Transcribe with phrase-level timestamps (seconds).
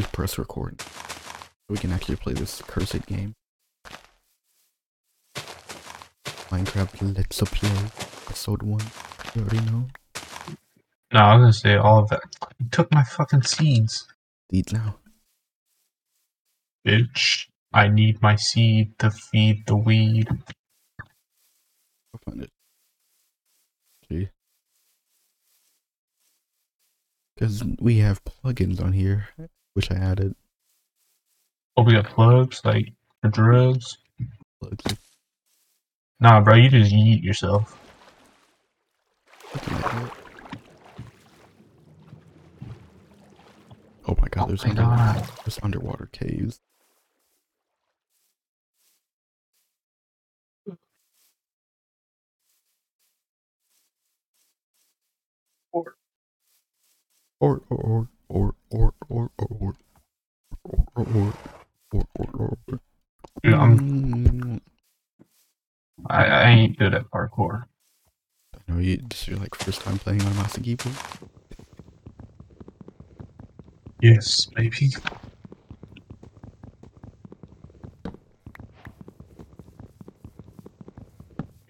[0.00, 0.82] Just press record.
[1.68, 3.34] We can actually play this cursed game.
[6.48, 7.68] Minecraft Let's Play
[8.26, 8.80] Episode 1.
[9.34, 9.86] You already know.
[11.12, 12.22] No, I was gonna say all of that.
[12.58, 14.06] You took my fucking seeds,
[14.50, 14.96] Lead now.
[16.86, 17.48] bitch.
[17.70, 20.28] I need my seed to feed the weed.
[21.02, 22.50] I'll find it.
[24.08, 24.30] See?
[27.36, 29.28] Because we have plugins on here,
[29.80, 30.34] which I added.
[31.74, 33.96] Oh, we got plugs like for drugs.
[34.60, 34.84] Plugs.
[36.20, 37.78] Nah, bro, you just eat yourself.
[39.64, 40.10] Something.
[44.06, 45.28] Oh my god, Oh there's, my underwater, God.
[45.44, 46.60] there's underwater caves.
[55.72, 55.96] Or-
[57.40, 59.74] Or or or or or or or
[60.64, 61.34] or or or
[61.92, 62.80] or or or
[63.42, 64.60] Dude, I'm, Mm,
[66.08, 67.64] I, I ain't good at parkour.
[68.54, 70.94] I know you this is your like first time playing on and keyboard.
[74.00, 74.92] Yes, maybe.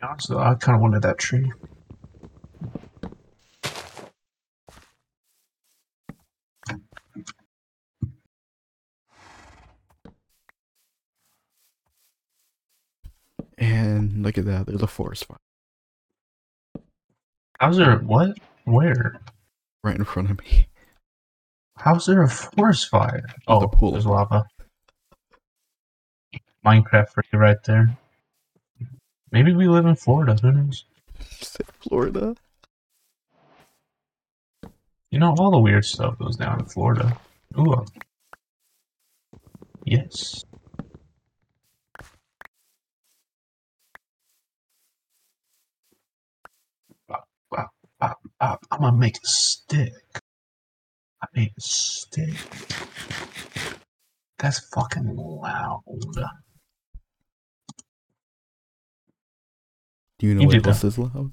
[0.02, 1.52] Honestly, I kind of wanted that tree.
[13.80, 15.38] And look at that, there's a forest fire
[17.58, 18.36] How's there what?
[18.64, 19.20] Where?
[19.82, 20.68] right in front of me.
[21.76, 23.24] How's there a forest fire?
[23.46, 23.92] Oh, the pool.
[23.92, 24.44] there's lava.
[26.64, 27.96] Minecraft for you right there.
[29.32, 30.36] Maybe we live in Florida.
[30.42, 30.84] Who knows?
[31.80, 32.34] Florida.
[35.10, 37.16] You know, all the weird stuff goes down in Florida.
[37.58, 37.72] Ooh.
[37.72, 37.84] uh,
[39.86, 40.44] Yes.
[48.40, 49.92] Oh, I'm gonna make a stick.
[51.22, 52.34] I made a stick.
[54.38, 55.82] That's fucking loud.
[60.18, 61.32] Do you know You what else is loud?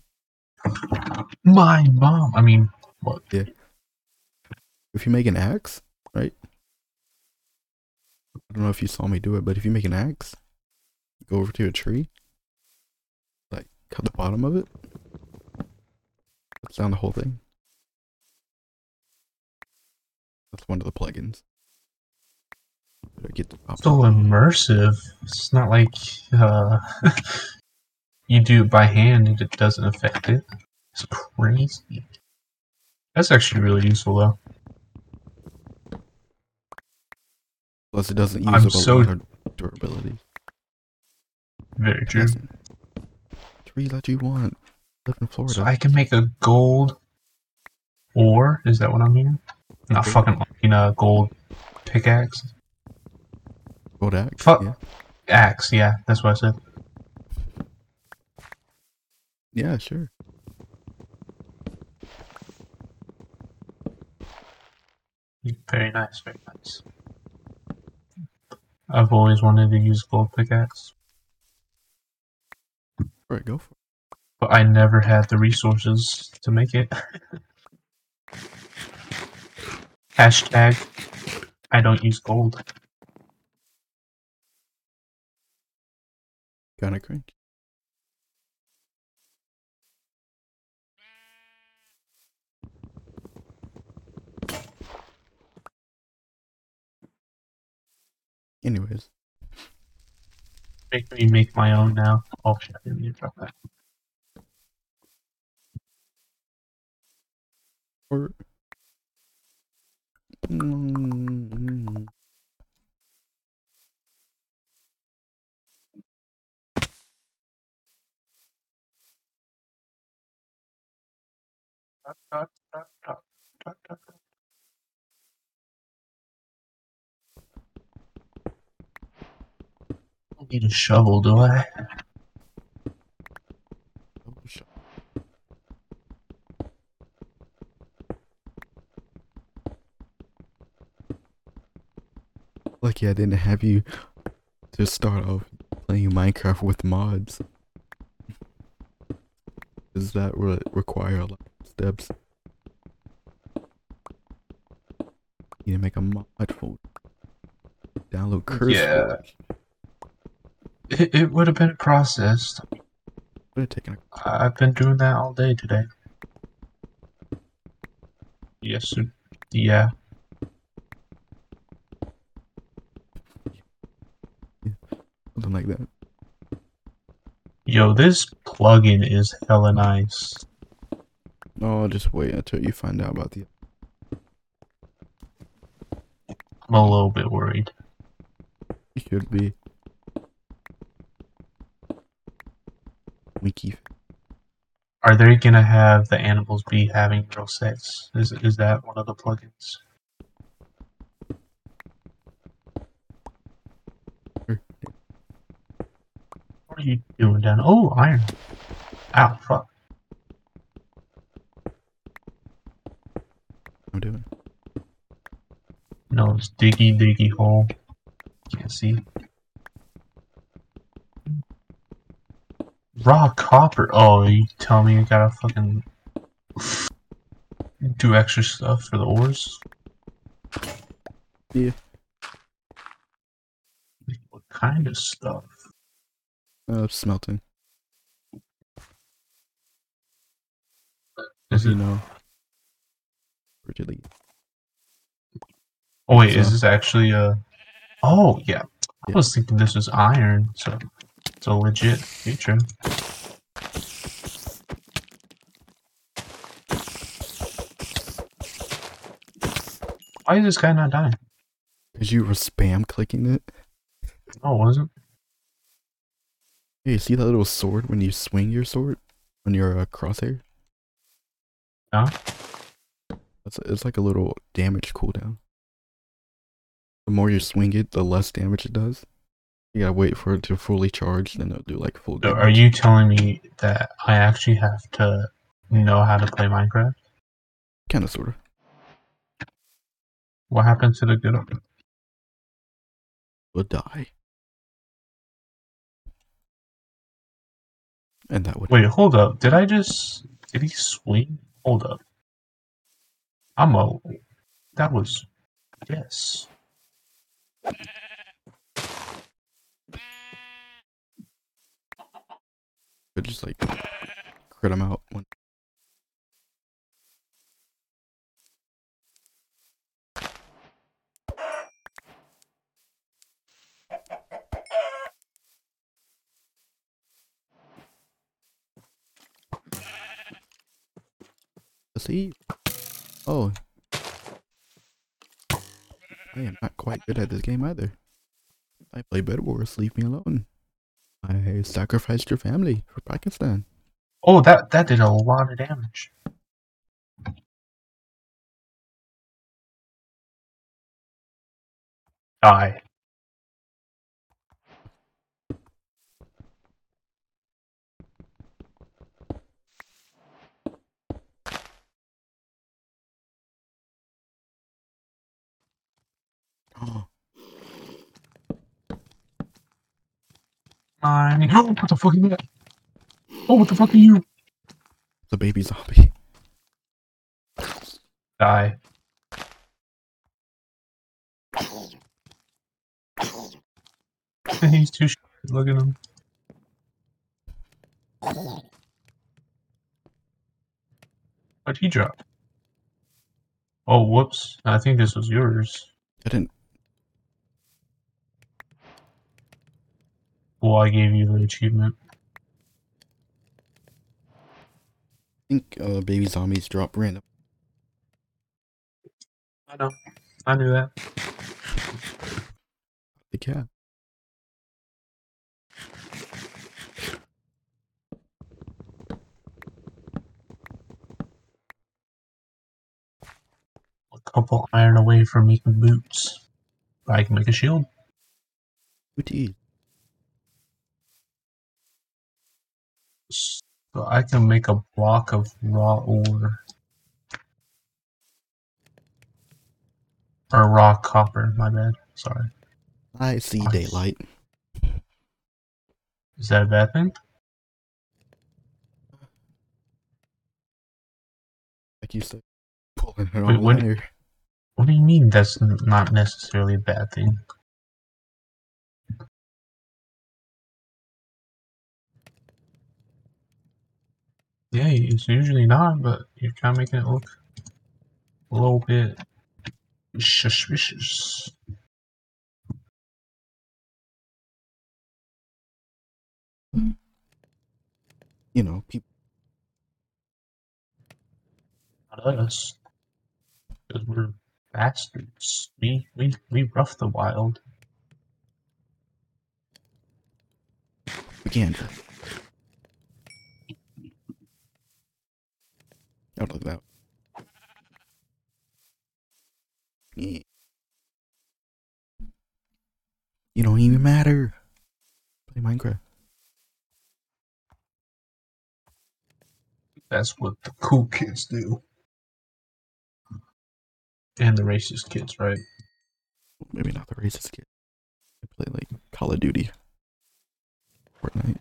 [1.45, 2.34] My mom.
[2.35, 2.69] I mean,
[3.01, 3.24] what?
[4.94, 5.81] If you make an axe,
[6.13, 6.34] right?
[8.35, 10.35] I don't know if you saw me do it, but if you make an axe,
[11.29, 12.09] go over to a tree,
[13.51, 14.68] like cut the bottom of it,
[16.75, 17.39] down the whole thing.
[20.51, 21.44] That's one of the plugins.
[23.33, 23.51] Get
[23.81, 24.95] so immersive.
[25.23, 25.94] It's not like
[26.33, 26.79] uh,
[28.27, 30.44] you do it by hand and it doesn't affect it.
[30.94, 32.06] It's crazy.
[33.16, 34.39] That's actually really useful though.
[37.91, 40.17] Plus, it doesn't use I'm up a lot of durability.
[41.77, 42.27] Very true.
[43.66, 44.57] Tree that you want.
[45.07, 45.53] Live in Florida.
[45.53, 46.97] So I can make a gold
[48.13, 48.62] ore.
[48.66, 49.40] Is that what I'm hearing?
[49.90, 51.29] Not fucking you know, gold
[51.85, 52.53] pickaxe.
[54.00, 54.44] Gold axe.
[54.44, 54.63] Fuck.
[54.63, 54.73] Yeah.
[55.29, 56.53] Axe, yeah, that's what I said.
[59.53, 60.12] yeah, sure.
[65.72, 66.81] Very nice, very nice.
[68.89, 70.94] I've always wanted to use gold pickaxe,
[73.29, 73.76] Alright, go for it.
[74.39, 76.91] But I never had the resources to make it.
[80.17, 80.75] Hashtag
[81.71, 82.61] I don't use gold.
[86.79, 87.33] Kinda cranky.
[98.63, 99.09] Anyways,
[100.91, 102.23] Make me make my own now.
[102.45, 103.53] Oh shit, I didn't need to drop that.
[108.09, 108.31] Or...
[110.50, 110.53] I
[130.50, 131.65] need a shovel, do I?
[142.88, 143.84] Lucky I didn't have you
[144.72, 145.44] to start off
[145.88, 147.42] playing Minecraft with mods.
[149.94, 152.07] Does that re- require a lot of steps?
[155.66, 156.80] You need to make a mod folder.
[158.10, 159.18] Download curse Yeah.
[160.89, 162.62] It, it would have been processed.
[162.72, 165.84] Would have taken a I've been doing that all day today.
[168.62, 169.12] Yes, sir.
[169.51, 169.89] Yeah.
[175.38, 175.88] Something like that.
[177.66, 180.34] Yo, this plugin is hella nice.
[181.62, 183.45] Oh, just wait until you find out about the.
[186.68, 187.72] I'm a little bit worried.
[188.95, 189.54] You should be.
[193.42, 193.75] Winky.
[195.04, 198.10] Are they gonna have the animals be having real sex?
[198.16, 199.78] Is is that one of the plugins?
[206.77, 207.59] What are you doing down?
[207.59, 208.21] Oh, iron.
[209.15, 209.65] Ow, fuck.
[213.91, 214.24] I'm doing.
[216.12, 217.65] No, it's diggy diggy hole.
[218.56, 218.95] Can't see.
[223.03, 223.89] Raw copper.
[223.91, 225.83] Oh, you tell me I gotta fucking
[227.97, 229.59] do extra stuff for the ores?
[231.56, 231.71] Yeah.
[234.29, 235.45] What kind of stuff?
[236.69, 237.41] Uh, smelting.
[241.51, 241.99] Is you know.
[243.65, 244.01] Rigidly.
[246.09, 247.37] Oh wait, is this actually a?
[248.03, 249.15] Oh yeah, I Yeah.
[249.15, 250.77] was thinking this was iron, so
[251.35, 252.57] it's a legit feature.
[260.25, 261.13] Why is this guy not dying?
[261.97, 263.43] Cause you were spam clicking it.
[264.43, 264.91] No, it wasn't.
[266.88, 268.98] You see that little sword when you swing your sword
[269.45, 270.39] on your uh, crosshair?
[271.92, 272.10] Yeah.
[273.45, 275.38] It's it's like a little damage cooldown.
[277.06, 279.06] The more you swing it, the less damage it does.
[279.74, 282.44] You gotta wait for it to fully charge, then it'll do like full So damage.
[282.44, 285.28] are you telling me that I actually have to
[285.69, 286.94] know how to play Minecraft?
[287.89, 288.36] Kind of, sort of.
[290.48, 291.36] What happened to the good?
[293.54, 294.07] Will die.
[298.29, 299.39] And that would Wait, hold up.
[299.39, 301.38] Did I just did he swing?
[301.65, 302.01] Hold up.
[303.56, 304.00] I'm a.
[304.75, 305.25] That was
[305.89, 306.47] yes.
[313.18, 313.57] could just like
[314.50, 315.01] crit him out.
[315.12, 315.25] When,
[332.07, 332.31] see?
[333.27, 333.51] Oh.
[335.51, 337.92] I am not quite good at this game either.
[338.94, 340.45] I play Bed Wars, leave me alone.
[341.27, 343.65] I sacrificed your family for Pakistan.
[344.24, 346.12] Oh, that that did a lot of damage.
[352.44, 352.81] Die.
[371.04, 371.50] Mine.
[371.54, 372.42] Oh, what the fuck is that?
[373.48, 374.24] Oh, what the fuck are you?
[375.30, 376.12] the baby zombie.
[378.39, 378.77] Die.
[384.70, 385.25] He's too short.
[385.50, 385.96] Look at him.
[391.63, 392.24] What'd he drop?
[393.88, 394.58] Oh, whoops.
[394.66, 395.92] I think this was yours.
[396.25, 396.51] I didn't.
[400.61, 401.95] Well, I gave you the achievement.
[405.49, 407.23] I think uh, baby zombies drop random.
[409.69, 409.91] I know.
[410.45, 410.89] I knew that.
[413.31, 413.67] The cat.
[424.13, 426.49] A couple iron away from making boots.
[427.07, 427.85] I can make a shield.
[429.15, 429.55] Booty.
[433.29, 433.62] So
[434.07, 436.60] I can make a block of raw ore.
[440.53, 441.93] Or raw copper, my bad.
[442.15, 442.46] Sorry.
[443.19, 444.17] I see daylight.
[446.38, 447.12] Is that a bad thing?
[452.01, 452.41] Like you said,
[452.96, 454.03] pulling Wait, all when- there.
[454.75, 457.36] What do you mean that's not necessarily a bad thing?
[464.71, 467.25] Yeah, it's usually not, but you're kind of making it look
[468.51, 469.17] a little bit
[470.19, 471.51] suspicious.
[478.53, 479.07] You know, people.
[482.17, 482.74] Not us.
[483.88, 484.33] Because we're
[484.74, 485.69] bastards.
[485.81, 487.62] We, we, we rough the wild.
[491.05, 491.88] Propaganda.
[496.39, 496.82] Oh, look at that.
[500.15, 500.39] Yeah.
[503.56, 504.53] You don't even matter.
[505.51, 506.00] Play Minecraft.
[510.10, 511.82] That's what the cool kids do.
[514.39, 515.58] And the racist kids, right?
[516.72, 517.65] Maybe not the racist kid.
[518.44, 519.70] I play like Call of Duty.
[521.22, 521.58] Fortnite.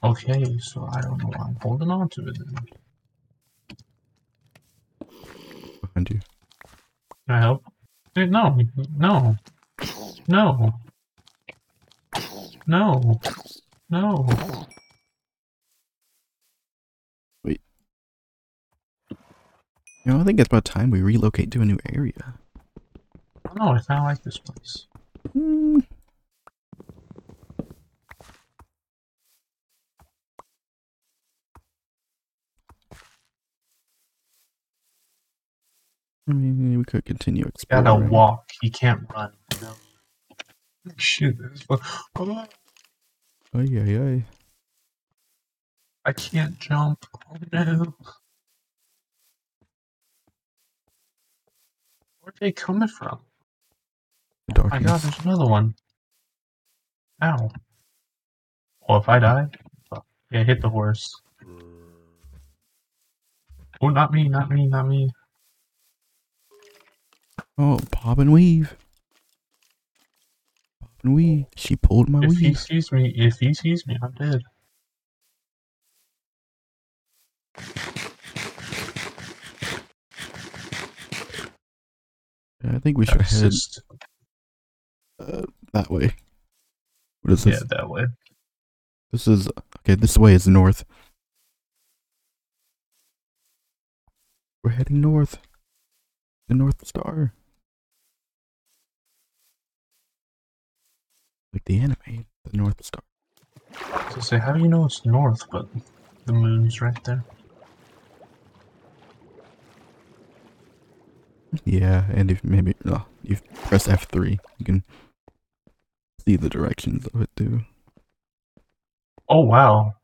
[0.03, 1.29] Okay, so I don't know.
[1.29, 2.39] why I'm holding on to it.
[2.39, 2.67] Then.
[5.81, 6.21] Behind you.
[7.27, 7.65] Can I help?
[8.17, 8.57] Eh, No,
[8.99, 9.37] no,
[10.29, 10.75] no,
[12.67, 13.21] no,
[13.91, 14.27] no.
[17.45, 17.61] Wait.
[19.11, 19.17] You
[20.07, 22.39] know, I think it's about time we relocate to a new area.
[23.55, 24.87] No, I kind of like this place.
[25.33, 25.81] Hmm.
[36.29, 37.85] I mean, we could continue exploring.
[37.85, 38.51] gotta walk.
[38.63, 39.33] He can't run.
[39.55, 39.75] You know?
[40.97, 41.79] Shoot, this is fu-
[42.17, 42.47] oh,
[43.55, 44.25] Ay, ay, ay.
[46.05, 47.05] I can't jump.
[47.31, 47.95] Oh no.
[52.21, 53.21] Where're they coming from?
[54.59, 55.75] Oh my god, there's another one.
[57.23, 57.51] Ow.
[58.89, 59.47] Well, if I die,
[60.31, 61.15] yeah, hit the horse.
[63.81, 65.11] Oh, not me, not me, not me.
[67.59, 68.77] Oh, pop and weave.
[70.81, 71.47] Pop and weave.
[71.57, 72.59] She pulled my If he weave.
[72.59, 74.43] sees me, if he sees me, I'm dead.
[82.65, 83.83] I think we should head Assist.
[85.23, 86.15] Uh, that way.
[87.23, 87.65] What is Yeah, this?
[87.71, 88.07] that way.
[89.13, 89.49] This is
[89.79, 89.95] okay.
[89.95, 90.85] This way is north.
[94.65, 95.39] We're heading north.
[96.49, 97.33] The North Star.
[101.53, 103.03] Like the anime, the North Star.
[104.15, 105.67] So say, how do you know it's north, but
[106.27, 107.25] the moon's right there?
[111.65, 113.37] Yeah, and if maybe uh, you
[113.67, 114.85] press F three, you can
[116.25, 117.63] see the directions of it too.
[119.29, 119.95] Oh wow.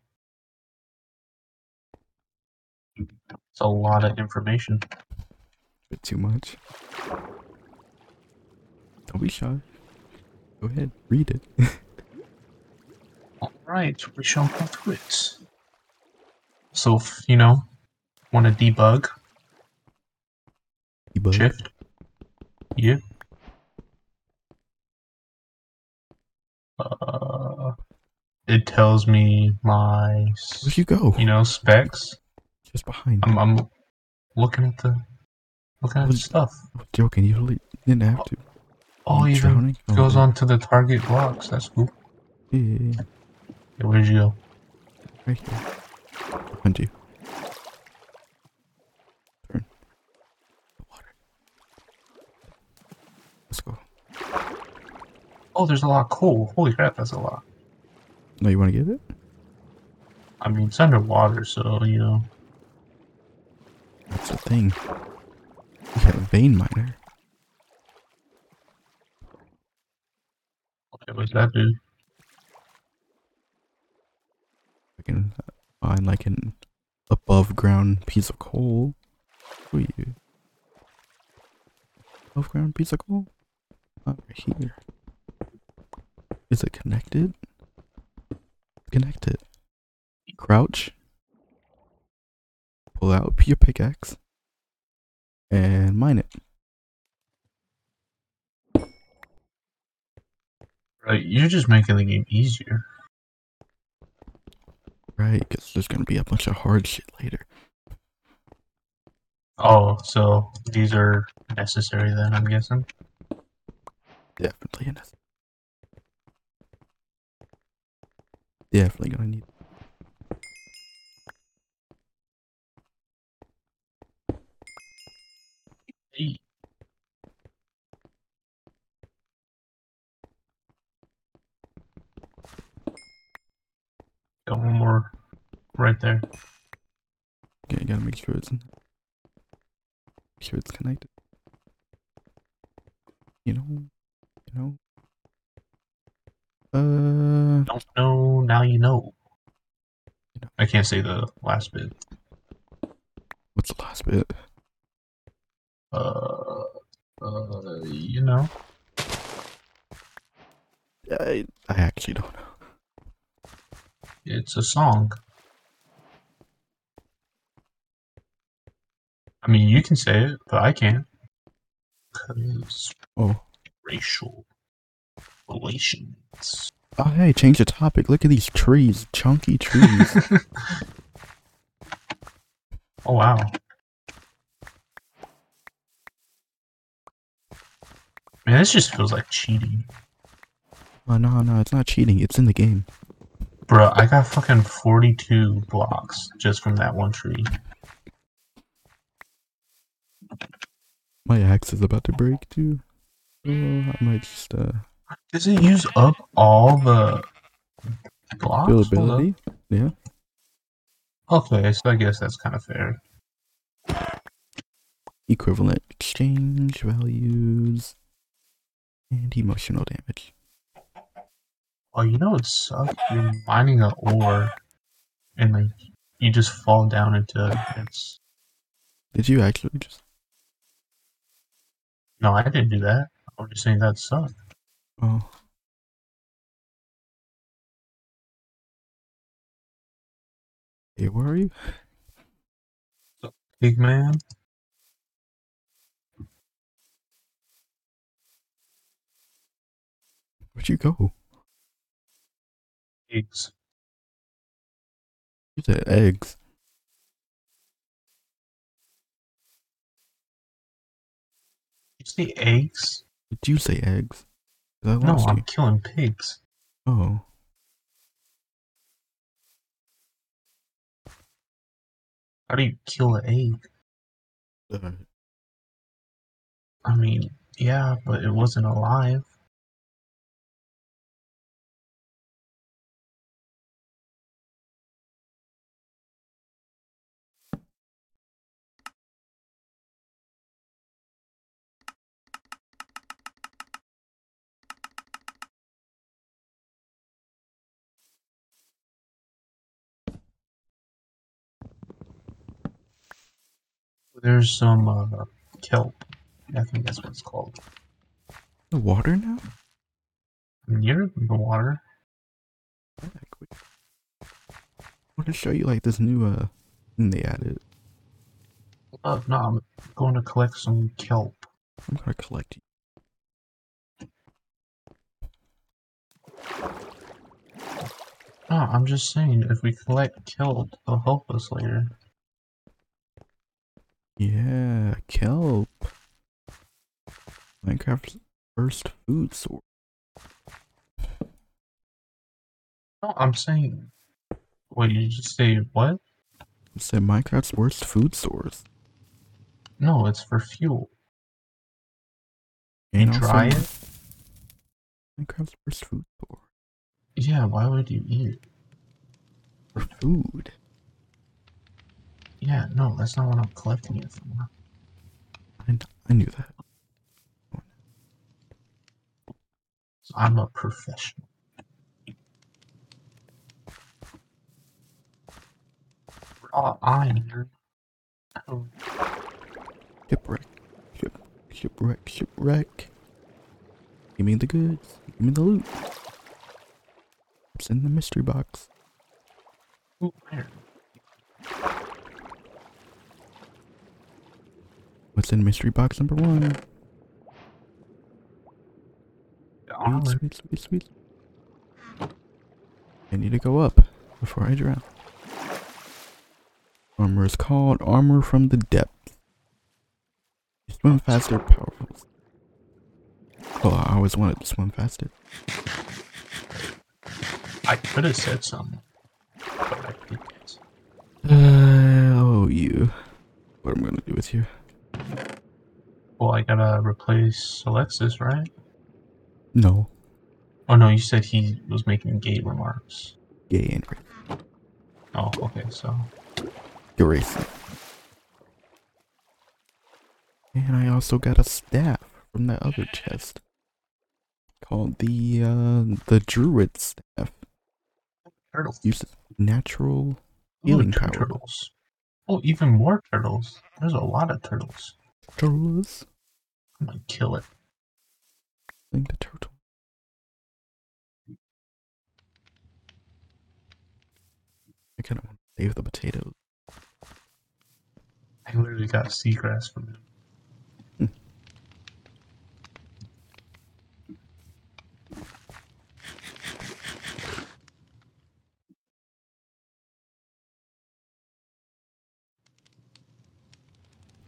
[2.96, 4.80] It's a lot of information.
[5.90, 6.56] bit too much.
[9.06, 9.58] Don't be shy.
[10.60, 11.42] Go ahead, read it.
[13.42, 15.38] Alright, we shall go through it.
[16.72, 17.62] So, if, you know,
[18.32, 19.08] want to debug,
[21.16, 21.34] Debug.
[21.34, 21.68] shift,
[22.76, 22.96] yeah.
[26.78, 27.72] Uh,
[28.46, 30.24] it tells me my,
[30.62, 31.14] Where'd you go?
[31.18, 32.08] you know, specs.
[32.70, 33.22] Just behind.
[33.26, 33.68] I'm, I'm
[34.36, 34.94] looking at the,
[35.82, 36.50] looking at the stuff.
[36.74, 37.24] I was joking.
[37.24, 38.36] You really didn't have to.
[39.06, 39.76] Oh, You even drowning?
[39.90, 40.20] Oh, goes yeah.
[40.20, 41.48] on to the target blocks.
[41.48, 41.90] That's cool.
[42.50, 43.02] Yeah, yeah, yeah.
[43.80, 44.34] Yeah, where'd you go?
[45.26, 45.60] Right here.
[46.56, 46.88] Behind you.
[49.50, 49.64] Turn.
[50.78, 51.04] The water.
[53.48, 53.78] Let's go.
[55.58, 56.52] Oh, there's a lot of coal.
[56.54, 57.42] Holy crap, that's a lot.
[58.40, 59.00] No, you want to get it?
[60.40, 62.22] I mean, it's underwater, so, you know.
[64.08, 64.72] That's the thing.
[65.96, 66.94] We got a vein miner.
[70.94, 71.74] Okay, What's that do?
[75.00, 75.32] I can
[75.80, 76.52] find like an
[77.10, 78.94] above ground piece of coal.
[79.70, 80.14] Who are you?
[82.30, 83.26] Above ground piece of coal?
[84.06, 84.76] Over here.
[86.50, 87.34] Is it connected?
[88.90, 89.36] Connected.
[90.36, 90.92] Crouch.
[92.94, 94.16] Pull out your pickaxe.
[95.50, 96.26] And mine it.
[101.06, 102.84] Right, you're just making the game easier.
[105.16, 107.46] Right, because there's gonna be a bunch of hard shit later.
[109.58, 111.26] Oh, so these are
[111.56, 112.86] necessary then, I'm guessing.
[114.36, 114.96] Definitely in
[118.70, 119.44] Definitely gonna need.
[126.12, 126.36] Hey.
[134.46, 135.10] Got one more
[135.76, 136.20] right there.
[137.72, 138.60] Okay, gotta make sure it's in.
[140.38, 141.08] Make sure it's connected.
[143.44, 144.78] You know, you know.
[146.78, 149.12] Uh, Don't know, now you know.
[150.56, 151.92] I can't say the last bit.
[153.54, 154.32] what's the last bit?
[155.92, 156.62] Uh,
[157.20, 158.48] uh, you know.
[161.10, 162.48] I I actually don't know.
[164.24, 165.10] It's a song.
[169.42, 171.06] I mean, you can say it, but I can't.
[172.14, 173.40] Cause Oh,
[173.84, 174.44] racial
[175.48, 176.14] relations.
[176.98, 178.08] Oh, hey, change the topic.
[178.08, 180.16] Look at these trees, chunky trees.
[183.06, 183.38] Oh wow.
[188.46, 189.84] Man, this just feels like cheating.
[191.08, 192.20] oh no, no, it's not cheating.
[192.20, 192.84] It's in the game.
[193.66, 197.44] Bro, I got fucking 42 blocks just from that one tree.
[201.26, 202.80] My axe is about to break too.
[203.46, 204.72] Oh, I might just uh
[205.32, 207.22] Does it use up all the
[208.38, 208.90] blocks?
[209.70, 209.90] Yeah.
[211.30, 213.00] Okay, so I guess that's kind of fair.
[215.28, 217.96] Equivalent exchange values
[219.10, 220.34] and emotional damage.
[221.94, 222.94] Oh, you know it sucks.
[223.10, 224.50] You're mining an ore,
[225.36, 225.70] and like
[226.18, 228.20] you just fall down into it's.
[229.14, 230.02] Did you actually just?
[232.20, 233.08] No, I didn't do that.
[233.38, 234.34] I was just saying that sucked.
[235.00, 235.30] Oh.
[240.96, 241.50] Hey, where are you?
[243.60, 244.14] Big man.
[250.52, 251.12] Where'd you go?
[253.10, 253.52] Eggs.
[255.56, 256.36] You said eggs.
[262.00, 263.04] You say eggs?
[263.30, 264.26] Did you say eggs?
[264.82, 265.42] No, I'm you.
[265.44, 266.38] killing pigs.
[266.86, 267.20] Oh.
[272.48, 273.68] How do you kill an egg?
[274.72, 274.90] Uh,
[276.84, 279.24] I mean, yeah, but it wasn't alive.
[304.22, 305.24] There's some uh,
[305.62, 306.04] kelp.
[306.56, 307.58] I think that's what it's called.
[308.70, 309.38] the water now?
[310.66, 311.80] Near the water.
[313.02, 313.08] Yeah.
[314.20, 314.26] I
[315.16, 316.46] want to show you like this new uh
[316.96, 317.58] thing they added.
[319.04, 319.60] Uh, no, I'm
[319.94, 321.46] going to collect some kelp.
[321.88, 322.62] I'm gonna collect you.
[328.50, 331.86] No, I'm just saying, if we collect kelp, it'll help us later.
[334.18, 335.68] Yeah, kelp.
[337.64, 338.18] Minecraft's
[338.56, 339.62] first food source.
[343.00, 343.92] No, I'm saying.
[344.70, 345.98] Wait, you just say what?
[346.74, 348.64] It said Minecraft's worst food source.
[349.78, 350.90] No, it's for fuel.
[352.92, 353.70] You And also dry it?
[355.20, 356.42] Minecraft's worst food source.
[357.14, 358.40] Yeah, why would you eat it?
[359.72, 360.52] For food.
[362.40, 364.48] Yeah, no, that's not what I'm collecting it for.
[365.68, 366.54] I, I knew that.
[370.16, 371.28] I'm a professional.
[376.52, 377.50] Raw iron.
[378.48, 378.66] Oh,
[380.10, 380.46] Shipwreck.
[380.94, 381.18] Ship,
[381.52, 382.90] shipwreck, shipwreck.
[384.16, 385.00] Give me the goods.
[385.06, 385.66] Give me the loot.
[387.56, 388.68] It's in the mystery box.
[390.04, 390.52] ooh, iron.
[395.18, 396.54] What's in mystery box number one?
[400.06, 400.88] Sweet, sweet, sweet, sweet.
[403.10, 403.80] I need to go up
[404.20, 404.80] before I drown.
[407.00, 409.16] Armor is called Armor from the Depths.
[410.68, 411.88] You swim faster, powerful.
[413.64, 415.10] Oh, I always wanted to swim faster.
[417.66, 418.80] I could have said something,
[419.36, 420.58] but I didn't.
[421.28, 422.92] Uh, oh, you.
[423.62, 424.46] What am I gonna do with you?
[426.18, 428.48] Well, I gotta replace Alexis, right?
[429.54, 429.88] No,
[430.68, 433.16] Oh no, you said he was making gay remarks.
[433.48, 434.36] gay and ra-
[435.14, 435.96] Oh, okay, so
[436.98, 437.48] racist.
[440.54, 442.00] And I also got a staff
[442.32, 443.40] from that other chest
[444.64, 447.32] called the uh the druid staff.
[448.54, 448.80] turtles.
[448.82, 450.18] Uses natural
[450.64, 451.10] healing tur- power.
[451.10, 451.70] turtles.
[452.28, 453.60] Oh, even more turtles.
[453.80, 454.94] There's a lot of turtles.
[455.36, 456.06] Turtles.
[456.80, 457.44] I'm gonna kill it.
[458.92, 459.52] Link the turtle.
[464.98, 466.32] I kind of want to save the potatoes.
[468.46, 469.98] I literally got seagrass from him.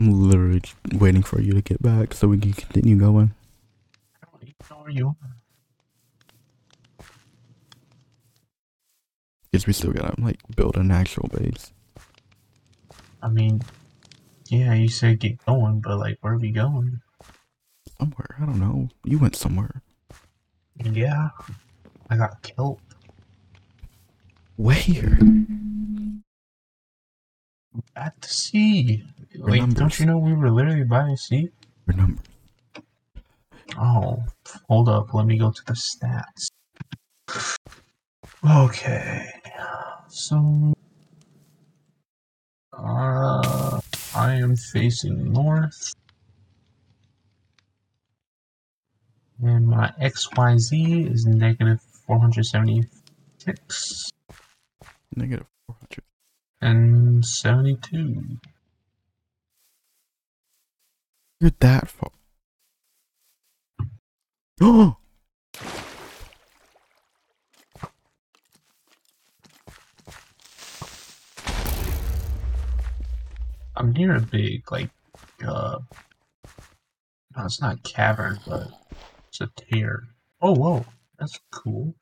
[0.01, 0.63] I'm literally
[0.95, 3.35] waiting for you to get back so we can continue going.
[4.23, 4.43] I don't
[4.89, 5.15] even you.
[9.51, 11.73] Because we still gotta like build an actual base.
[13.23, 13.61] I mean,
[14.49, 17.03] yeah, you said get going, but like, where are we going?
[17.99, 18.37] Somewhere.
[18.41, 18.89] I don't know.
[19.05, 19.83] You went somewhere.
[20.83, 21.29] Yeah,
[22.09, 22.81] I got kelp.
[24.57, 25.19] Where?
[27.97, 29.05] At the sea.
[29.37, 31.51] Like, don't you know we were literally by the sea?
[31.87, 32.23] Your number.
[33.79, 34.25] Oh,
[34.69, 35.15] hold up.
[35.15, 36.49] Let me go to the stats.
[38.45, 39.29] Okay.
[40.09, 40.75] So,
[42.73, 43.81] uh,
[44.15, 45.95] I am facing north.
[49.43, 54.11] And my XYZ is negative 476
[55.17, 56.10] Negative 400.
[56.61, 58.39] And 72.
[61.41, 62.11] You're that far.
[64.61, 64.97] Oh!
[73.77, 74.91] I'm near a big, like,
[75.47, 75.79] uh,
[77.35, 78.69] no, it's not cavern, but
[79.29, 80.03] it's a tear.
[80.43, 80.85] Oh, whoa,
[81.19, 81.95] that's cool.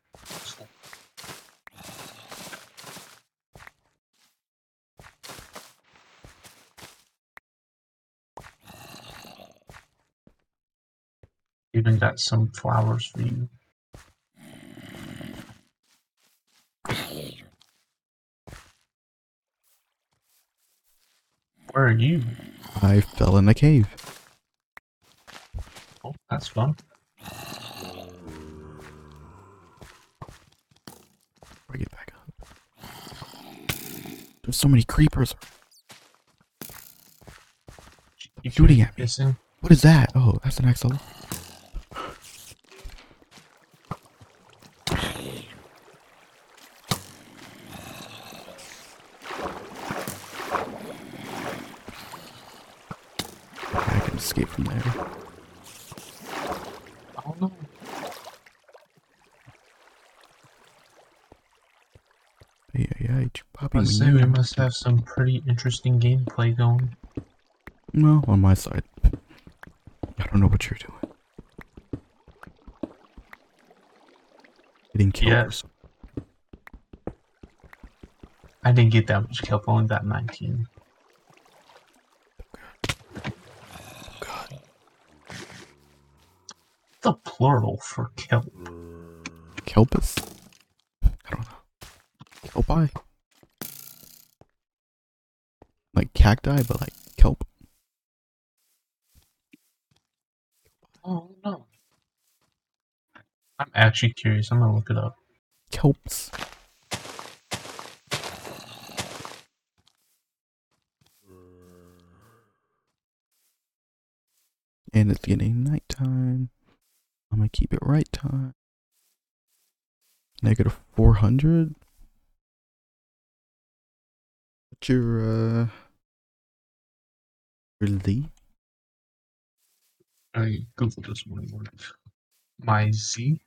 [11.78, 13.48] Even got some flowers for you.
[21.72, 22.24] Where are you?
[22.82, 23.86] I fell in a cave.
[26.04, 26.74] Oh, that's fun.
[27.20, 27.46] Before
[31.74, 32.48] I get back up.
[34.42, 35.36] There's so many creepers.
[38.42, 39.02] You Shooting at me.
[39.04, 39.36] Missing.
[39.60, 40.10] What is that?
[40.16, 40.92] Oh, that's an axle.
[53.74, 54.82] Okay, I can escape from there.
[57.16, 57.52] I don't know.
[62.74, 63.24] Yeah, yeah,
[63.60, 63.78] Bobby.
[63.78, 64.66] I we say knew we that.
[64.66, 66.96] must have some pretty interesting gameplay going.
[67.92, 68.84] No, on my side.
[69.04, 71.14] I don't know what you're doing.
[74.92, 75.64] Getting killed.
[76.16, 76.22] Yeah.
[78.64, 80.66] I didn't get that much kelp, I only got 19.
[84.20, 84.58] God.
[87.02, 88.50] The plural for kelp.
[89.64, 90.18] Kelpus?
[91.04, 91.56] I don't know.
[92.46, 92.90] Kelpi?
[95.94, 97.44] Like cacti, but like kelp.
[101.04, 101.64] Oh no.
[103.58, 104.52] I'm actually curious.
[104.52, 105.16] I'm gonna look it up.
[105.72, 106.30] Kelps.
[114.92, 116.50] And it's getting nighttime.
[117.30, 118.54] I'm gonna keep it right time.
[120.42, 121.74] Negative 400.
[124.70, 125.66] What's your, uh,
[127.88, 128.28] Z?
[130.34, 131.72] I googled this one morning.
[132.60, 133.40] My Z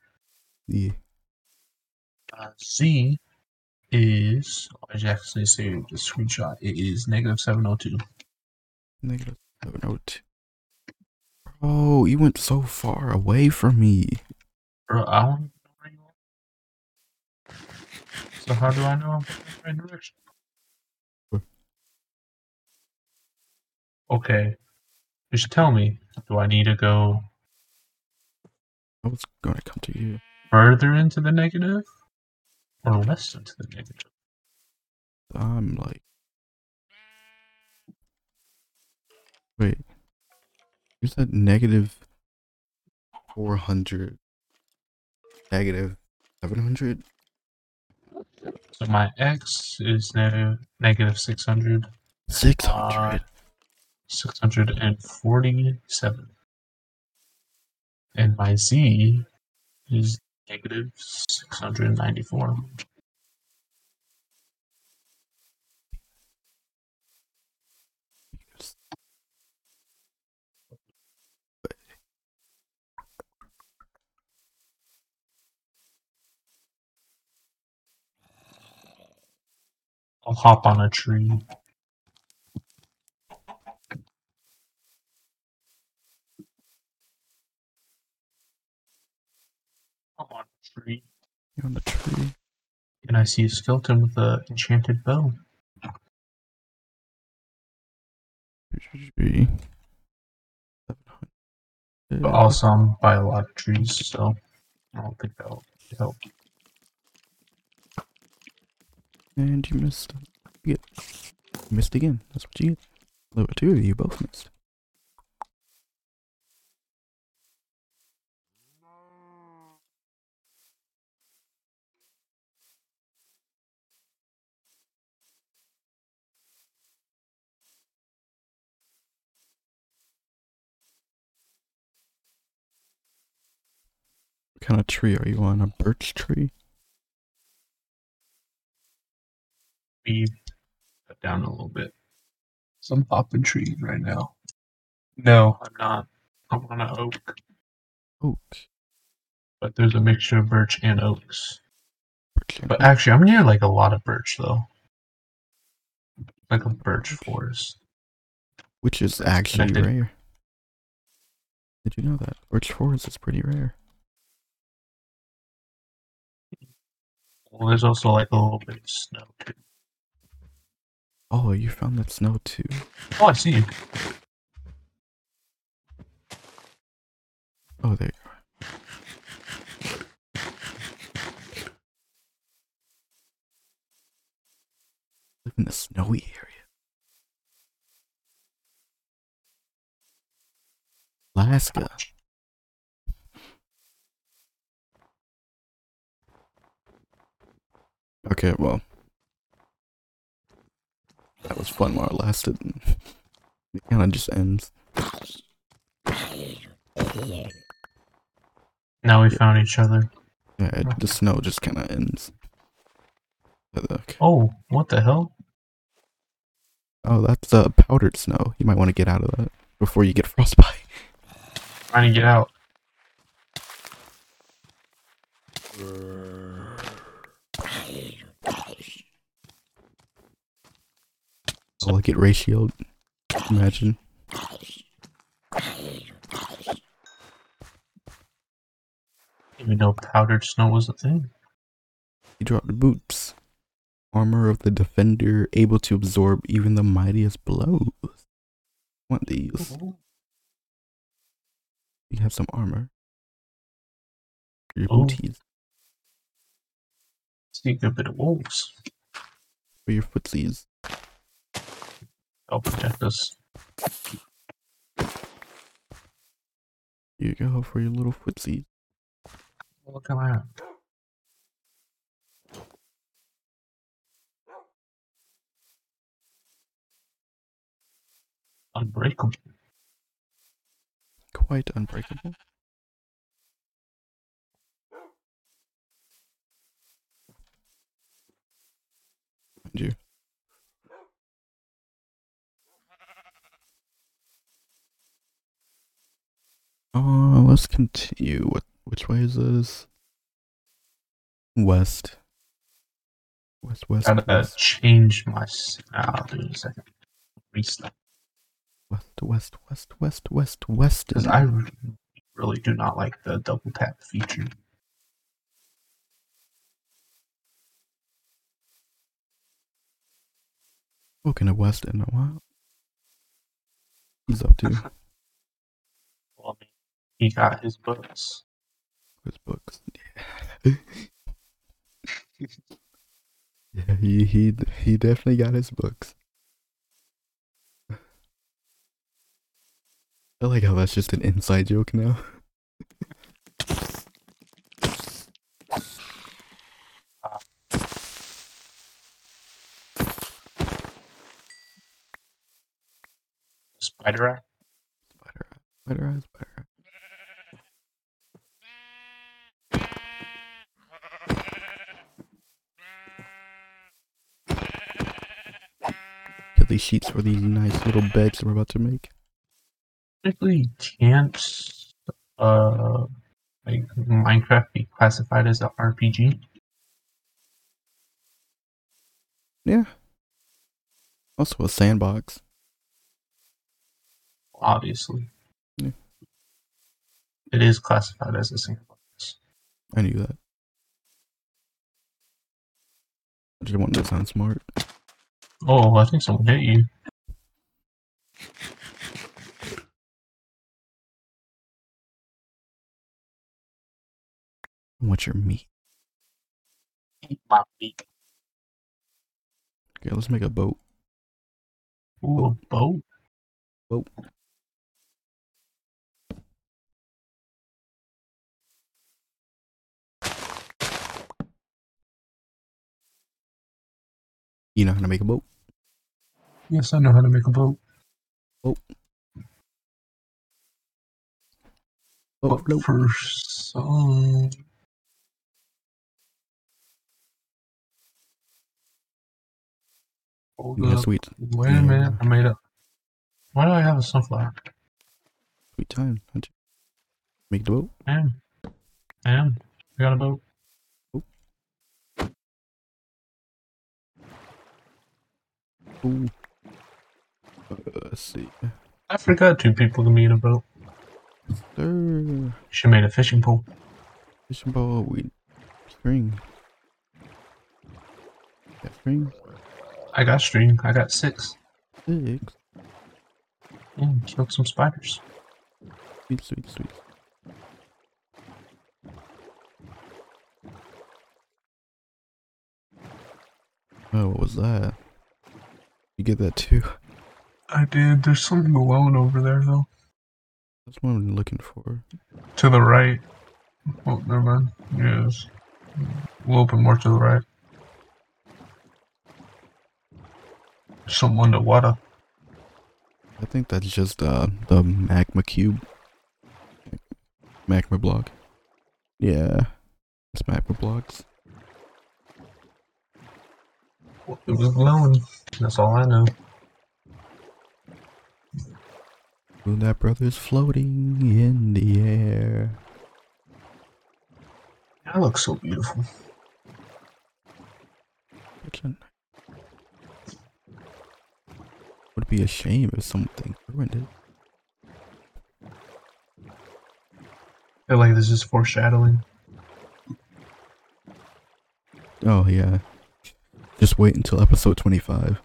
[0.68, 0.92] Yeah.
[2.38, 3.20] uh, Z
[3.92, 6.56] is I just actually saved the screenshot.
[6.62, 7.98] It is negative seven oh two.
[9.04, 10.22] Negative 702.
[11.62, 14.08] Oh, you went so far away from me.
[14.88, 16.00] Bro, I don't know where you
[17.50, 17.56] are.
[18.46, 20.16] So how do I know I'm in the right direction?
[24.12, 24.56] Okay.
[25.34, 27.22] Just tell me, do I need to go
[29.04, 30.20] I was gonna come to you.
[30.52, 31.84] further into the negative
[32.86, 34.12] or less into the negative?
[35.34, 36.02] I'm like.
[39.58, 39.78] Wait.
[41.02, 42.00] You said negative
[43.34, 44.18] 400.
[45.52, 45.96] Negative
[46.44, 47.04] 700?
[48.74, 51.86] So my X is negative negative 600,
[52.30, 53.16] 600.
[53.16, 53.20] Uh,
[54.12, 56.28] 647.
[58.16, 59.26] And my Z
[59.90, 60.20] is
[60.50, 62.56] negative 694.
[80.26, 81.30] I'll hop on a tree.
[90.20, 91.04] I'm on a tree.
[91.56, 92.34] You're on the tree.
[93.08, 95.34] And I see a skeleton with a enchanted bow.
[102.10, 104.36] But also I'm by a lot of trees, so
[104.96, 105.64] I don't think that'll
[105.98, 106.16] help.
[109.38, 110.14] And you missed.
[110.64, 110.82] You get
[111.70, 112.22] you missed again.
[112.34, 112.80] That's what you get.
[113.34, 114.50] Look, two of you both missed.
[134.62, 135.62] Kind of tree are you on?
[135.62, 136.52] A birch tree?
[140.06, 140.26] We
[141.08, 141.94] cut down a little bit.
[142.80, 144.34] So I'm popping trees right now.
[145.18, 146.08] No, I'm not.
[146.50, 147.16] I'm on an oak.
[148.24, 148.40] Oak.
[149.60, 151.60] But there's a mixture of birch and oaks.
[152.36, 152.88] Birch and But oak.
[152.88, 154.64] actually, I'm near like a lot of birch though.
[156.50, 157.78] Like a birch forest.
[158.82, 160.12] Which is actually rare.
[161.84, 162.38] Did you know that?
[162.50, 163.76] Birch forest is pretty rare.
[167.62, 169.54] Well, there's also like a little bit of snow too.
[171.30, 172.64] Oh, you found that snow too.
[173.20, 173.64] Oh, I see you.
[177.84, 178.40] Oh, there you are.
[185.46, 186.66] Live in the snowy area.
[191.36, 191.88] Alaska.
[198.30, 198.82] Okay, well.
[201.44, 202.58] That was fun while it lasted.
[203.74, 204.70] It kind of just ends.
[209.02, 210.12] Now we found each other.
[210.60, 212.34] Yeah, it, the snow just kind of ends.
[213.74, 214.18] Uh, Look.
[214.20, 215.32] Oh, what the hell?
[217.06, 218.54] Oh, that's uh, powdered snow.
[218.60, 220.84] You might want to get out of that before you get frostbite.
[221.88, 222.52] Trying to get out.
[225.56, 226.61] So
[231.88, 232.72] like it ratioed.
[233.50, 233.98] Imagine.
[239.60, 241.30] Even though powdered snow was a thing.
[242.40, 243.36] He dropped the boots.
[244.14, 247.90] Armor of the defender, able to absorb even the mightiest blows.
[249.10, 249.78] Want these?
[252.10, 252.90] You have some armor.
[254.76, 255.06] Your Oh.
[255.06, 255.40] booties.
[257.54, 258.74] See a bit of wolves.
[259.86, 260.66] For your footsies.
[262.52, 263.38] Help protect us.
[267.18, 268.66] You go for your little footsies.
[269.86, 270.42] What can I?
[278.76, 279.32] Unbreakable.
[281.34, 282.34] Quite unbreakable.
[289.72, 289.92] You.
[296.94, 298.44] Uh, let's continue.
[298.46, 298.64] What?
[298.84, 299.88] Which way is this?
[301.56, 302.18] West.
[303.64, 305.44] West, west, Gotta west, change my.
[305.44, 306.84] s- I'll do it a second.
[307.54, 307.94] Restart.
[308.90, 311.08] west, west, west, west, west, west.
[311.10, 311.46] Because I
[312.36, 314.46] really do not like the double tap feature.
[321.24, 322.42] spoken of West in a while.
[324.28, 324.92] He's up to Well, I mean,
[327.22, 328.44] he got his books.
[329.24, 329.82] his books.
[330.66, 330.74] Yeah.
[333.74, 334.54] yeah, he he
[334.84, 336.16] he definitely got his books.
[340.42, 342.18] I like how that's just an inside joke now.
[353.80, 354.40] Spider Eye.
[355.14, 356.51] Spider eye, spider eye, spider
[366.72, 369.10] these sheets for these nice little beds that we're about to make.
[370.24, 371.38] Technically, can't
[372.40, 373.06] uh
[373.66, 376.40] like Minecraft be classified as an RPG?
[379.66, 379.84] Yeah.
[381.38, 382.40] Also a sandbox.
[384.56, 385.30] Obviously.
[385.78, 385.92] Yeah.
[387.52, 389.40] It is classified as a sandbox.
[389.96, 390.38] I knew that.
[393.62, 394.62] I just wanted to sound smart.
[395.68, 396.86] Oh, I think someone hit you.
[405.00, 405.68] What's your meat?
[407.30, 408.04] Eat my meat.
[410.00, 410.78] Okay, let's make a boat.
[412.24, 413.02] Ooh, a boat.
[413.90, 414.08] Boat.
[424.76, 425.44] You know how to make a boat?
[426.72, 427.80] Yes, I know how to make a boat.
[432.42, 432.84] Boat, float.
[432.84, 434.50] for some
[440.58, 441.06] Hold Yeah, up.
[441.06, 442.58] sweet, Wait a minute, I made up.
[443.54, 444.54] Why do I have a sunflower?
[445.76, 446.22] sweet time.
[446.34, 446.54] Don't you?
[447.52, 447.90] Make the boat.
[448.08, 448.42] I am.
[449.26, 449.58] I am.
[450.00, 450.42] I got a boat.
[456.06, 456.28] Ooh.
[458.04, 458.50] Let's see.
[459.10, 460.64] I forgot two people be in a boat.
[461.78, 463.64] Have made a fishing pole.
[464.48, 465.30] fishing pole, We
[465.88, 466.40] string.
[468.84, 469.32] Got string.
[470.14, 470.80] I got string.
[470.84, 471.56] I got six.
[472.08, 472.54] Six.
[473.98, 475.22] Mm, yeah, killed some spiders.
[476.28, 476.92] Sweet, sweet, sweet.
[484.14, 484.96] Oh, what was that?
[486.18, 486.84] You get that too?
[487.74, 488.24] I did.
[488.24, 489.88] There's something glowing over there though.
[490.86, 492.04] That's what I'm looking for.
[492.58, 493.20] To the right.
[494.06, 494.72] Oh, never mind.
[494.98, 495.48] Yes.
[495.98, 497.42] A little bit more to the right.
[501.08, 501.98] Something underwater.
[503.42, 505.86] I think that's just uh the magma cube.
[507.68, 508.32] Magma block.
[509.20, 509.62] Yeah.
[510.34, 511.24] It's magma blocks.
[514.48, 515.22] It was glowing.
[515.60, 516.26] That's all I know.
[519.66, 522.72] That brother's floating in the air.
[525.06, 526.04] That looks so beautiful.
[532.16, 534.04] Would be a shame if something ruined it.
[535.64, 535.70] I
[537.88, 539.24] feel like this is foreshadowing.
[542.26, 542.80] Oh yeah.
[543.80, 545.42] Just wait until episode 25.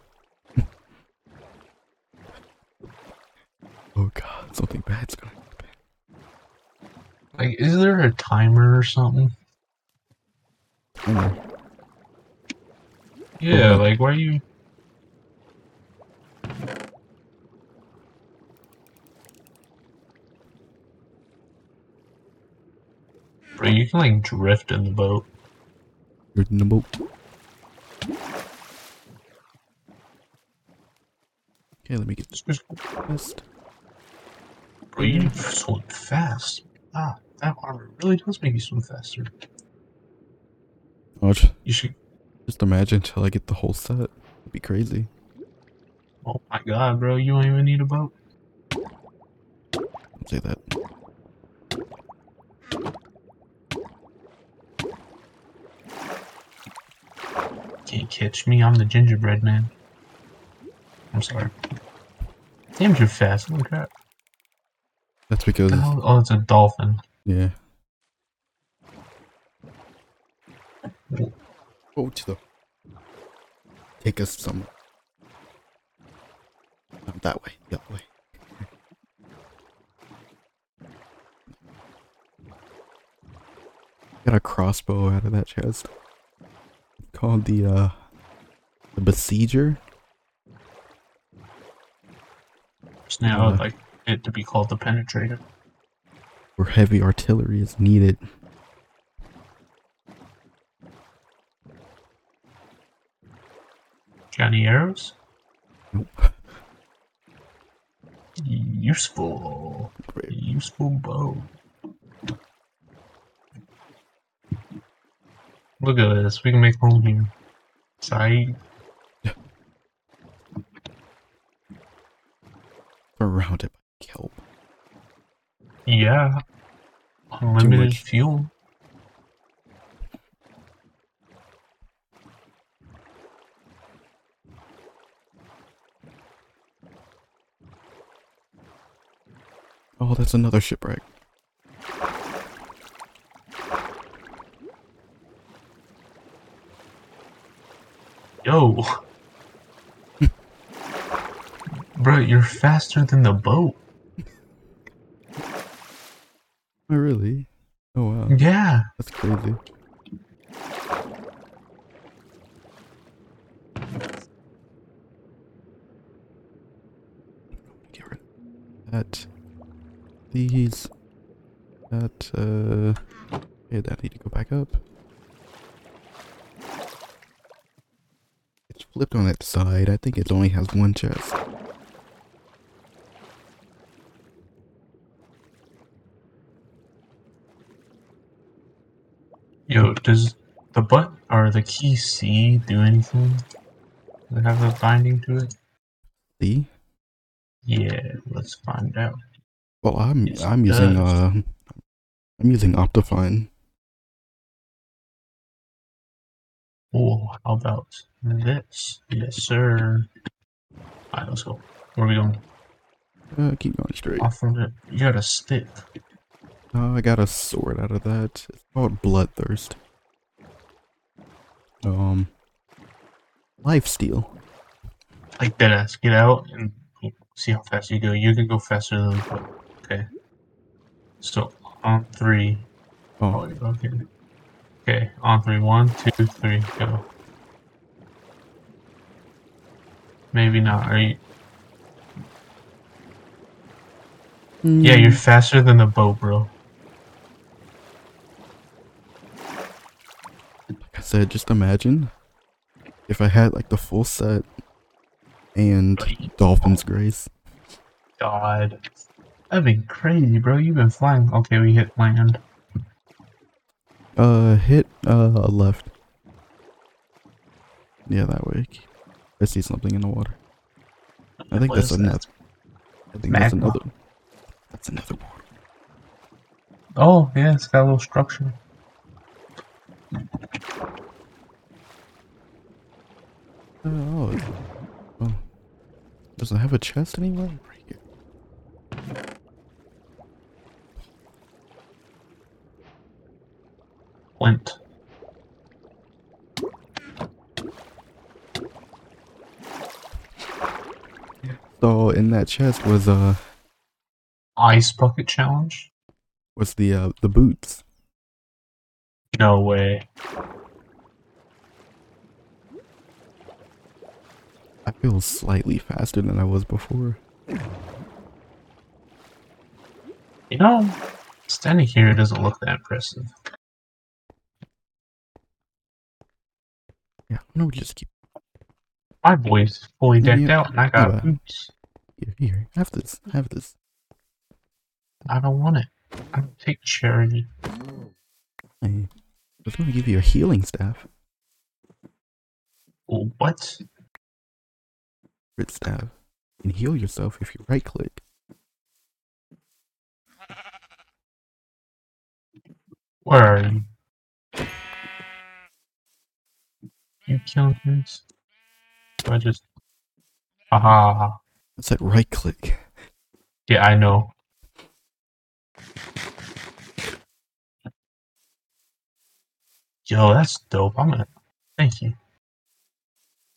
[3.97, 5.69] Oh god, something bad's gonna happen.
[7.39, 9.31] Like, is there a timer or something?
[11.07, 11.37] Know.
[13.41, 13.83] Yeah, Okay.
[13.91, 14.41] like why are you?
[23.59, 25.27] But you can like drift in the boat.
[26.35, 26.85] You're in the boat.
[31.85, 33.43] Okay, let me get this chest.
[34.99, 36.63] You swim fast.
[36.95, 39.25] Ah, that armor really does make you swim faster.
[41.23, 41.33] Oh,
[41.65, 41.95] You should.
[42.47, 44.01] just imagine until I get the whole set.
[44.01, 45.09] It'd be crazy.
[46.25, 48.13] Oh my god, bro, you don't even need a boat.
[48.71, 50.59] Don't say that.
[57.87, 58.63] Can't catch me.
[58.63, 59.71] I'm the gingerbread man.
[61.15, 61.49] I'm sorry.
[62.77, 63.49] Damn, you're fast.
[63.49, 63.91] Holy crap.
[65.29, 67.01] That's because, Oh, it's a dolphin.
[67.25, 67.51] yeah.
[71.97, 72.37] Oh, to the.
[74.01, 74.67] Take us some.
[77.07, 77.53] Not that way.
[77.71, 78.01] The other way.
[84.25, 85.87] Got a crossbow out of that chest.
[87.13, 87.89] Called the uh
[88.95, 89.79] the besieger.
[93.09, 93.57] So now Uh.
[93.57, 93.75] like
[94.07, 95.39] it to be called the penetrator.
[96.57, 98.19] where heavy artillery is needed.
[104.37, 105.15] Got any arrows?
[105.93, 106.09] Nope.
[108.45, 109.93] Useful.
[110.09, 110.31] Great.
[110.31, 111.43] Useful bow.
[115.81, 116.45] Look at this.
[116.45, 117.33] We can make home here.
[118.01, 118.57] Side.
[123.19, 123.71] Surrounded
[124.07, 124.33] by kelp.
[125.87, 126.41] Yeah.
[127.41, 128.03] Unlimited much.
[128.03, 128.51] fuel.
[139.99, 141.01] Oh, that's another shipwreck.
[148.45, 148.85] Yo.
[151.99, 153.75] Bro, you're faster than the boat.
[156.91, 157.47] Oh, really?
[157.97, 158.83] Oh wow, Yeah.
[158.99, 159.55] that's crazy.
[167.93, 169.27] Get rid of that.
[170.33, 170.89] These.
[171.91, 172.31] That.
[172.37, 172.95] Uh.
[173.69, 174.69] Okay, that need to go back up.
[178.71, 179.89] It's flipped on its side.
[179.89, 181.35] I think it only has one chest.
[189.69, 190.37] Yo, does
[190.73, 193.29] the butt or the key C do anything?
[194.31, 195.55] Does it have a binding to it?
[196.41, 196.65] See?
[197.65, 198.01] Yeah,
[198.31, 199.19] let's find out.
[199.83, 201.13] Well, I'm Yes, I'm using does.
[201.13, 201.33] uh
[202.41, 203.49] I'm using Optifine.
[206.95, 207.89] Oh, how about
[208.23, 209.01] this?
[209.11, 210.07] Yes, sir.
[211.13, 211.59] Alright, let's go.
[211.95, 212.39] Where are we going?
[213.37, 214.21] Uh, keep going straight.
[214.21, 214.71] Off from it.
[214.91, 215.67] You got a stick.
[216.75, 218.47] Oh, I got a sword out of that.
[218.53, 219.73] It's called Bloodthirst.
[221.85, 222.29] Um,
[223.65, 224.29] Lifesteal.
[225.41, 226.01] Like deadass.
[226.01, 226.73] Get out and
[227.35, 228.13] see how fast you go.
[228.13, 229.49] You can go faster than.
[229.85, 230.07] Okay.
[231.21, 231.53] So
[231.85, 232.59] on three.
[233.21, 233.91] Oh, Oh, okay.
[234.83, 235.59] Okay, on three.
[235.59, 237.05] One, two, three, go.
[240.33, 240.89] Maybe not.
[240.91, 241.17] Are you?
[244.63, 246.49] Yeah, you're faster than the boat, bro.
[250.69, 252.11] Like I said, just imagine
[253.09, 254.45] if I had like the full set
[255.55, 255.99] and
[256.37, 257.29] Dolphin's Grace.
[258.19, 258.81] God,
[259.51, 260.57] that'd be crazy, bro.
[260.57, 261.33] You've been flying.
[261.33, 262.39] Okay, we hit land.
[264.17, 265.87] Uh, hit uh left.
[268.09, 268.65] Yeah, that way.
[269.41, 270.35] I see something in the water.
[271.53, 272.19] I think What that's another.
[273.15, 273.81] I think that's another.
[274.71, 275.47] That's another portal.
[276.97, 278.53] Oh, yeah, it's got a little structure.
[283.85, 284.39] Oh,
[285.21, 285.33] oh.
[286.37, 287.51] Does it have a chest anywhere?
[287.65, 288.01] Break it.
[294.39, 294.73] Flint.
[301.81, 303.35] So in that chest was uh
[304.57, 305.93] Ice bucket challenge?
[306.57, 307.85] was the uh the boots.
[309.39, 310.09] No way.
[314.87, 317.19] I feel slightly faster than I was before.
[320.49, 320.89] You know,
[321.49, 323.27] standing here doesn't look that impressive.
[327.29, 328.09] Yeah, I'm just keep.
[329.25, 330.61] My boy's fully decked yeah, yeah.
[330.61, 331.21] out, and I got yeah.
[331.21, 331.71] boots.
[332.17, 333.75] Here, here, have this, have this.
[335.29, 335.87] I don't want it.
[336.33, 337.47] I don't take charity.
[338.81, 339.09] Hey
[339.67, 341.07] was going to give you a healing staff.
[343.11, 343.77] Oh, what?
[345.57, 346.09] Crit staff.
[346.63, 348.23] You can heal yourself if you right click.
[353.25, 353.83] Where are you?
[357.27, 358.23] You killing things?
[359.19, 359.65] Do I just.
[360.71, 361.39] Aha.
[361.79, 362.79] I said right click.
[363.69, 364.31] Yeah, I know.
[370.09, 370.95] Yo, that's dope.
[370.99, 371.27] I'm gonna.
[371.77, 372.13] Thank you.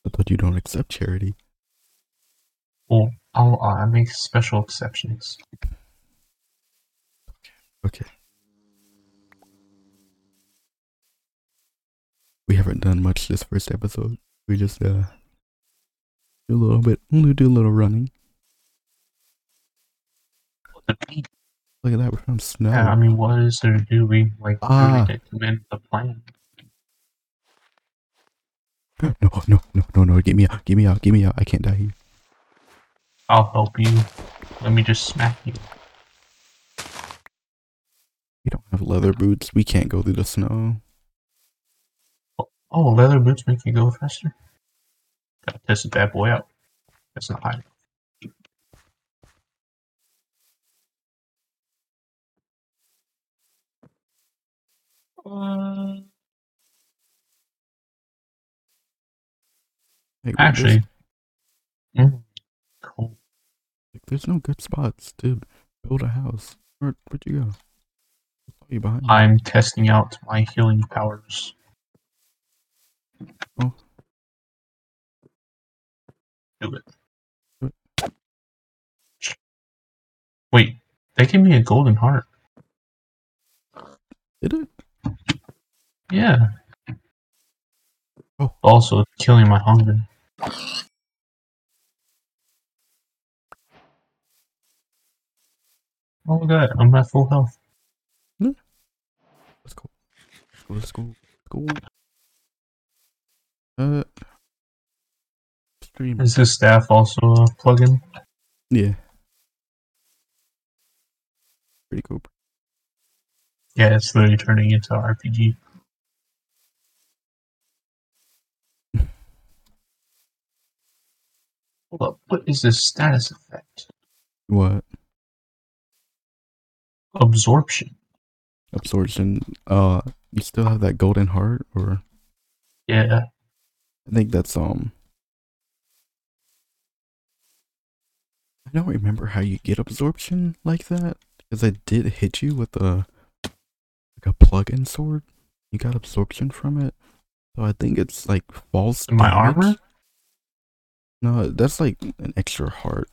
[0.05, 1.35] I thought you don't accept charity.
[2.87, 5.37] Well, I'll uh, make special exceptions.
[7.85, 8.05] Okay.
[12.47, 14.17] We haven't done much this first episode.
[14.47, 15.03] We just uh
[16.47, 16.99] do a little bit.
[17.11, 18.09] We'll do a little running.
[20.87, 22.71] Look at that, we found snow.
[22.71, 24.07] Yeah, I mean, what is there to do?
[24.07, 25.05] We like Ah.
[25.07, 26.23] really recommend the plan.
[29.01, 29.13] No,
[29.47, 30.21] no, no, no, no!
[30.21, 30.65] Get me out!
[30.65, 31.01] Get me out!
[31.01, 31.35] Get me out!
[31.37, 31.93] I can't die here.
[33.29, 33.91] I'll help you.
[34.61, 35.53] Let me just smack you.
[38.43, 39.53] We don't have leather boots.
[39.53, 40.81] We can't go through the snow.
[42.71, 44.33] Oh, leather boots make you go faster.
[45.45, 46.47] Gotta test the bad boy out.
[47.15, 47.63] That's not high.
[55.25, 56.01] Uh,
[60.23, 60.83] Hey, there's- actually,
[61.97, 62.23] mm,
[62.81, 63.17] cool.
[63.93, 65.41] like, there's no good spots to
[65.83, 66.57] build a house.
[66.79, 67.51] Where, where'd you go?
[68.69, 69.05] You behind?
[69.09, 71.55] I'm testing out my healing powers.
[73.61, 73.73] Oh.
[76.61, 76.83] Do it.
[77.59, 77.73] What?
[80.51, 80.77] Wait,
[81.15, 82.25] they gave me a golden heart.
[84.41, 84.69] Did it?
[86.11, 86.47] Yeah.
[88.39, 88.53] Oh.
[88.63, 89.97] Also, killing my hunger.
[96.27, 96.69] Oh, look at.
[96.79, 97.57] I'm at full health.
[98.39, 99.89] Let's go.
[100.69, 101.03] Let's go.
[101.03, 101.65] Let's go.
[101.67, 101.79] Let's
[103.77, 103.83] go.
[103.83, 104.03] Uh.
[105.83, 106.21] Stream.
[106.21, 108.01] Is this staff also a plugin?
[108.69, 108.93] Yeah.
[111.89, 112.21] Pretty cool.
[113.75, 115.55] Yeah, it's literally turning into an RPG.
[121.89, 122.19] Hold up.
[122.27, 123.87] What is this status effect?
[124.47, 124.83] What?
[127.15, 127.95] Absorption.
[128.73, 129.41] Absorption.
[129.65, 132.03] Uh, you still have that golden heart, or
[132.87, 133.21] Yeah.
[134.07, 134.91] I think that's um.
[138.67, 142.75] I don't remember how you get absorption like that because I did hit you with
[142.75, 143.07] a
[143.43, 145.23] like a plug-in sword.
[145.71, 146.93] You got absorption from it,
[147.55, 149.07] so I think it's like false.
[149.07, 149.55] In my damage.
[149.65, 149.75] armor?
[151.21, 153.09] No, that's like an extra heart.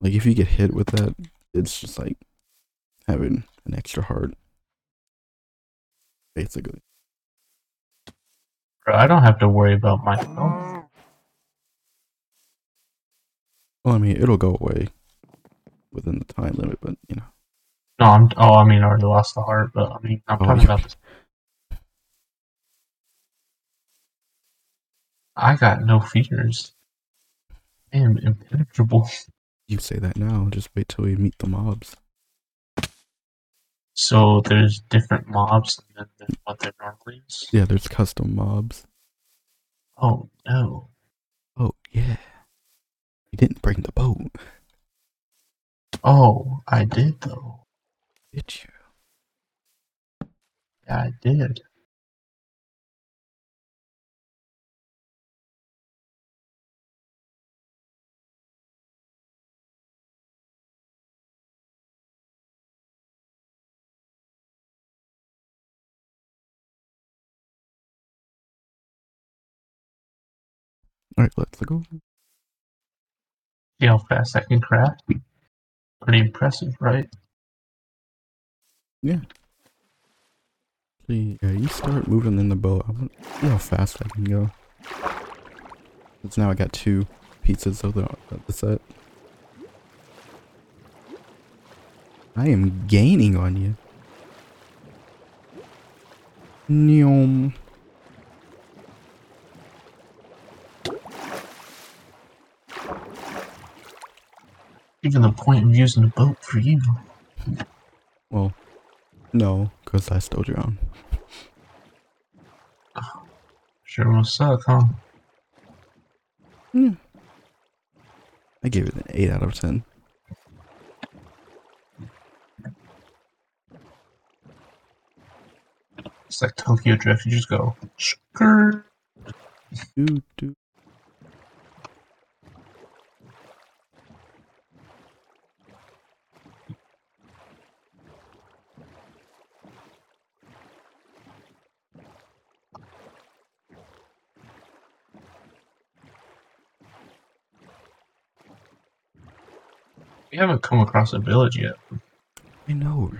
[0.00, 1.14] Like if you get hit with that,
[1.52, 2.16] it's just like
[3.06, 4.34] having an extra heart.
[6.34, 6.80] Basically.
[8.84, 10.84] Bro, I don't have to worry about my health.
[13.84, 14.88] Well, I mean, it'll go away
[15.92, 17.22] within the time limit, but you know.
[17.98, 18.28] No, I'm.
[18.36, 20.82] Oh, I mean, I already lost the heart, but I mean, I'm Oh, talking about
[20.84, 20.96] this.
[25.40, 26.72] I got no fears.
[27.94, 29.08] I am impenetrable.
[29.68, 30.48] You say that now.
[30.50, 31.94] Just wait till we meet the mobs.
[33.94, 37.46] So there's different mobs than, than what there normally is.
[37.52, 38.86] Yeah, there's custom mobs.
[39.96, 40.90] Oh no!
[41.56, 42.16] Oh yeah.
[43.32, 44.30] You didn't bring the boat,
[46.02, 47.64] Oh, I did though.
[48.32, 50.28] did you?
[50.86, 51.60] Yeah, I did.
[71.18, 71.82] All right, let's go.
[73.80, 75.02] See how fast I can craft.
[76.00, 77.08] Pretty impressive, right?
[79.02, 79.18] Yeah.
[81.08, 82.84] See, yeah, you start moving in the boat.
[82.86, 84.50] I want see how fast I can go.
[86.22, 87.08] Cause now I got two
[87.42, 88.80] pieces of the, of the set.
[92.36, 93.76] I am gaining on you.
[96.70, 97.54] Neom.
[105.02, 106.80] Even the point of using a boat for you.
[108.30, 108.52] Well,
[109.32, 110.78] no, because I still drown.
[113.84, 114.82] Sure must suck, huh?
[116.72, 116.92] Hmm.
[118.62, 119.82] I gave it an 8 out of 10.
[126.26, 127.24] It's like Tokyo Drift.
[127.24, 127.74] You just go.
[127.96, 128.84] Skirt.
[129.96, 130.54] do doo.
[150.38, 151.74] We haven't come across a village yet.
[152.68, 153.10] I know.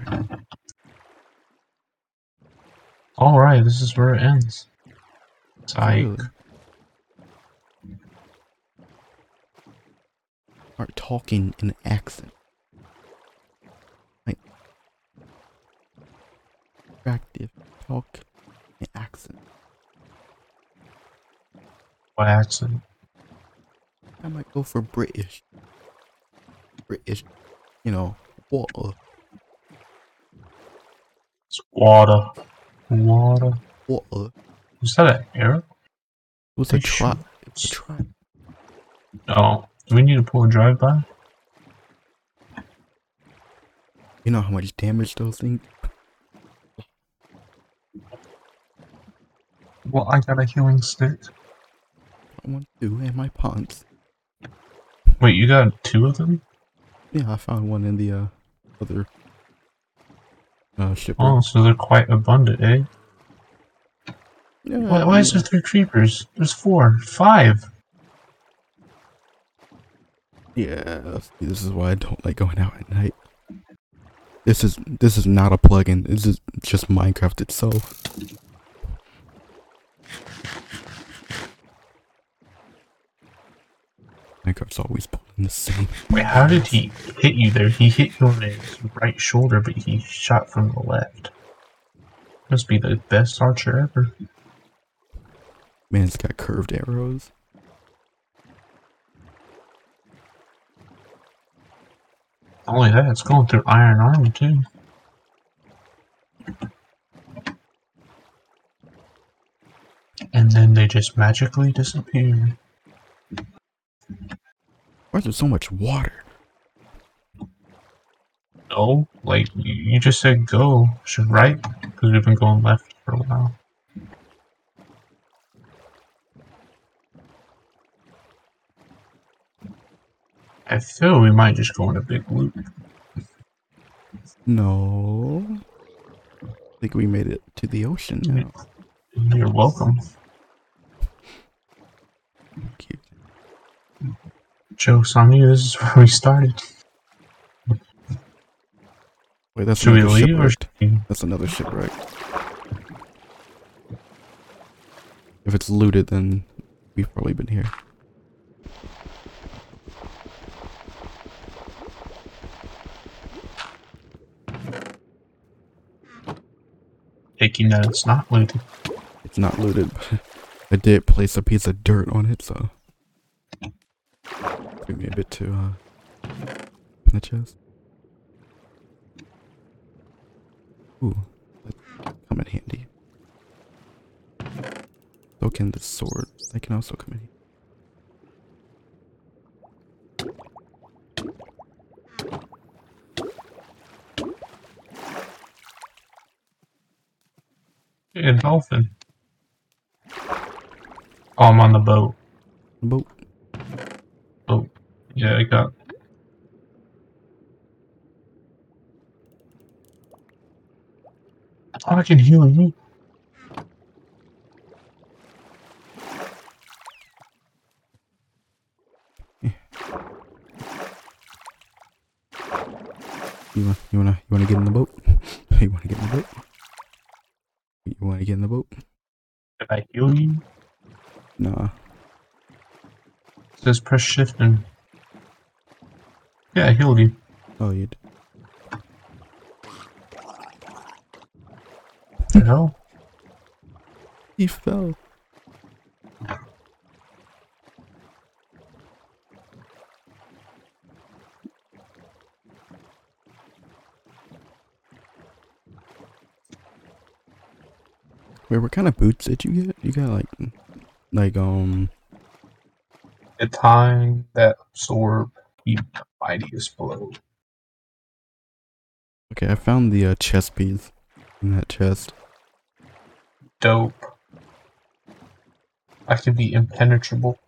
[3.19, 4.69] Alright, this is where it ends.
[5.67, 5.97] Psych.
[5.97, 6.17] Really.
[10.75, 12.31] Start talking in accent.
[14.25, 14.39] Like,
[17.01, 17.51] attractive.
[17.89, 18.21] Talk
[18.79, 19.41] in accent.
[22.15, 22.83] What accent?
[24.23, 25.43] I might go for British.
[26.89, 27.23] British,
[27.85, 28.17] you know,
[28.51, 28.97] water,
[31.47, 32.21] It's water.
[32.91, 33.53] Water.
[33.87, 34.33] water.
[34.81, 35.59] Was that an arrow?
[35.59, 35.65] It
[36.57, 37.13] was a try.
[37.47, 37.99] It was a try.
[39.29, 39.65] Oh.
[39.87, 41.03] Do we need to pull a drive by?
[44.25, 45.61] You know how much damage those things.
[49.91, 51.19] Well, I got a healing stick.
[52.45, 53.87] I want to in my pants.
[55.21, 56.43] Wait, you got two of them?
[57.19, 58.27] Yeah, I found one in the uh,
[58.81, 59.07] other
[60.79, 60.95] uh.
[61.19, 62.85] Oh, so they're quite abundant, eh?
[64.63, 66.29] yeah, Why, why is there three creepers?
[66.37, 66.99] There's four.
[67.01, 67.65] Five.
[70.55, 73.15] Yeah, this is why I don't like going out at night.
[74.45, 76.07] This is this is not a plugin.
[76.07, 78.01] This is just Minecraft itself.
[84.49, 85.89] Minecraft's always pulling the same.
[86.11, 87.69] Wait, how did he hit you there?
[87.69, 88.59] He hit you on his
[88.95, 91.31] right shoulder, but he shot from the left.
[92.51, 94.13] Must be the best archer ever.
[95.91, 97.31] Man, it's got curved arrows.
[102.67, 104.63] Not only that, it's going through iron armor too.
[110.33, 112.59] And then they just magically disappear.
[115.11, 116.25] Why is there so much water?
[118.71, 120.89] No, like you you just said go.
[121.05, 121.61] Should right?
[121.81, 123.55] Because we've been going left for a while.
[130.67, 132.55] I feel we might just go in a big loop.
[134.47, 135.61] No.
[136.43, 138.53] I think we made it to the ocean now.
[139.35, 139.99] You're welcome.
[142.77, 142.98] Cute.
[144.79, 145.49] Joke's on you.
[145.49, 146.55] This is where we started.
[149.57, 150.71] Wait, that's Should we another leave or shipwreck.
[150.81, 151.01] we?
[151.09, 151.91] That's another shipwreck.
[155.45, 156.45] If it's looted, then
[156.95, 157.65] we've probably been here.
[167.41, 168.61] Taking that it's not looted.
[169.25, 170.21] It's not looted, but
[170.71, 172.71] I did place a piece of dirt on it, so
[174.89, 175.73] give me a bit to uh
[176.25, 177.57] in the chest.
[181.03, 181.15] Ooh,
[181.65, 181.75] that
[182.29, 182.87] come in handy.
[185.41, 186.27] So can the sword.
[186.53, 187.29] They can also come in.
[198.15, 198.29] handy.
[198.31, 198.91] A dolphin.
[201.39, 202.15] Oh, I'm on the boat.
[202.81, 203.07] The boat.
[205.19, 205.27] Boat.
[205.27, 205.73] Yeah, I got.
[211.87, 212.73] Oh, I can heal you.
[223.55, 224.91] You want you wanna you wanna get in the boat?
[225.61, 226.27] you wanna get in the boat?
[227.87, 228.67] You wanna get in the boat?
[228.71, 230.41] Did I heal you?
[231.39, 231.71] Nah.
[233.65, 234.65] Just press shift and.
[236.55, 237.15] Yeah, I healed you.
[237.61, 237.97] Oh, you did.
[242.33, 242.77] The hell?
[244.37, 244.95] He fell.
[258.51, 259.77] Wait, what kind of boots did you get?
[259.83, 260.27] You got like,
[261.13, 261.91] like um,
[263.39, 265.31] a time that absorb
[266.21, 267.11] mightiest blow.
[269.33, 270.93] okay, I found the uh, chest piece
[271.43, 272.13] in that chest.
[273.61, 273.93] Dope.
[276.07, 277.39] I can be impenetrable.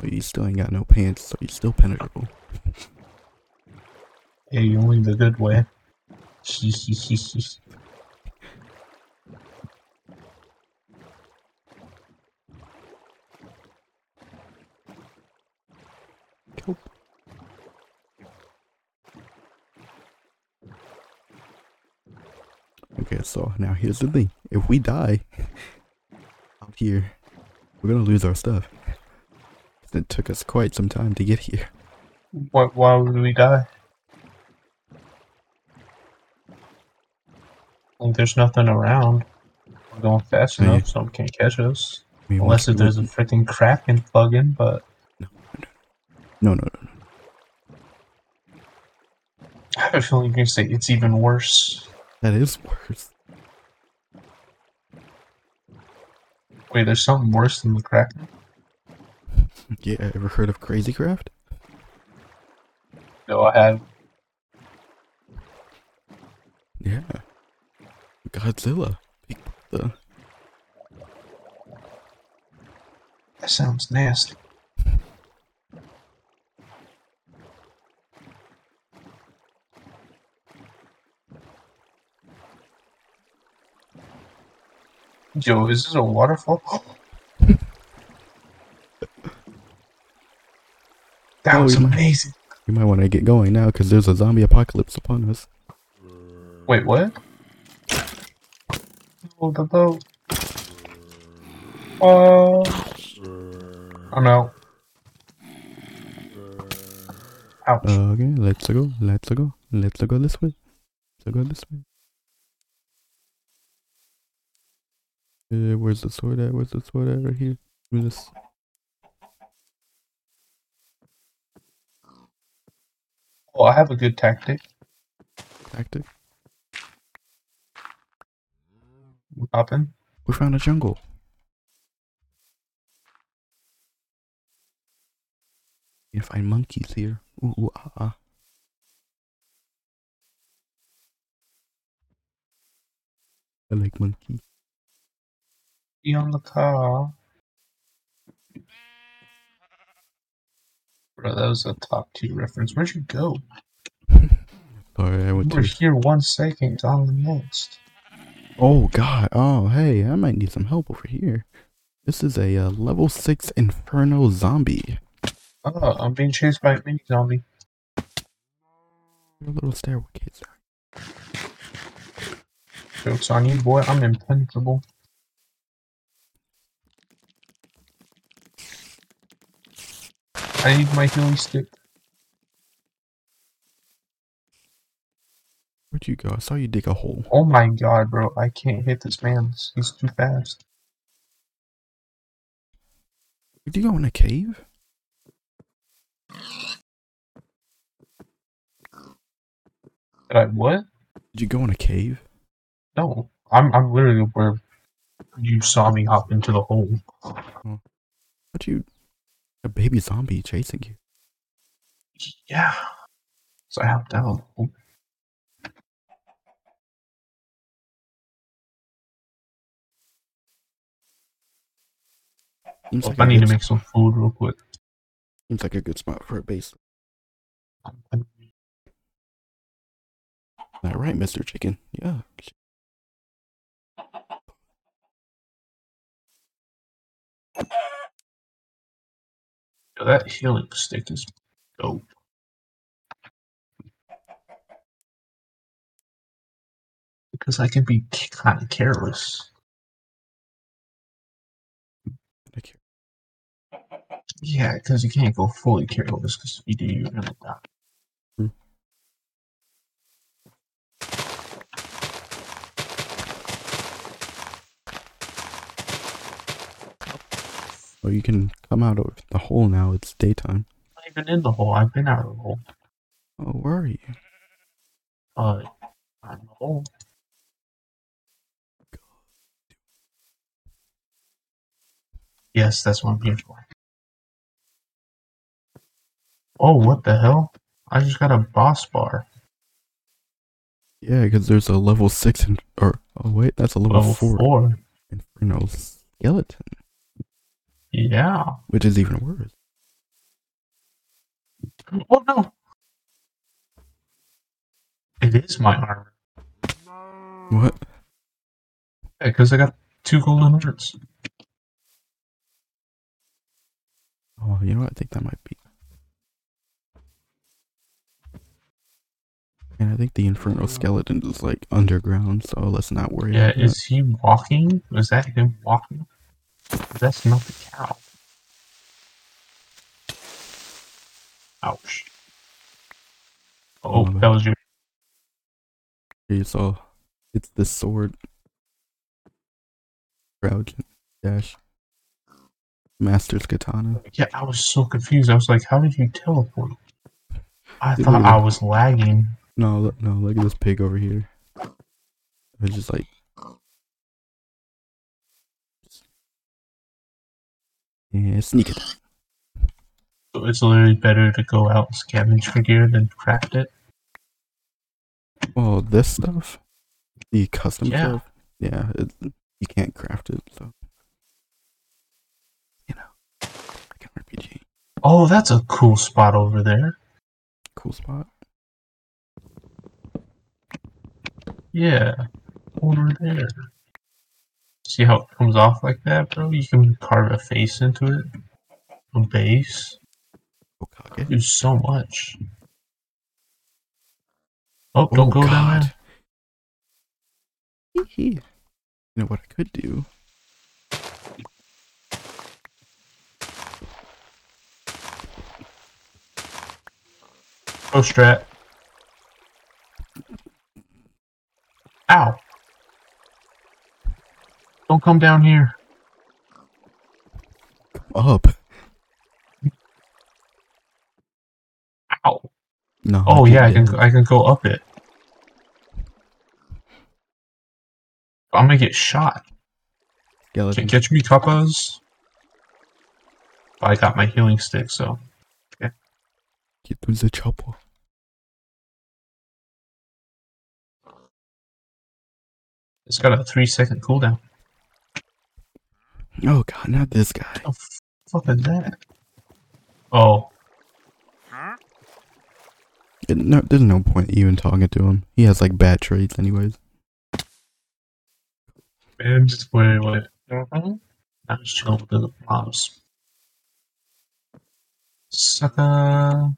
[0.00, 2.28] Well, you still ain't got no pants, so you're still penetrable.
[4.50, 5.64] Hey, you only the good way.
[16.68, 16.78] Nope.
[23.00, 24.30] Okay, so now here's the thing.
[24.50, 25.20] If we die
[26.62, 27.12] out here,
[27.80, 28.68] we're gonna lose our stuff.
[29.94, 31.70] It took us quite some time to get here.
[32.50, 33.66] Why, why would we die?
[37.98, 39.24] Like, there's nothing around.
[39.94, 40.66] We're going fast yeah.
[40.66, 42.04] enough, someone can't catch us.
[42.28, 44.84] I mean, Unless if there's a freaking Kraken plug-in, but
[46.40, 46.88] no, no, no, no.
[49.76, 51.88] I have a feeling you're gonna say it's even worse.
[52.20, 53.10] That is worse.
[56.72, 58.28] Wait, there's something worse than the Kraken?
[59.82, 61.28] Yeah, ever heard of Crazy Craft?
[63.28, 63.80] No, I have.
[66.80, 67.02] Yeah.
[68.30, 68.98] Godzilla.
[69.26, 69.36] Big
[69.70, 69.92] brother.
[73.40, 74.34] That sounds nasty.
[85.40, 86.62] Yo, is this a waterfall?
[91.42, 92.32] that Oh, was amazing.
[92.66, 95.46] You might want to get going now because there's a zombie apocalypse upon us.
[96.66, 97.12] Wait, what?
[99.40, 100.04] Oh, the boat.
[102.00, 102.62] Oh.
[104.12, 104.50] Oh no.
[107.66, 107.84] Ouch.
[107.86, 108.90] Okay, let's go.
[109.00, 109.54] Let's go.
[109.70, 110.56] Let's go this way.
[111.24, 111.78] Let's go this way.
[115.50, 116.52] Uh, where's the sword at?
[116.52, 117.24] Where's the sword at?
[117.24, 117.56] Right here.
[117.90, 118.30] Give me this.
[123.54, 124.60] well, I have a good tactic.
[125.70, 126.04] Tactic.
[129.54, 129.92] Hop in.
[130.26, 130.98] We found a jungle.
[136.12, 137.20] You can find monkeys here.
[137.42, 138.16] Ooh, ooh ah, ah.
[143.70, 144.40] I like monkey.
[146.04, 147.12] Be on the car.
[151.16, 152.74] Bro, that was a top tier reference.
[152.76, 153.36] Where'd you go?
[154.96, 155.68] Sorry, I went You were to.
[155.68, 157.78] here one second on the next.
[158.58, 159.28] Oh god.
[159.32, 161.44] Oh hey, I might need some help over here.
[162.04, 164.98] This is a uh, level six inferno zombie.
[165.64, 167.42] Oh, I'm being chased by a mini zombie.
[167.98, 170.40] A little staircase.
[173.04, 173.82] Joke's on you, boy.
[173.82, 174.82] I'm impenetrable.
[180.68, 181.64] I need my healing stick.
[185.88, 186.28] Where'd you go?
[186.36, 187.24] I saw you dig a hole.
[187.32, 188.34] Oh my god, bro.
[188.36, 189.54] I can't hit this man.
[189.74, 190.62] He's too fast.
[193.64, 194.62] Did you go in a cave?
[200.28, 200.84] Did I what?
[201.32, 202.20] Did you go in a cave?
[202.94, 203.30] No.
[203.50, 204.60] I'm I'm literally where
[205.40, 206.90] you saw me hop into the hole.
[207.22, 208.84] What you?
[209.68, 210.94] A baby zombie chasing you?
[212.48, 212.72] Yeah.
[213.68, 214.46] So I hopped out.
[222.90, 224.56] Seems Well, like, I need to make some food real quick.
[225.50, 226.72] seems like a good spot for a base.
[227.84, 227.92] All
[230.82, 231.76] right, Mister Chicken.
[231.92, 232.22] Yeah.
[239.98, 241.26] Yo, that healing stick is
[241.80, 242.04] dope.
[247.32, 249.50] Because I can be kind of careless.
[254.42, 256.36] Yeah, because you can't go fully careless.
[256.36, 257.77] Because if you do, you're gonna die.
[268.08, 269.92] You can come out of the hole now.
[269.92, 270.66] It's daytime.
[270.96, 271.74] I'm not even in the hole.
[271.74, 272.58] I've been out of the hole.
[273.40, 273.98] Oh, where are you?
[275.36, 275.62] Uh,
[276.22, 276.84] I'm in the hole.
[282.54, 283.64] Yes, that's what I'm here for.
[286.58, 287.52] Oh, what the hell?
[287.90, 289.26] I just got a boss bar.
[291.00, 294.36] Yeah, because there's a level six and or oh wait, that's a level, level four,
[294.38, 294.74] four.
[295.10, 296.60] Inferno skeleton.
[297.92, 298.44] Yeah.
[298.68, 299.50] which is even worse.
[302.10, 302.52] Oh no!
[305.22, 306.12] It is my armor.
[307.50, 307.74] What?
[309.20, 309.74] Yeah, because I got
[310.04, 310.94] two golden hearts.
[314.40, 314.90] Oh, you know what?
[314.90, 315.56] I think that might be.
[319.80, 323.56] And I think the Inferno skeleton is like underground, so let's not worry Yeah, about
[323.56, 323.64] that.
[323.64, 324.82] is he walking?
[324.90, 326.06] Was that him walking?
[326.98, 327.96] That's not the cow.
[331.62, 332.04] Ouch.
[333.82, 334.54] Oh, Oh, that was your.
[336.28, 336.76] You saw,
[337.32, 338.14] it's the sword.
[340.42, 340.74] Crouch,
[341.22, 341.56] dash.
[343.00, 344.02] Master's katana.
[344.12, 345.30] Yeah, I was so confused.
[345.30, 346.72] I was like, how did you teleport?
[347.80, 348.04] I Dude.
[348.04, 349.26] thought I was lagging.
[349.56, 351.28] No, no, look at this pig over here.
[352.60, 353.06] It's just like.
[358.12, 358.78] Yeah, sneak it.
[360.34, 363.70] So it's literally better to go out and scavenge for gear than craft it.
[365.54, 366.58] Well, this stuff,
[367.32, 367.98] the custom Yeah.
[368.18, 369.12] stuff, yeah, it,
[369.60, 370.72] you can't craft it, so.
[372.88, 373.48] You know,
[373.90, 374.60] like an RPG.
[375.02, 376.98] Oh, that's a cool spot over there.
[377.76, 378.26] Cool spot.
[381.72, 382.14] Yeah,
[382.82, 383.48] over there.
[384.88, 386.50] See how it comes off like that, bro?
[386.50, 388.24] You can carve a face into it,
[389.14, 389.98] a base.
[390.82, 391.28] Okage.
[391.28, 392.38] Do so much.
[394.94, 395.80] Oh, don't oh, go down
[397.94, 398.06] there.
[398.16, 398.40] You
[399.14, 400.06] know what I could do?
[407.92, 408.44] Oh, strat.
[412.10, 412.38] Ow.
[414.88, 415.74] Don't come down here.
[418.14, 418.46] Up.
[422.24, 422.50] Ow.
[423.04, 423.24] No.
[423.26, 423.96] Oh keep yeah, I can down.
[423.96, 424.80] I can go up it.
[428.52, 429.44] I'm gonna get shot.
[430.50, 430.82] Skeleton.
[430.82, 432.00] Can catch me, kappas.
[433.80, 435.18] I got my healing stick, so
[436.88, 437.72] Get through the chopper.
[443.06, 444.38] it's got a three second cooldown.
[446.44, 447.60] Oh god, not this guy.
[447.64, 447.74] Oh,
[448.30, 448.94] fuck is that?
[450.12, 450.50] Oh,
[453.28, 455.24] It- no, there's no point even talking to him.
[455.36, 456.78] He has like bad traits, anyways.
[459.18, 460.22] man, just wait, wait.
[460.50, 463.00] I'm just chilling with the mobs.
[465.30, 466.52] Sucker.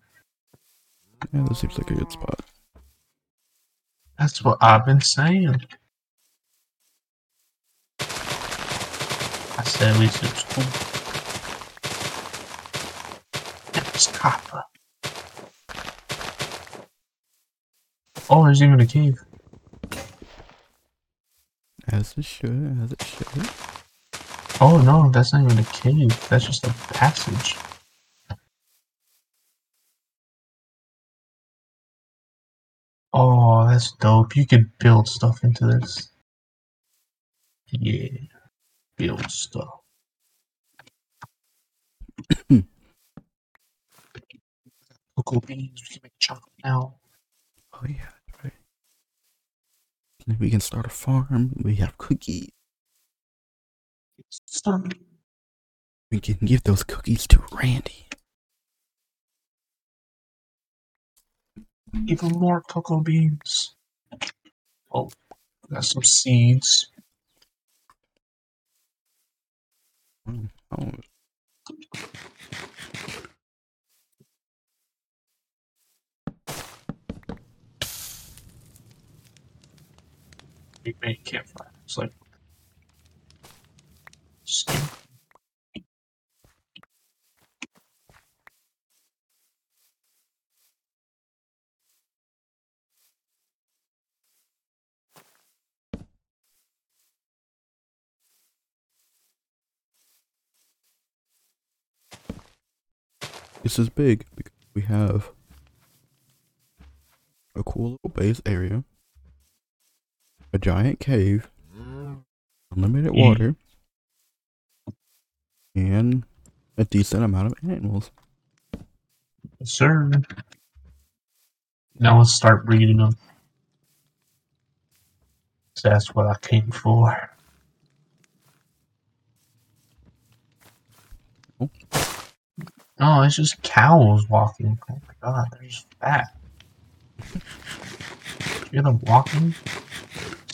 [1.33, 2.41] Yeah, this seems like a good spot.
[4.19, 5.57] That's what I've been saying.
[9.61, 10.65] I said at least it was cool.
[13.95, 14.65] It's copper.
[18.31, 19.19] Oh, there's even a cave.
[21.89, 23.51] As it should, as it should.
[24.63, 26.29] Oh no, that's not even a cave.
[26.31, 27.55] That's just a passage.
[33.13, 34.37] Oh, that's dope.
[34.37, 36.09] You could build stuff into this.
[37.67, 38.30] Yeah.
[39.01, 39.81] Build stuff.
[45.17, 46.97] Cocoa beans, we can make chocolate now.
[47.73, 48.53] Oh yeah, that's right.
[50.29, 51.55] And we can start a farm.
[51.65, 52.51] We have cookies.
[54.29, 54.93] Start.
[56.11, 58.07] We can give those cookies to Randy.
[62.07, 63.77] Even more cocoa beans.
[64.93, 65.09] Oh,
[65.73, 66.91] got some seeds.
[70.31, 70.93] Oh,
[80.85, 81.71] We made campfire.
[81.85, 82.13] It's like
[84.45, 85.00] skin.
[103.63, 105.31] This is big because we have
[107.55, 108.85] a cool little base area,
[110.53, 111.51] a giant cave,
[112.71, 113.23] unlimited Yeah.
[113.29, 113.57] water,
[115.75, 116.25] and
[116.77, 118.11] a decent amount of animals.
[119.59, 120.11] Yes, sir.
[121.99, 123.17] Now let's start breeding them.
[125.83, 127.31] That's what I came for.
[131.61, 131.71] Oh.
[133.03, 134.79] Oh, it's just cows walking.
[134.91, 136.37] Oh my god, they're just fat.
[137.25, 137.33] You
[138.73, 139.55] hear them walking?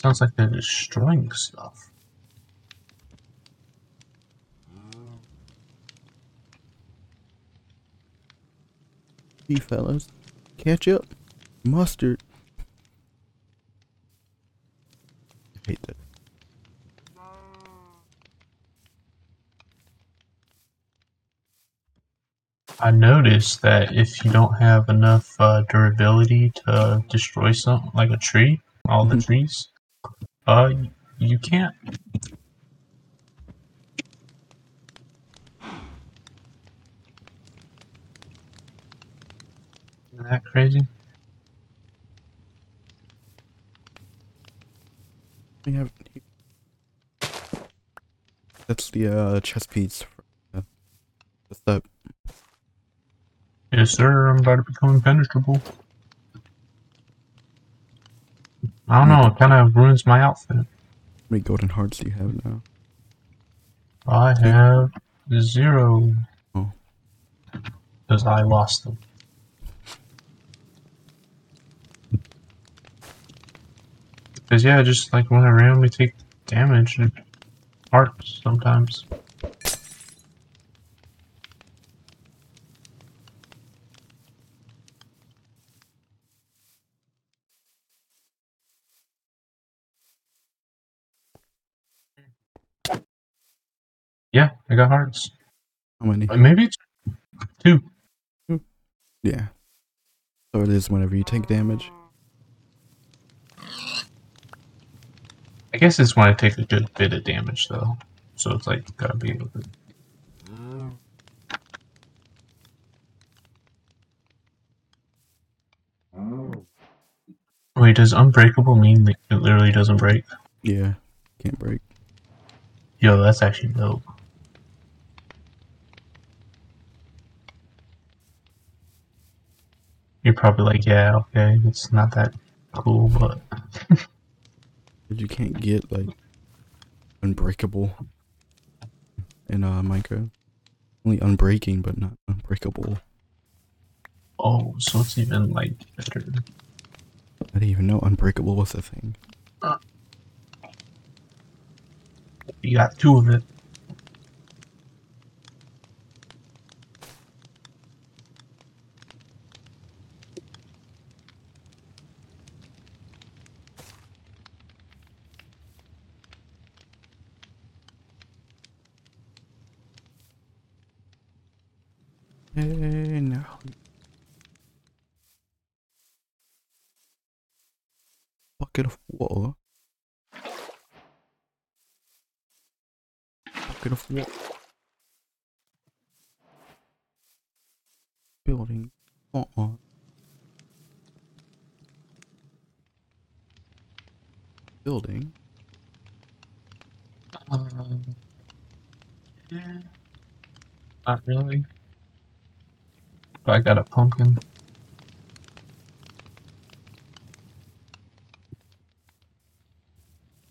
[0.01, 1.91] Sounds like they're destroying stuff.
[9.49, 10.09] Hey fellas,
[10.57, 11.07] ketchup,
[11.65, 12.23] mustard.
[15.57, 15.97] I hate that.
[22.79, 28.17] I noticed that if you don't have enough uh, durability to destroy something like a
[28.19, 29.25] tree, all the Mhm.
[29.25, 29.69] trees,
[30.47, 30.73] uh,
[31.19, 31.75] you can't.
[40.13, 40.87] Isn't that crazy?
[45.65, 45.93] We have.
[48.67, 50.03] That's the uh, chess piece.
[50.03, 50.25] For,
[50.55, 50.63] uh,
[51.49, 51.83] what's that?
[53.77, 54.29] Yes, sir.
[54.29, 55.61] I'm about to become impenetrable.
[58.89, 59.27] I don't know.
[59.27, 60.57] It kind of ruins my outfit.
[60.57, 60.65] How
[61.29, 62.63] many golden hearts do you have now?
[64.09, 64.93] I have
[65.41, 66.11] zero.
[66.55, 66.73] Oh.
[68.09, 68.97] Because I lost them.
[74.37, 76.15] Because, yeah, just like when I randomly take
[76.47, 77.13] damage and
[77.93, 79.05] hearts sometimes.
[94.37, 95.31] Yeah, I got hearts.
[95.99, 96.29] How many?
[96.29, 96.77] Uh, Maybe it's
[97.65, 97.81] two.
[99.23, 99.47] Yeah.
[100.55, 101.91] So it is whenever you take damage.
[105.73, 107.97] I guess it's when I take a good bit of damage, though.
[108.35, 109.63] So it's like, gotta be able to.
[117.75, 120.25] Wait, does unbreakable mean that it literally doesn't break?
[120.63, 120.93] Yeah.
[121.43, 121.81] Can't break.
[122.99, 124.03] Yo, that's actually dope.
[130.27, 132.35] You're probably like, yeah, okay, it's not that
[132.75, 133.39] cool, but
[135.09, 136.09] you can't get like
[137.23, 137.93] unbreakable
[139.49, 140.33] in uh Minecraft.
[141.05, 142.99] Only unbreaking, but not unbreakable.
[144.41, 146.25] oh, so it's even like better.
[147.55, 149.15] I didn't even know unbreakable was a thing.
[152.63, 153.45] You got two of it.
[172.57, 173.59] Now.
[178.59, 179.53] Bucket of water.
[183.53, 184.33] Bucket of water.
[188.47, 188.91] Building.
[189.35, 189.69] Uh-uh.
[194.83, 195.31] Building.
[197.51, 198.01] Um,
[199.51, 199.81] yeah.
[201.07, 201.67] Not really.
[203.49, 204.39] I got a pumpkin.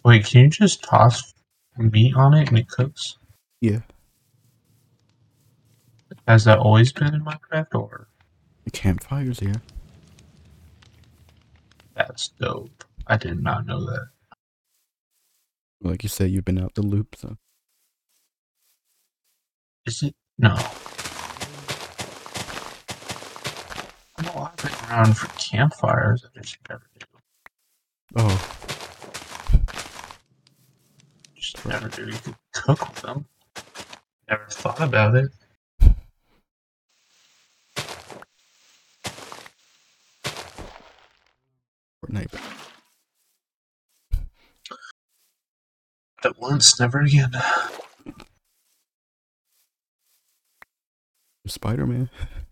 [0.04, 1.34] Wait, can you just toss
[1.78, 3.18] meat on it and it cooks?
[3.62, 3.80] Yeah.
[6.28, 8.08] Has that always been in Minecraft, or
[8.64, 9.56] The campfires, yeah.
[11.96, 12.84] that's dope?
[13.08, 14.08] I did not know that.
[15.82, 17.38] Like you said, you've been out the loop, so.
[19.86, 20.16] Is it?
[20.38, 20.56] No,
[24.18, 26.26] I've been around for campfires.
[26.36, 27.06] I just never do.
[28.18, 28.52] Oh,
[31.36, 32.06] Just never do.
[32.06, 33.26] You could cook with them.
[34.30, 35.32] Never thought about it.
[42.04, 42.34] Fortnite.
[46.24, 47.32] But once, never again.
[51.46, 52.10] Spider Man.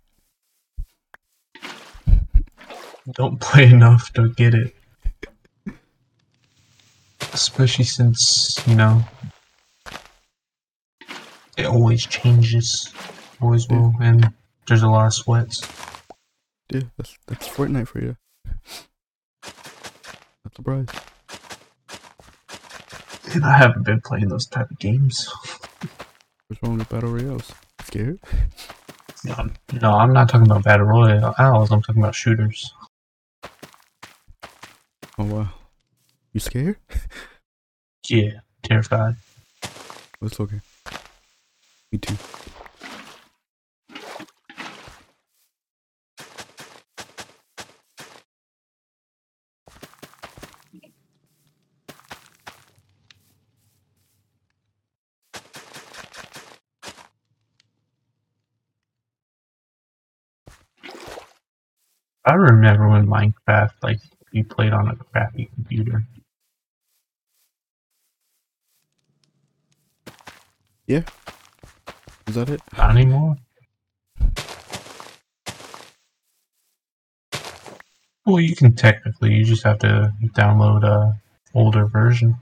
[3.11, 4.75] Don't play enough to get it.
[7.33, 9.03] Especially since, you know,
[11.57, 12.91] It always changes.
[13.41, 13.93] Always will.
[14.01, 14.31] And
[14.67, 15.61] there's a lot of sweats.
[16.71, 18.17] Yeah, that's that's Fortnite for you.
[19.43, 19.55] That's
[20.45, 20.89] a surprised.
[23.35, 25.29] And I haven't been playing those type of games.
[26.47, 27.51] What's wrong with battle royales?
[27.83, 28.19] Scared?
[29.25, 31.71] No, I'm- no, I'm not talking about battle royales.
[31.71, 32.73] I'm talking about shooters.
[35.17, 35.49] Oh wow.
[36.33, 36.77] You scared?
[38.09, 39.15] Yeah, terrified.
[40.21, 40.59] It's okay.
[41.91, 42.15] Me too.
[62.25, 63.99] I remember when Minecraft, like,
[64.33, 66.03] you played on a crappy computer.
[70.87, 71.03] Yeah.
[72.27, 72.61] Is that it?
[72.75, 73.37] Not anymore.
[78.25, 79.33] Well, you can technically.
[79.33, 81.19] You just have to download a
[81.53, 82.35] older version.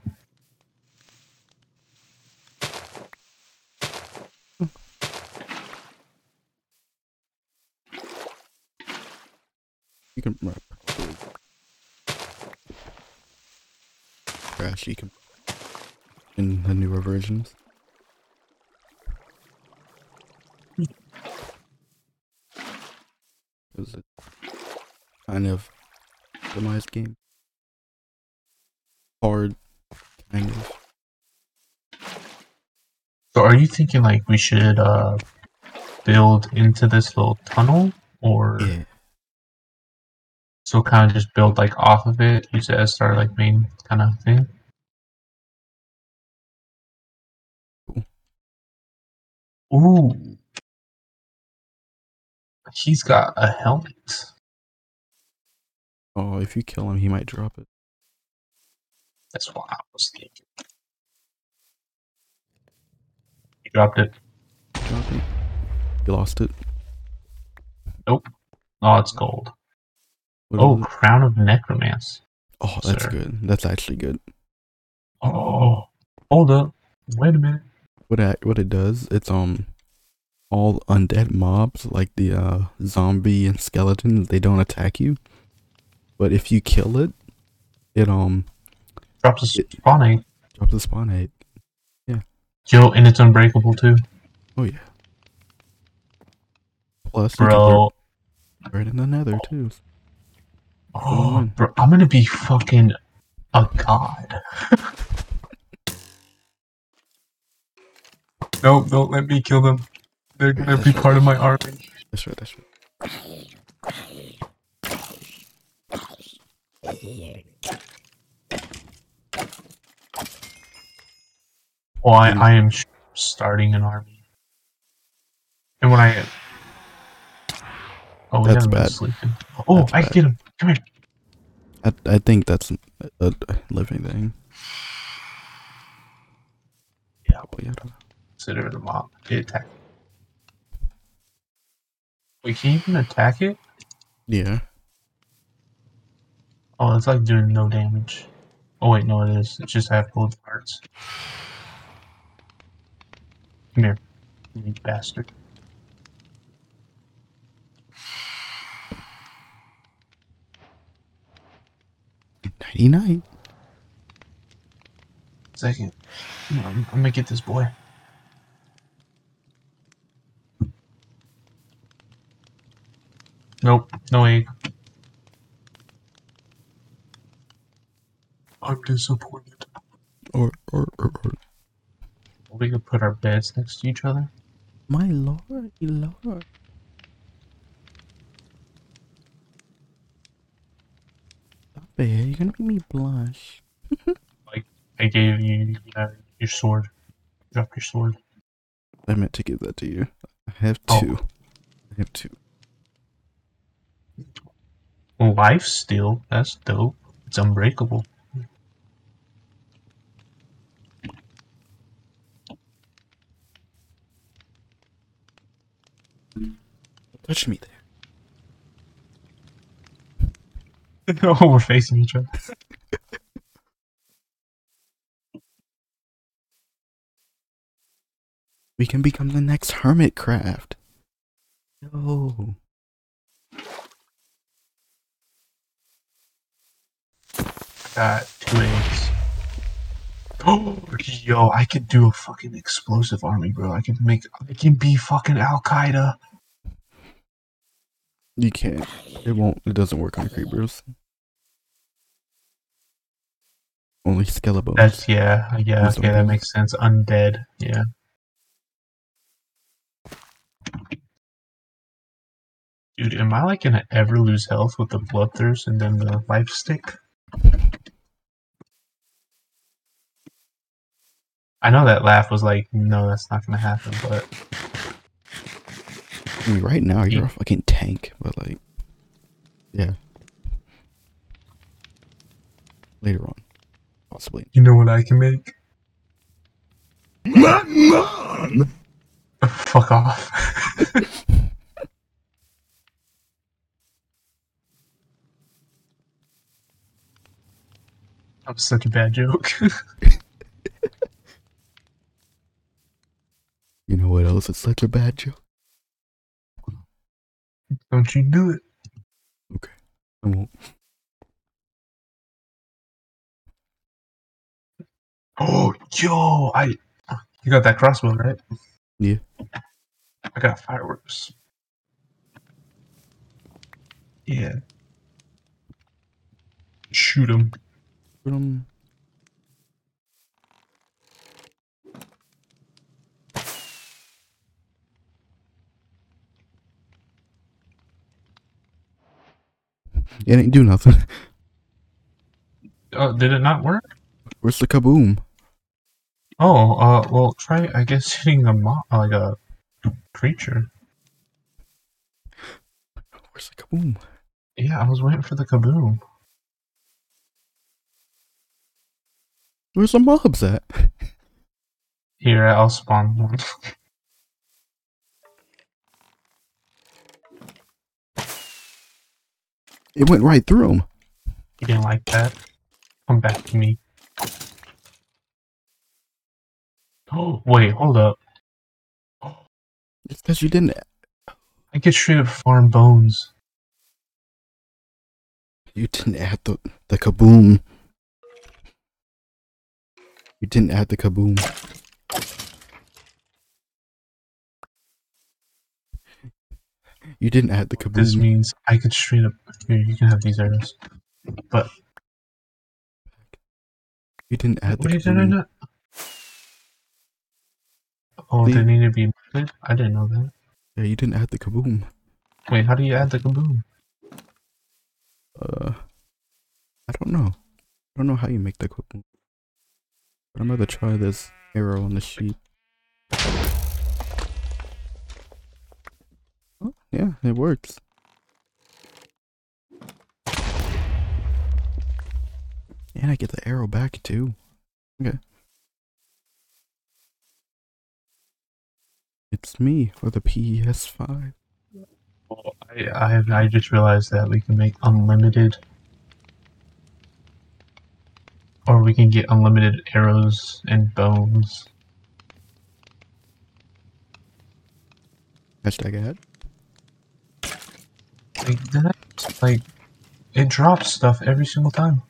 [10.14, 10.38] You can
[14.70, 15.10] can
[16.36, 17.54] in the newer versions.
[20.78, 20.88] It
[23.76, 24.02] was a
[25.30, 25.70] kind of
[26.42, 27.16] optimized game.
[29.22, 29.54] Hard,
[30.30, 30.72] kind of.
[33.34, 35.16] So, are you thinking like we should uh,
[36.04, 38.84] build into this little tunnel, or Yeah.
[40.72, 43.66] So kind of just build like off of it, use it as our like main
[43.86, 44.46] kind of thing?
[49.74, 50.38] Ooh,
[52.74, 54.24] he's got a helmet.
[56.16, 57.66] Oh, if you kill him, he might drop it.
[59.34, 60.46] That's what I was thinking.
[63.62, 64.14] He dropped it.
[64.72, 65.22] Dropped it.
[66.06, 66.50] You lost it.
[68.06, 68.26] Nope.
[68.80, 69.52] Oh, it's gold.
[70.60, 70.84] Oh, it?
[70.84, 72.20] Crown of Necromance.
[72.60, 73.10] oh, that's sir.
[73.10, 73.38] good.
[73.42, 74.18] That's actually good.
[75.22, 75.88] Oh,
[76.30, 76.74] hold up.
[77.16, 77.62] Wait a minute.
[78.08, 79.66] what it, what it does it's um
[80.50, 85.16] all undead mobs like the uh zombie and skeletons they don't attack you
[86.18, 87.12] but if you kill it
[87.94, 88.44] it um
[89.22, 90.24] Drops a It- spawn egg.
[90.54, 91.30] drops a spawn egg
[92.06, 92.20] Yeah.
[92.70, 93.96] Yo, and it's unbreakable too.
[94.58, 94.78] oh yeah
[97.04, 97.92] plus Bro.
[98.72, 99.70] it in the nether too
[100.94, 102.92] Oh, bro, I'm gonna be fucking
[103.54, 104.40] a god.
[108.62, 109.80] no, don't let me kill them.
[110.38, 111.88] They're gonna be part of my army.
[112.10, 112.66] that's right that's right
[122.04, 122.70] Well, I, I am
[123.14, 124.24] starting an army.
[125.80, 126.24] And when I.
[128.32, 128.90] Oh, That's bad.
[128.90, 129.30] sleeping.
[129.68, 130.12] Oh, That's I bad.
[130.12, 130.38] get him.
[130.62, 132.72] I, I think that's
[133.20, 133.34] a,
[133.70, 134.32] living thing
[137.28, 137.92] Yeah, but yeah I don't know.
[138.38, 139.10] consider it a mob.
[139.30, 139.66] It attack.
[142.44, 143.56] We can you even attack it?
[144.26, 144.60] yeah
[146.78, 148.26] Oh, it's like doing no damage.
[148.80, 149.58] Oh wait, no, it is.
[149.60, 150.80] It just have gold parts.
[153.74, 153.98] Come here,
[154.54, 155.30] you bastard.
[162.74, 163.22] Nighty night
[165.54, 165.92] Second,
[166.50, 167.68] on, I'm, gonna get this boy.
[173.62, 174.48] Nope, no egg.
[178.62, 179.66] I'm disappointed.
[180.34, 181.32] or or or, or
[182.50, 184.30] We could put our beds next to each other.
[184.88, 186.44] my lord you lord
[191.98, 193.62] it you're gonna make me blush
[194.46, 194.64] Like
[194.98, 196.08] I gave you uh,
[196.38, 196.88] your sword.
[197.52, 198.16] Drop your sword.
[199.06, 200.06] I meant to give that to you.
[200.48, 201.00] I have Oh.
[201.00, 201.18] two.
[201.90, 202.30] I have two.
[205.20, 206.22] Life steal.
[206.30, 206.96] That's dope.
[207.26, 208.04] It's unbreakable.
[217.26, 217.81] Touch me there.
[221.22, 222.26] oh, we're facing each other.
[228.78, 230.72] We can become the next Hermitcraft.
[231.82, 232.56] Yo.
[237.94, 239.10] Got two eggs.
[240.44, 240.76] Oh,
[241.06, 243.72] yo, I could do a fucking explosive army, bro.
[243.72, 246.16] I can make, I can be fucking Al Qaeda.
[248.36, 248.86] You can't.
[249.24, 249.62] It won't.
[249.66, 250.82] It doesn't work on creepers.
[254.04, 254.74] Only skeleton.
[254.76, 255.88] That's yeah, yeah.
[255.88, 256.74] Okay, that makes sense.
[256.74, 257.84] Undead, yeah.
[262.98, 266.48] Dude, am I like gonna ever lose health with the bloodthirst and then the life
[266.48, 266.82] stick?
[271.62, 274.26] I know that laugh was like, no, that's not gonna happen, but
[276.44, 278.58] I mean, right now you're a fucking tank, but like,
[279.72, 279.92] yeah.
[283.00, 283.34] Later on,
[284.12, 284.46] possibly.
[284.52, 285.54] you know what I can make?
[287.24, 288.70] My mom!
[289.46, 290.30] Fuck off.
[298.44, 299.50] that was such a bad joke.
[303.88, 305.42] You know what else is such a bad joke?
[307.90, 308.60] Don't you do it.
[309.54, 309.72] Okay.
[310.24, 310.48] I won't.
[315.44, 316.66] Oh, yo, I.
[317.44, 318.38] You got that crossbow, right?
[319.00, 319.16] Yeah.
[320.36, 321.32] I got fireworks.
[324.24, 324.52] Yeah.
[326.92, 327.50] Shoot him.
[328.22, 328.66] But, um,
[340.24, 340.94] it ain't do nothing.
[342.92, 343.96] Oh, did it not work?
[344.40, 345.18] Where's the kaboom?
[346.44, 349.36] Oh, uh, well, try, I guess, hitting a mo- like a
[350.12, 350.64] creature.
[353.30, 353.96] Where's the kaboom?
[354.56, 356.00] Yeah, I was waiting for the kaboom.
[359.74, 360.64] Where's the mobs at?
[362.18, 363.38] Here, I'll spawn one.
[369.94, 370.82] It went right through him.
[371.60, 372.34] You didn't like that?
[373.06, 373.78] Come back to me.
[377.14, 378.18] Oh, wait, hold up.
[380.10, 380.74] It's because you didn't.
[381.74, 383.32] I get straight up farm bones.
[385.74, 386.58] You didn't add the
[386.88, 387.60] the kaboom.
[390.40, 391.38] You didn't add the kaboom.
[397.20, 397.94] You didn't add the kaboom.
[397.94, 399.32] This means I could straight up.
[399.68, 400.74] Here, you can have these arrows.
[401.50, 401.68] But
[404.30, 405.26] You didn't add the wait, did I kaboom.
[405.26, 405.48] not?
[408.32, 409.12] Oh, The- they need to be.
[409.34, 409.52] melted?
[409.62, 410.30] I didn't know that.
[410.76, 411.84] Yeah, you didn't add the kaboom.
[412.50, 413.62] Wait, how do you add the kaboom?
[415.40, 415.74] Uh,
[416.88, 417.26] I don't know.
[417.28, 419.02] I don't know how you make the kaboom.
[420.32, 422.36] But I'm gonna try this arrow on the sheet.
[426.62, 427.78] Oh, yeah, it works.
[432.94, 434.34] And I get the arrow back too.
[435.00, 435.18] Okay.
[439.32, 441.32] It's me for the PS5.
[442.28, 445.56] Well, I, I I just realized that we can make unlimited,
[448.66, 451.66] or we can get unlimited arrows and bones.
[455.64, 456.18] Hashtag ad.
[458.46, 458.96] Like that,
[459.40, 459.60] like
[460.34, 462.02] it drops stuff every single time.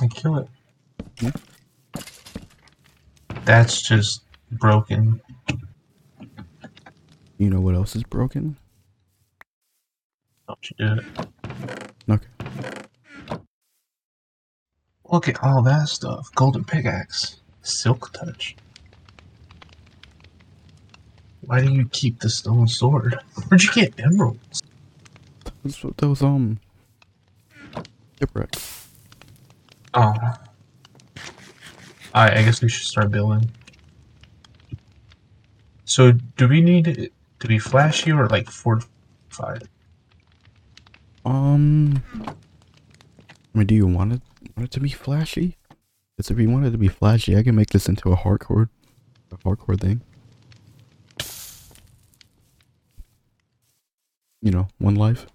[0.00, 0.48] I kill it.
[1.20, 1.32] Yeah.
[3.44, 4.22] That's just
[4.52, 5.20] broken.
[7.38, 8.56] You know what else is broken?
[10.48, 11.90] Don't you do it.
[12.08, 12.26] Okay.
[15.10, 16.30] Look at all that stuff.
[16.34, 17.36] Golden pickaxe.
[17.62, 18.56] Silk touch.
[21.42, 23.18] Why do you keep the stone sword?
[23.48, 24.62] Where'd you get emeralds?
[25.62, 26.58] Those, those um
[28.18, 28.88] shipwrecks.
[29.94, 30.14] Oh.
[32.14, 33.50] I, I guess we should start building.
[35.84, 39.68] So, do we need to be flashy or like fortified?
[41.24, 44.22] Um, I mean, do you want it
[44.56, 45.56] want it to be flashy?
[46.16, 48.68] Because if you want it to be flashy, I can make this into a hardcore,
[49.30, 50.00] a hardcore thing.
[54.40, 55.26] You know, one life.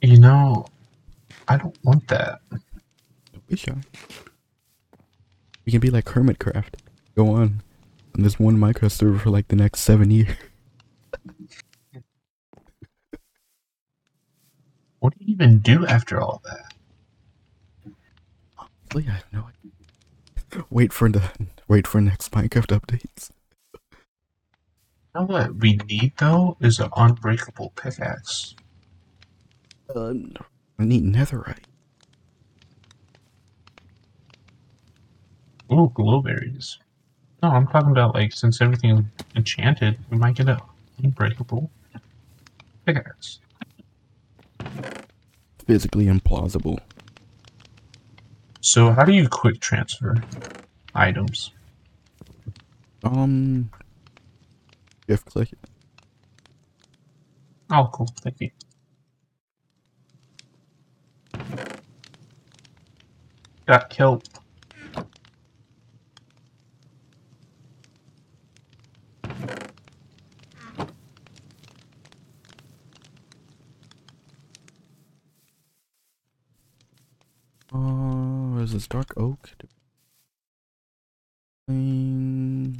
[0.00, 0.66] You know,
[1.48, 2.40] I don't want that.
[2.50, 3.74] Don't be shy.
[5.66, 6.74] We can be like Hermitcraft.
[7.14, 7.62] go on
[8.16, 10.28] on this one Minecraft server for like the next seven years.
[15.00, 16.74] What do you even do after all that?
[18.58, 20.64] Honestly, I have no idea.
[20.70, 21.22] Wait for the
[21.68, 23.30] wait for next Minecraft updates.
[25.14, 28.56] You know what we need though is an unbreakable pickaxe.
[29.94, 30.14] Uh,
[30.78, 31.64] I need netherite.
[35.70, 36.78] Ooh, glowberries.
[37.42, 39.04] No, I'm talking about like since everything is
[39.36, 40.60] enchanted, we might get a
[41.02, 41.70] unbreakable
[42.84, 43.38] pickaxe.
[45.66, 46.78] Physically implausible.
[48.60, 50.16] So how do you quick transfer
[50.94, 51.52] items?
[53.04, 53.70] Um,
[55.08, 55.52] shift click.
[55.52, 55.58] it.
[57.70, 58.08] Oh, cool.
[58.20, 58.50] Thank you.
[63.66, 64.22] Got kelp.
[77.70, 79.50] Oh, is this dark oak?
[81.66, 82.78] Things.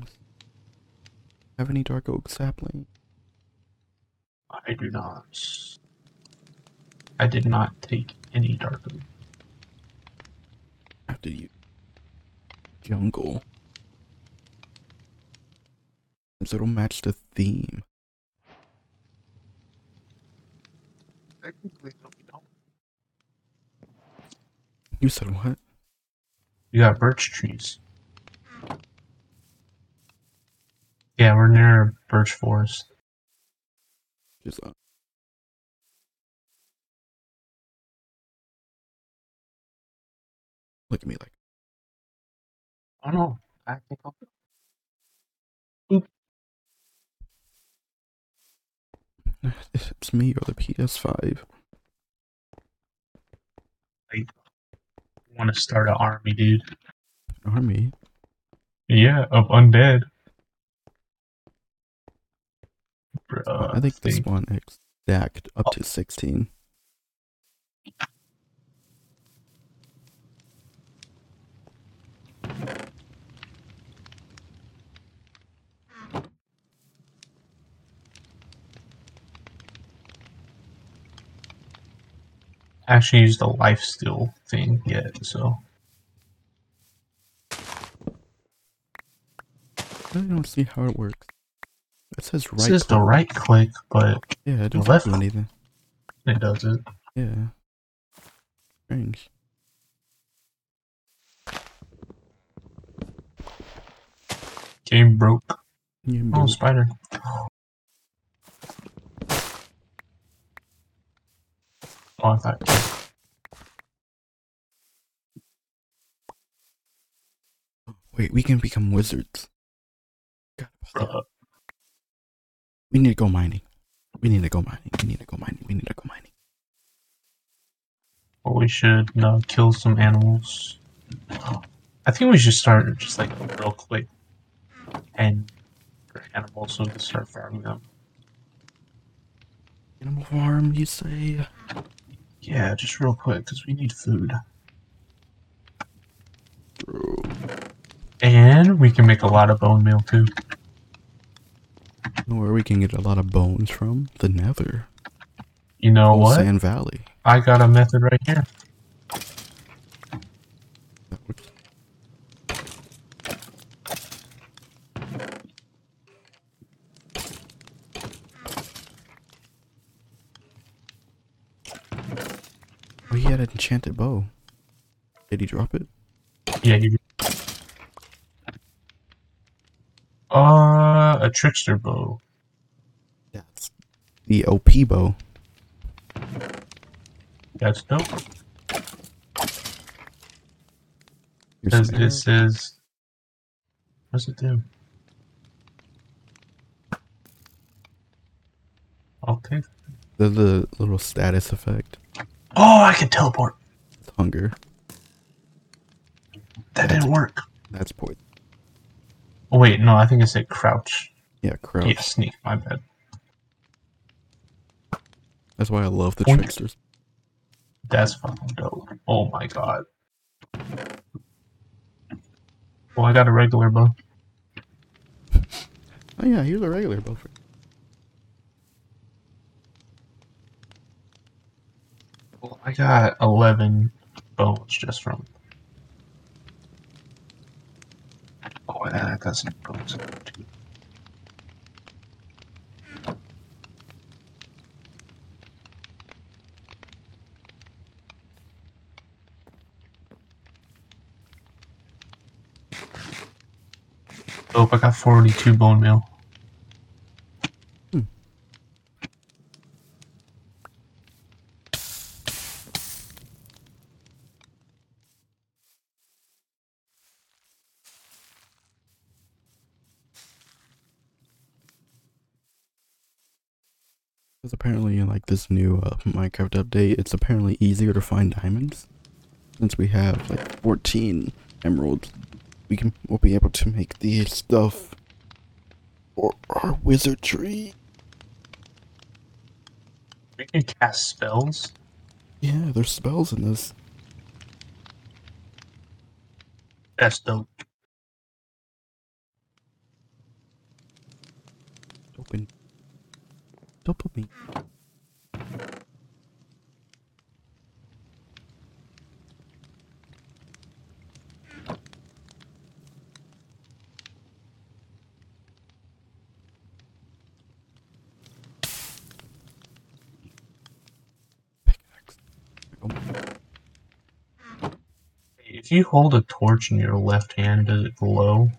[1.59, 2.87] Have any dark oak sapling?
[4.49, 5.27] I do not.
[7.19, 9.01] I did not take any dark oak.
[11.09, 11.49] After you.
[12.81, 13.43] Jungle.
[16.45, 17.83] So it'll match the theme.
[21.43, 22.45] Technically, no, we don't.
[25.01, 25.59] You said what?
[26.78, 27.80] We got birch trees.
[31.18, 32.92] Yeah, we're near a birch forest.
[34.44, 34.70] Just uh,
[40.88, 41.32] look at me like
[43.05, 44.14] Oh no, I think I'll
[49.74, 51.38] it's me or the PS5.
[55.39, 56.62] Want to start an army, dude.
[57.47, 57.93] Army.
[58.89, 60.02] Yeah, of undead.
[63.31, 66.48] Bruh, I think this one X stacked up to 16.
[82.89, 85.56] Actually used the life steal thing yet, so
[90.15, 91.27] I don't see how it works.
[92.16, 92.59] It says right.
[92.59, 95.48] this is the right click, but Yeah, it doesn't left do anything.
[96.27, 96.81] it does it.
[97.15, 97.48] Yeah.
[98.86, 99.28] Strange.
[104.86, 105.60] Game broke.
[106.05, 106.89] You Oh, spider.
[112.20, 112.62] Oh, I thought.
[118.16, 119.49] Wait, we can become wizards.
[120.59, 121.23] God, Bruh.
[122.90, 123.61] we need to go mining.
[124.20, 124.90] We need to go mining.
[125.01, 125.65] We need to go mining.
[125.69, 126.32] We need to go mining.
[128.45, 130.81] Well, we should uh, kill some animals.
[131.31, 133.31] I think we should start just like
[133.61, 134.09] real quick
[135.15, 135.53] and
[136.07, 137.81] for animals so we can start farming them.
[140.01, 141.47] Animal farm, you say?
[142.49, 144.33] Yeah, just real quick because we need food.
[148.23, 150.25] And we can make a lot of bone meal too.
[152.27, 154.09] Know where we can get a lot of bones from?
[154.20, 154.87] The Nether.
[155.79, 156.37] You know Old what?
[156.37, 157.01] Sand Valley.
[157.23, 158.45] I got a method right here.
[161.11, 161.48] That would-
[173.39, 174.24] had an enchanted bow.
[175.31, 175.86] Did he drop it?
[176.62, 176.97] Yeah, you.
[180.31, 182.20] Uh, a trickster bow.
[183.32, 183.70] That's
[184.27, 185.15] the OP bow.
[187.56, 188.02] That's dope.
[191.69, 192.74] Some it says.
[194.10, 194.62] What's it do?
[199.27, 199.62] Okay.
[200.16, 201.98] The, the little status effect.
[202.60, 203.55] Oh, I can teleport.
[204.01, 204.52] It's hunger.
[206.74, 207.40] That didn't work.
[207.70, 208.16] That's poison.
[209.52, 211.12] Oh wait, no, I think I said crouch.
[211.40, 211.86] Yeah, crouch.
[211.86, 212.32] Yeah, sneak.
[212.44, 212.80] My bad.
[215.56, 216.40] That's why I love the Point.
[216.40, 216.76] tricksters.
[217.90, 218.89] That's fucking dope.
[219.06, 219.85] Oh my god.
[222.97, 223.94] Well, I got a regular bow.
[226.20, 227.14] Oh yeah, here's a regular bow.
[227.14, 227.28] For
[232.69, 233.90] I got 11
[234.36, 235.24] bones just from.
[238.69, 239.97] Oh, and I got some bones
[240.27, 240.45] too.
[254.55, 256.07] Oh, I got 42 bone meal.
[274.49, 278.87] Because apparently in like this new uh, Minecraft update, it's apparently easier to find diamonds.
[279.59, 281.33] Since we have like 14
[281.66, 282.11] emeralds,
[282.70, 284.95] we can we'll be able to make the stuff
[286.16, 287.75] for our wizardry.
[290.39, 291.70] We can cast spells.
[292.41, 293.75] Yeah, there's spells in this.
[296.97, 297.51] That's dope.
[302.19, 302.49] Open.
[303.89, 304.28] Dopamine.
[321.65, 322.19] Pickaxe.
[322.82, 322.89] Oh,
[325.39, 328.51] If you hold a torch in your left hand, does it glow?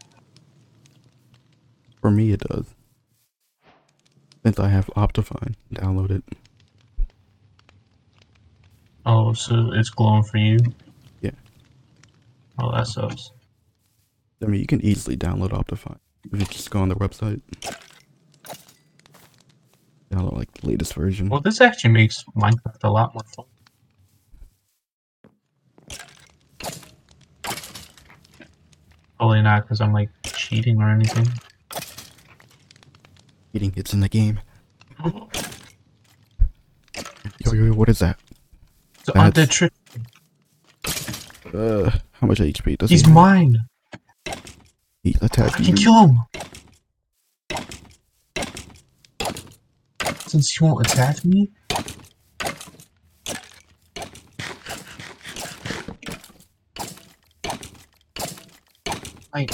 [2.02, 2.74] For me, it does.
[4.44, 6.24] Since I have Optifine downloaded.
[9.06, 10.58] Oh, so it's glowing for you?
[11.22, 11.32] Yeah.
[12.58, 13.32] Oh, that sucks.
[14.42, 15.98] I mean, you can easily download Optifine.
[16.32, 17.42] If you just go on their website.
[20.12, 21.30] Download like the latest version.
[21.30, 23.46] Well, this actually makes Minecraft a lot more fun.
[29.18, 31.28] Probably not because I'm like cheating or anything.
[33.54, 34.40] Eating hits in the game.
[35.04, 35.30] Yo,
[37.46, 38.20] yo, yo, what is that?
[39.04, 39.74] So That's- trick,
[41.54, 43.16] Uh, how much HP does he's he have?
[43.16, 43.58] mine.
[45.04, 45.66] He attack I you.
[45.66, 46.20] can kill him.
[50.28, 51.50] Since he won't attack me.
[59.34, 59.52] Like,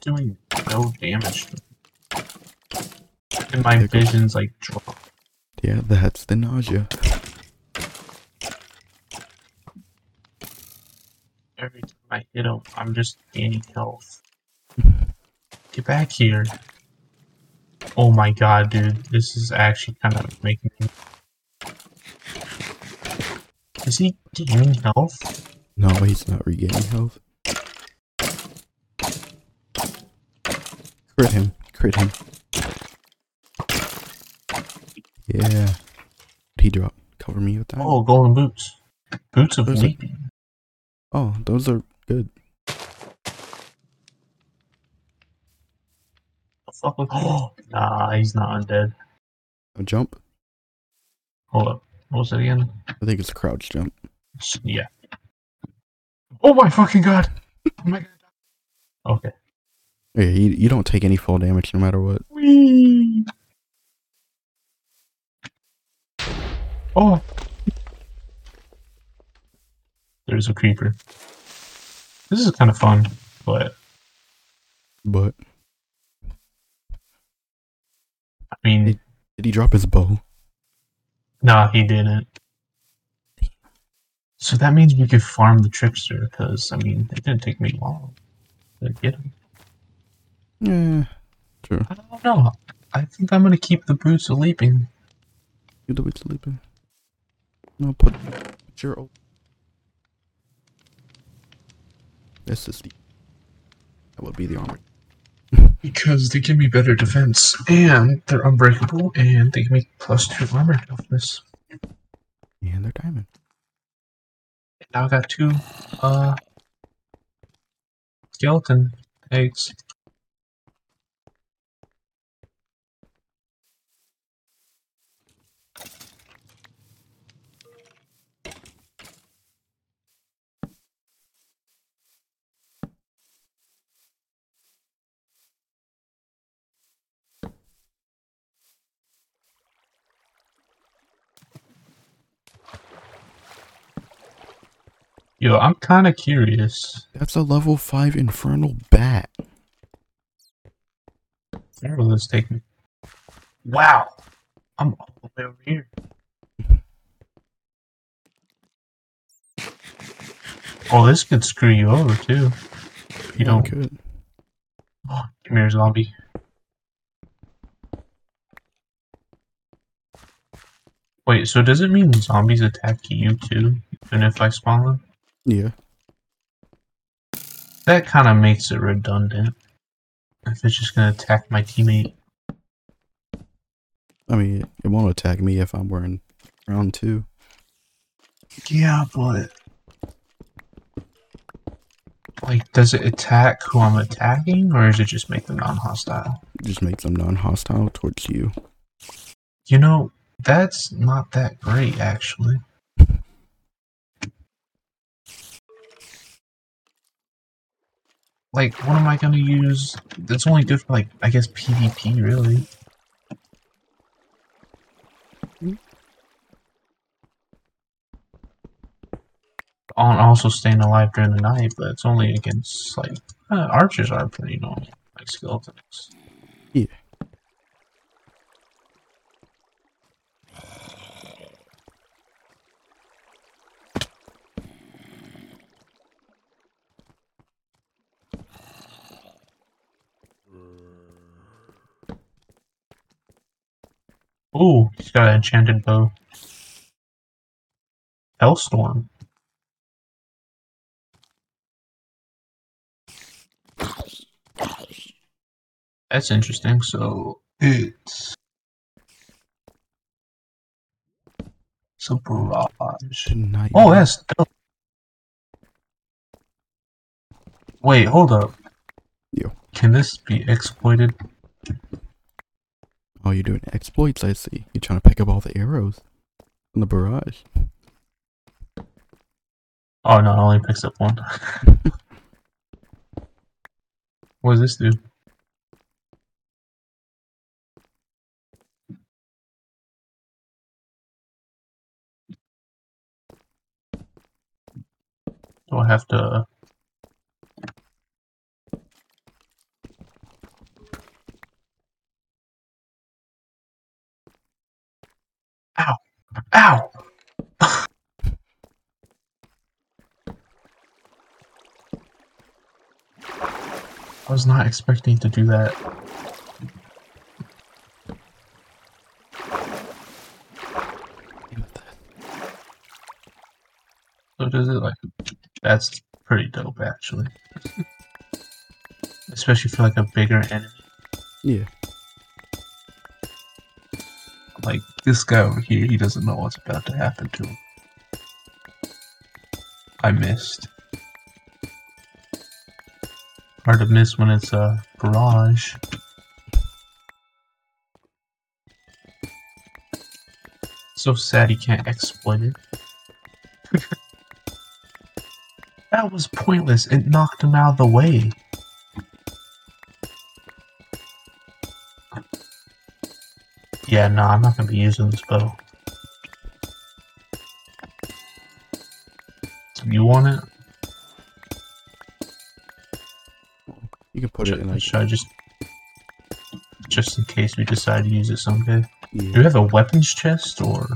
[0.00, 0.36] doing
[0.70, 1.46] no damage.
[1.46, 1.60] to me.
[3.52, 4.98] And my vision's like drop.
[5.62, 6.86] Yeah, that's the nausea.
[11.56, 14.20] Every time I hit him, I'm just gaining health.
[15.72, 16.44] Get back here.
[17.96, 18.96] Oh my god, dude.
[19.06, 20.88] This is actually kind of making me.
[23.86, 25.56] Is he gaining health?
[25.76, 27.18] No, he's not regaining health.
[31.16, 31.52] Crit him.
[31.72, 32.10] Crit him.
[35.26, 35.74] Yeah.
[36.60, 36.94] He drop?
[37.18, 37.80] Cover me with that?
[37.80, 38.74] Oh, golden boots.
[39.32, 39.90] Boots of Those are-.
[41.12, 42.28] Oh, those are good.
[46.84, 46.96] Fuck.
[46.98, 48.94] Oh, nah, he's not undead.
[49.78, 50.20] A jump?
[51.46, 51.84] Hold up.
[52.08, 52.70] What was it again?
[52.88, 53.92] I think it's a crouch jump.
[54.62, 54.86] Yeah.
[56.42, 57.30] Oh my fucking god!
[57.66, 58.08] Oh my god.
[59.06, 59.32] Okay.
[60.14, 62.22] Yeah, you, you don't take any fall damage no matter what.
[62.28, 63.24] Whee!
[66.96, 67.20] Oh!
[70.26, 70.94] There's a creeper.
[72.30, 73.06] This is kind of fun,
[73.44, 73.76] but
[75.04, 75.34] But
[78.50, 78.98] I mean,
[79.36, 80.20] did he drop his bow?
[81.42, 82.26] nah, he didn't.
[84.38, 87.78] So that means we could farm the trickster, because, I mean, it didn't take me
[87.80, 88.14] long
[88.82, 89.32] to get him.
[90.60, 91.04] Yeah,
[91.62, 91.84] true.
[91.90, 92.52] I don't know.
[92.94, 94.88] I think I'm gonna keep the boots of leaping.
[95.86, 96.60] You do it sleeping.
[97.78, 99.08] No, put, put your.
[102.44, 102.90] This is the.
[104.16, 104.78] That would be the armor.
[105.82, 110.46] Because they give me better defense, and they're unbreakable, and they give me plus two
[110.56, 111.42] armor toughness.
[112.62, 113.26] And they're diamond.
[114.92, 115.52] Now I got two
[116.00, 116.36] uh
[118.32, 118.92] skeleton
[119.30, 119.74] eggs.
[145.44, 147.06] Yo, I'm kind of curious.
[147.12, 149.28] That's a level 5 infernal bat.
[151.82, 152.62] Where will this take me?
[153.66, 154.08] Wow!
[154.78, 155.88] I'm all the way over here.
[160.90, 162.50] Oh, this could screw you over too.
[163.36, 163.64] You Yeah, don't.
[163.64, 163.98] could.
[165.10, 166.10] Come here, zombie.
[171.26, 173.76] Wait, so does it mean zombies attack you too,
[174.06, 175.04] even if I spawn them?
[175.44, 175.70] Yeah.
[177.86, 179.54] That kind of makes it redundant.
[180.46, 182.14] If it's just gonna attack my teammate.
[184.28, 186.20] I mean, it won't attack me if I'm wearing
[186.66, 187.24] round 2.
[188.68, 189.50] Yeah, but
[192.42, 196.42] like, does it attack who I'm attacking, or does it just make them non-hostile?
[196.62, 198.52] Just make them non-hostile towards you.
[199.66, 202.56] You know, that's not that great, actually.
[208.54, 209.96] Like, what am I gonna use?
[210.16, 212.68] That's only good for, like, I guess PvP, really.
[219.96, 223.12] On also staying alive during the night, but it's only against, like,
[223.50, 226.10] uh, archers are pretty normal, like skeletons.
[226.72, 226.86] Yeah.
[244.56, 246.12] Ooh, he's got an enchanted bow.
[248.40, 249.08] Hellstorm.
[256.10, 256.80] That's interesting.
[256.82, 258.34] So it's
[261.96, 263.72] it's a barrage.
[263.74, 264.48] Oh, that's dope.
[267.82, 268.54] Wait, hold up.
[269.32, 269.52] Yo.
[269.74, 271.14] Can this be exploited?
[273.26, 274.66] Oh, you're doing exploits, I see.
[274.74, 276.00] You're trying to pick up all the arrows
[276.72, 277.38] from the barrage.
[280.04, 281.16] Oh no, it only picks up one.
[284.42, 284.90] what does this do?
[295.70, 296.46] Do I have to?
[305.78, 305.94] Ow!
[306.54, 306.90] Ow!
[314.26, 315.74] I was not expecting to do that.
[324.40, 324.94] So does it like
[325.62, 327.26] that's pretty dope actually.
[329.32, 330.68] Especially for like a bigger enemy.
[331.42, 331.64] Yeah.
[334.64, 337.58] Like this guy over here, he doesn't know what's about to happen to him.
[340.02, 340.68] I missed.
[343.64, 345.74] Hard to miss when it's a barrage.
[350.96, 352.54] So sad he can't exploit it.
[355.92, 356.86] that was pointless.
[356.86, 358.30] It knocked him out of the way.
[363.94, 365.56] Yeah, no, I'm not gonna be using this bow.
[369.86, 370.40] You want it?
[374.12, 375.26] You can put it in Should, like should I just
[376.88, 378.84] just in case we decide to use it someday?
[379.14, 380.88] Do you have a weapons chest or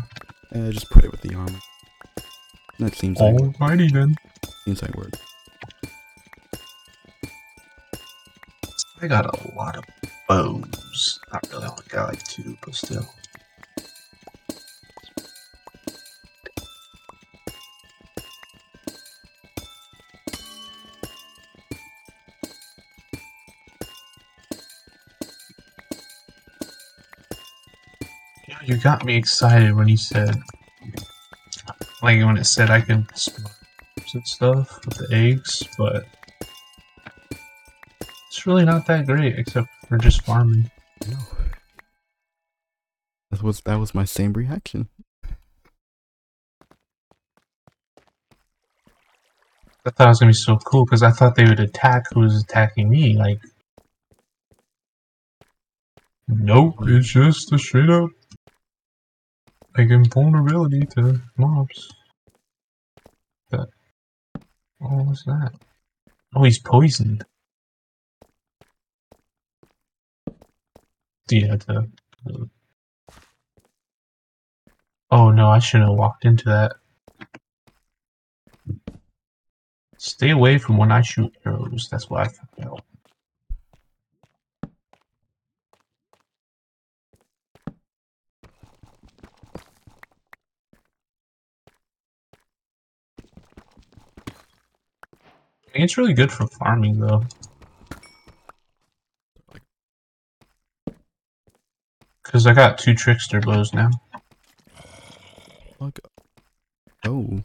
[0.53, 1.61] Uh, just put it with the armor.
[2.81, 4.16] That seems like Alrighty then.
[4.65, 5.12] seems like work.
[9.01, 9.85] I got a lot of
[10.29, 11.20] bows.
[11.33, 13.06] Not really, I like two, but still.
[28.65, 30.36] You got me excited when you said,
[32.02, 33.06] like when it said I can
[34.15, 36.06] and stuff with the eggs, but
[38.28, 40.70] it's really not that great except for just farming.
[43.49, 44.91] That was that was my same reaction.
[49.87, 52.20] I thought it was gonna be so cool because I thought they would attack who
[52.20, 53.16] was attacking me.
[53.16, 53.41] Like,
[56.29, 58.11] nope, it's just a straight up
[59.79, 61.89] like invulnerability to mobs.
[63.51, 63.70] But
[64.79, 65.53] What was that?
[66.37, 67.25] Oh, he's poisoned.
[71.31, 71.91] Yeah, the.
[72.27, 72.51] the-
[75.10, 76.72] Oh no, I shouldn't have walked into that.
[79.97, 81.89] Stay away from when I shoot arrows.
[81.90, 82.85] That's what I found out.
[95.74, 97.24] It's really good for farming though.
[102.22, 103.90] Because I got two trickster bows now.
[105.78, 106.00] Plug.
[107.06, 107.40] Oh,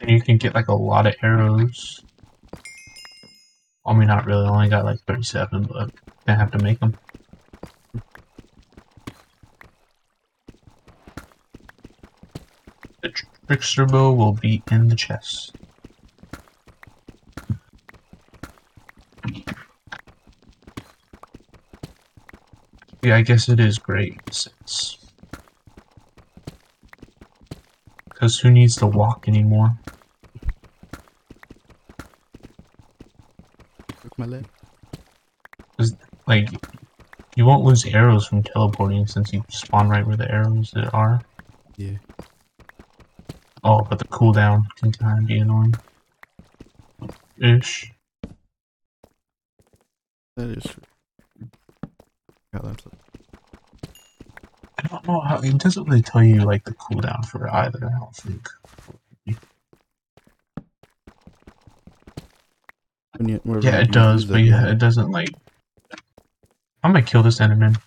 [0.00, 2.02] And you can get like a lot of arrows.
[3.86, 4.44] I mean, not really.
[4.44, 5.92] I only got like 37, but
[6.26, 6.98] I have to make them.
[13.02, 15.54] The tr- trickster bow will be in the chest.
[23.04, 24.96] Yeah, I guess it is great since.
[28.08, 29.76] Because who needs to walk anymore?
[34.16, 34.46] my leg.
[35.76, 35.94] Cause
[36.26, 36.48] like,
[37.36, 41.20] you won't lose arrows from teleporting since you spawn right where the arrows that are.
[41.76, 41.98] Yeah.
[43.62, 45.74] Oh, but the cooldown can kind of be annoying.
[47.36, 47.92] Ish.
[50.36, 50.82] That is true.
[54.78, 57.86] I don't know how it doesn't really tell you like the cooldown for either.
[57.86, 58.48] I don't think.
[59.24, 59.36] you,
[63.60, 65.30] Yeah, it does, but yeah, it doesn't like.
[66.82, 67.80] I'm gonna kill this enderman.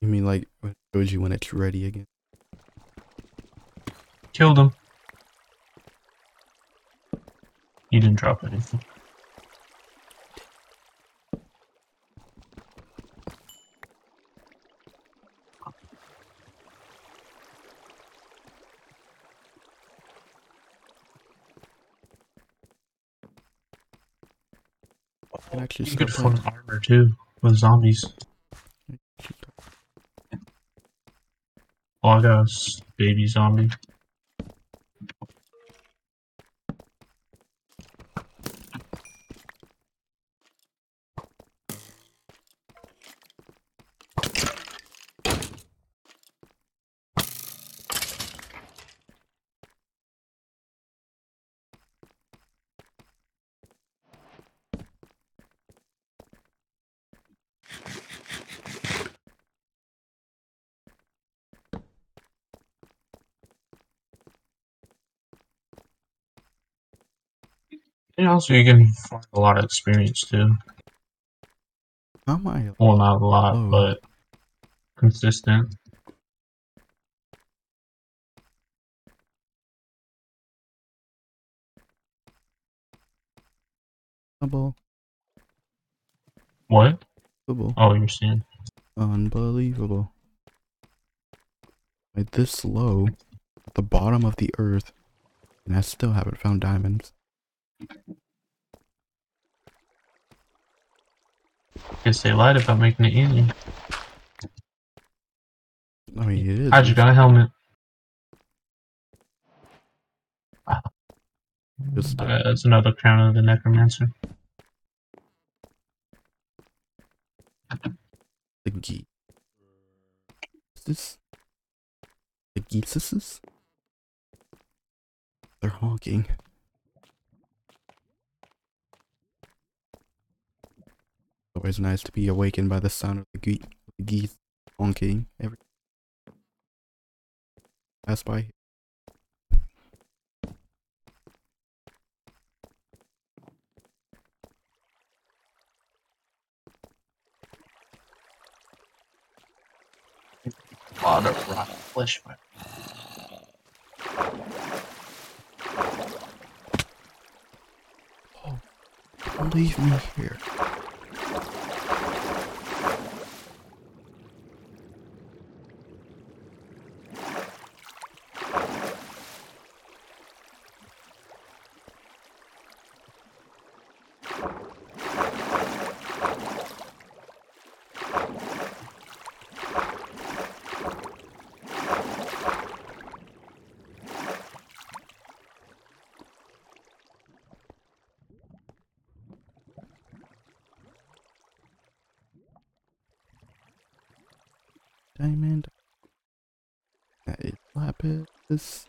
[0.00, 2.06] You mean like when it shows you when it's ready again?
[4.32, 4.72] Killed him.
[7.90, 8.80] He didn't drop anything.
[25.50, 27.10] Can actually You could form armor too
[27.42, 28.04] with zombies.
[32.02, 32.46] Oh, I got a
[32.96, 33.70] baby zombie.
[68.34, 70.54] Also, you can find a lot of experience too.
[72.26, 72.70] How am I?
[72.80, 73.70] Well, not a lot, Oh.
[73.70, 74.00] but
[74.96, 75.74] consistent.
[84.42, 84.74] Unbelievable.
[86.66, 87.04] What?
[87.48, 88.44] Oh, you're saying.
[88.96, 90.12] Unbelievable.
[92.16, 93.06] Like this low,
[93.66, 94.92] at the bottom of the earth,
[95.66, 97.12] and I still haven't found diamonds.
[102.04, 103.46] Guess they lied about making it easy.
[106.18, 106.72] I mean, it is.
[106.72, 107.50] I just got a helmet.
[111.94, 114.08] Just, uh, Uh, that's another crown of the necromancer.
[118.64, 119.04] the geese.
[120.76, 121.18] Is this
[122.54, 123.40] the geeses?
[125.60, 126.26] They're honking.
[131.56, 133.62] Always nice to be awakened by the sound of the, ge-
[133.98, 134.36] the geese
[134.78, 135.56] honking every
[138.06, 138.48] pass by.
[150.46, 151.02] Of
[151.48, 152.20] rotten flesh.
[152.26, 152.38] but-
[159.52, 160.36] Leave me here.
[195.18, 195.68] Diamond.
[197.38, 198.86] Is lapis.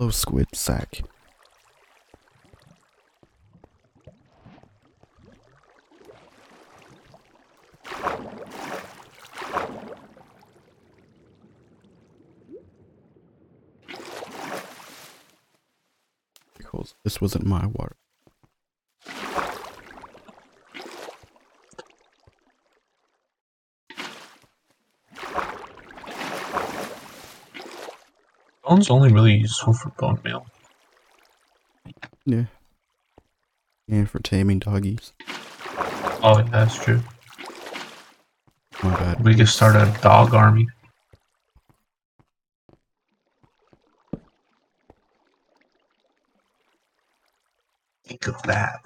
[0.00, 1.02] Oh, squid sack.
[16.56, 17.96] Because this wasn't my water.
[28.62, 30.46] Bone's only really useful for bone meal.
[32.26, 32.44] Yeah.
[33.88, 35.14] And for taming doggies.
[36.22, 37.00] Oh, yeah, that's true.
[38.82, 39.24] My bad.
[39.24, 40.66] We could start a dog army.
[48.06, 48.80] Think of that.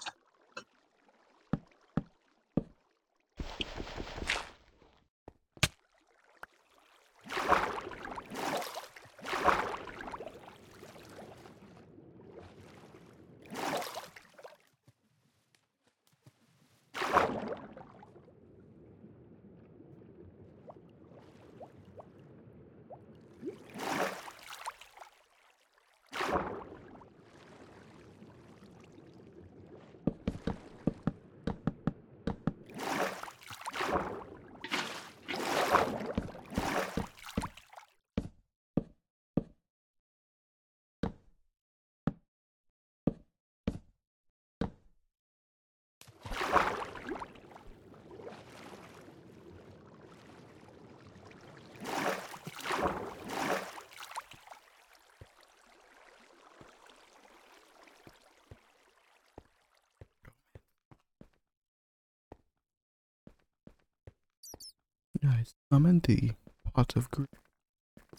[65.20, 66.30] Guys, I'm in the
[66.72, 67.26] pot of green.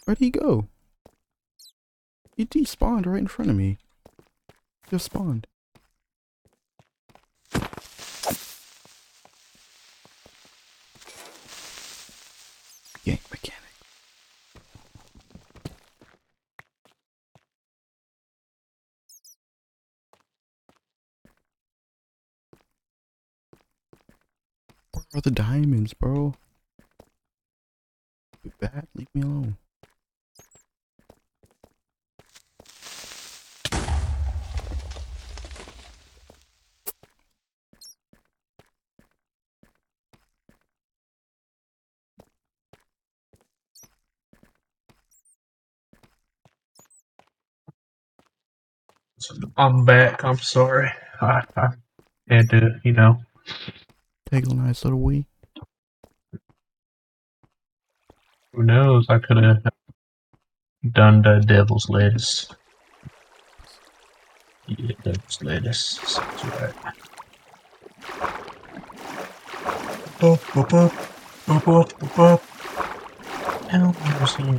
[0.04, 0.68] Where'd he go?
[2.36, 2.44] He
[3.00, 3.78] despawned right in front of me.
[4.90, 5.46] Just spawned.
[13.04, 13.60] Gang mechanic.
[24.92, 26.34] Where are the diamonds, bro?
[28.42, 28.86] You bad?
[28.94, 29.56] Leave me alone.
[49.60, 50.24] I'm back.
[50.24, 50.90] I'm sorry.
[51.20, 51.68] I, I
[52.30, 53.18] had to, you know.
[54.30, 55.26] Take a nice little wee.
[58.54, 59.04] Who knows?
[59.10, 59.62] I could have
[60.92, 62.48] done the devil's lettuce.
[64.66, 66.00] Yeah, devil's lettuce.
[66.06, 66.74] Sounds right.
[70.20, 70.92] Boop, boop, boop.
[71.44, 72.40] Boop, boop, boop, boop.
[73.74, 74.56] Elmer's here.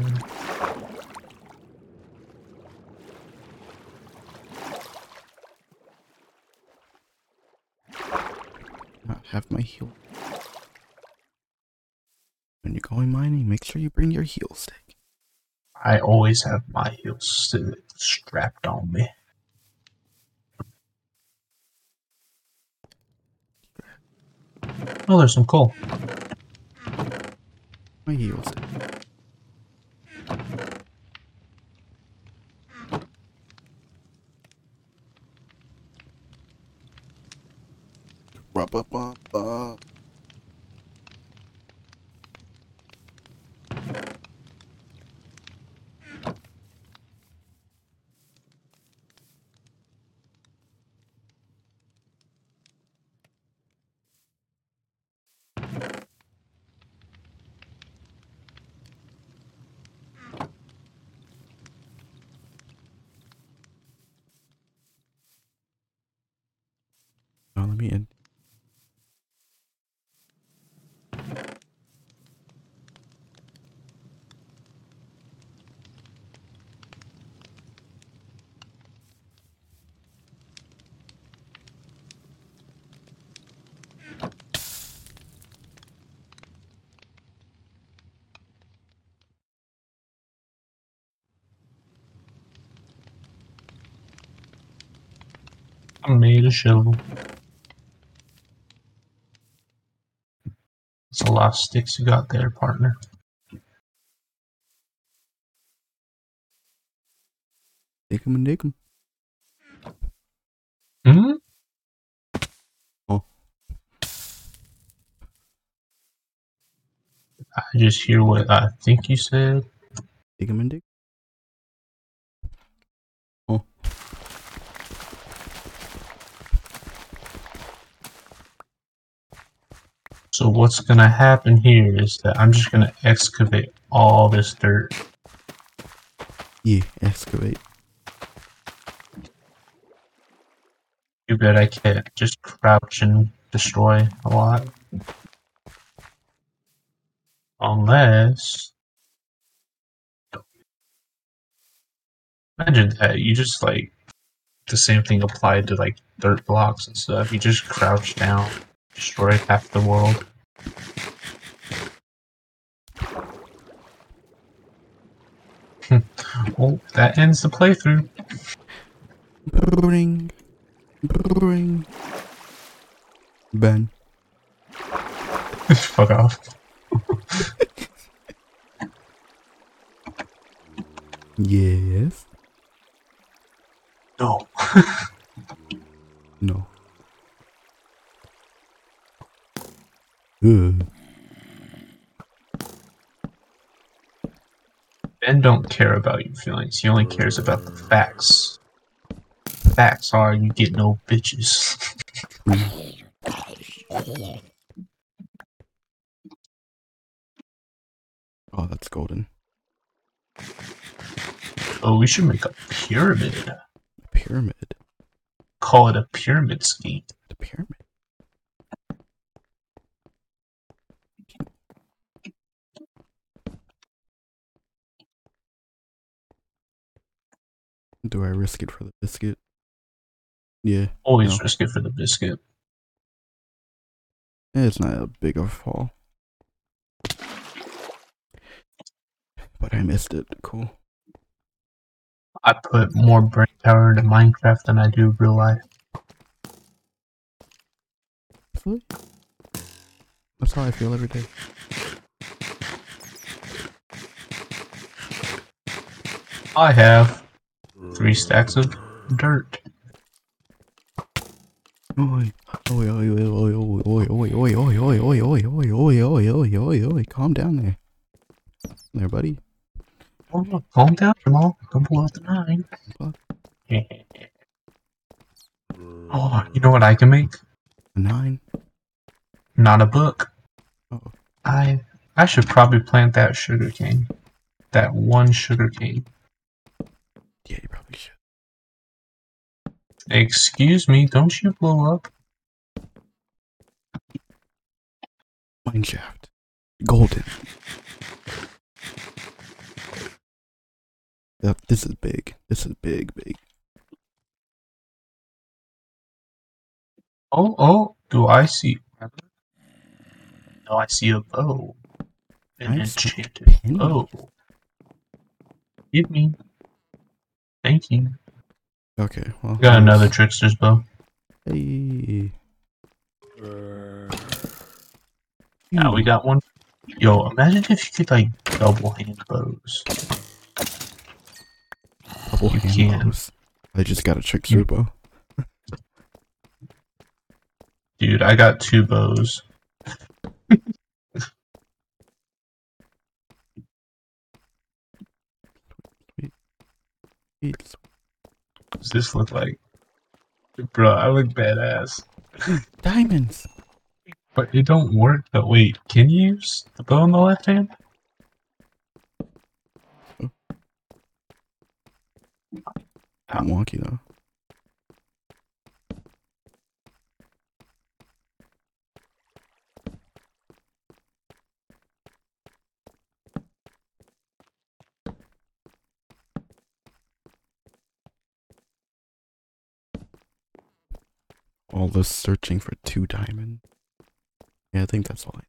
[9.08, 9.92] Not have my heel.
[12.64, 14.96] When you're going mining, make sure you bring your heel stick.
[15.84, 19.08] I always have my heels st- strapped on me.
[25.08, 25.74] Oh, there's some coal.
[28.06, 28.42] My heel
[96.52, 96.96] I made a shovel.
[101.10, 102.96] It's a lot of sticks you got there, partner.
[108.10, 108.74] Dig 'em and dig 'em.
[111.06, 111.34] Hmm?
[113.08, 113.24] Oh.
[117.56, 119.64] I just hear what I think you said.
[120.38, 120.82] Dig 'em and dig.
[130.34, 134.94] So what's gonna happen here is that I'm just gonna excavate all this dirt.
[136.64, 137.60] You excavate.
[141.28, 144.70] Too bad I can't just crouch and destroy a lot.
[147.60, 148.72] Unless
[152.58, 153.92] imagine that you just like
[154.70, 157.34] the same thing applied to like dirt blocks and stuff.
[157.34, 158.50] You just crouch down,
[158.96, 160.26] destroy half the world.
[165.88, 165.98] Hmm.
[166.58, 168.08] well, that ends the playthrough.
[169.52, 170.32] Bring.
[171.04, 171.86] Bring.
[173.54, 173.90] Ben.
[174.72, 176.40] Fuck off.
[181.38, 182.26] Yes.
[184.20, 184.48] No.
[186.40, 186.71] No.
[190.44, 190.86] Ugh.
[195.22, 196.80] Ben don't care about your feelings.
[196.80, 198.60] He only cares about the facts.
[199.76, 201.78] Facts are you get no bitches.
[208.54, 209.28] Oh, that's golden.
[211.84, 213.54] oh, we should make a pyramid.
[214.12, 214.76] Pyramid.
[215.62, 217.04] Call it a pyramid scheme.
[217.30, 217.81] The pyramid.
[228.08, 229.38] Do I risk it for the biscuit?
[230.64, 230.88] Yeah.
[231.04, 231.44] Always No.
[231.44, 232.40] risk it for the biscuit.
[234.54, 235.92] It's not a big of a fall.
[239.60, 240.28] But I missed it.
[240.42, 240.72] Cool.
[242.44, 245.62] I put more brain power into Minecraft than I do real life.
[250.40, 251.24] That's how I feel every day.
[256.56, 257.21] I have
[257.94, 258.76] three stacks of
[259.18, 259.60] dirt.
[262.00, 262.32] Oi,
[262.72, 266.28] oi, oi, oi, oi, oi, oi, oi, oi, oi, oi, oi, oi, oi, oi, oi,
[266.28, 267.78] oi, oi, oi, calm down there.
[268.94, 269.38] There, buddy.
[270.34, 271.58] Oh, calm down, Jamal.
[271.72, 272.66] Don't pull out the nine.
[276.14, 277.34] Oh, you know what I can make?
[277.96, 278.40] A nine.
[279.58, 280.32] Not a book.
[280.92, 281.12] Uh-oh.
[281.44, 281.82] I
[282.16, 284.08] I should probably plant that sugar cane.
[284.72, 286.06] That one sugar cane.
[287.48, 288.12] Yeah, you probably should.
[290.10, 292.08] Excuse me, don't you blow up?
[295.68, 296.30] Mineshaft.
[296.86, 297.24] Golden.
[301.44, 302.36] Yep, this is big.
[302.50, 303.36] This is big, big.
[307.32, 308.78] Oh, oh, do I see?
[310.70, 311.76] No, I see a bow.
[312.60, 314.08] An Nice enchanted bow.
[315.94, 316.34] Give me.
[317.64, 318.10] Thank you.
[319.02, 319.56] Okay, well.
[319.56, 320.84] Got another trickster's bow.
[321.46, 322.32] Hey.
[325.72, 326.40] Now we got one.
[327.00, 328.28] Yo, imagine if you could like
[328.60, 329.84] double hand bows.
[332.30, 333.00] Double you hand can.
[333.06, 333.32] bows.
[333.74, 334.88] I just got a trickster bow.
[337.98, 339.42] Dude, I got two bows.
[347.44, 347.81] It's What
[348.80, 349.60] does this look like?
[350.74, 352.04] Bro, I look badass.
[352.82, 353.48] diamonds.
[354.36, 355.26] But it don't work.
[355.32, 357.70] But wait, can you use the bow in the left hand?
[363.30, 364.00] I'm wonky though.
[381.74, 383.60] All this searching for two diamond.
[384.74, 385.42] Yeah, I think that's all I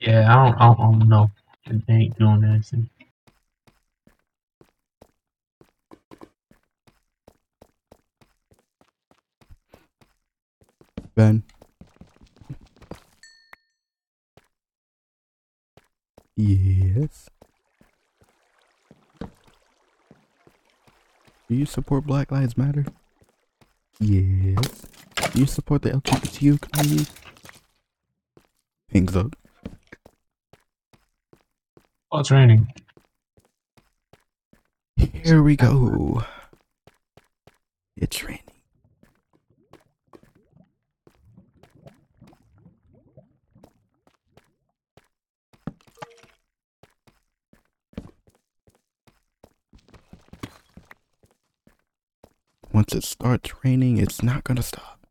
[0.00, 1.30] Yeah, I don't, I don't, I don't know.
[1.66, 2.88] It ain't doing anything.
[11.16, 11.42] Ben.
[16.40, 17.28] Yes.
[19.20, 19.28] Do
[21.48, 22.86] you support Black Lives Matter?
[23.98, 24.86] Yes.
[25.32, 27.10] Do you support the LGBTQ community?
[28.92, 29.34] Hangs up.
[32.12, 32.68] Oh, it's raining.
[34.96, 36.22] Here we go.
[37.96, 38.47] It's raining.
[52.78, 55.04] Once it starts raining, it's not gonna stop.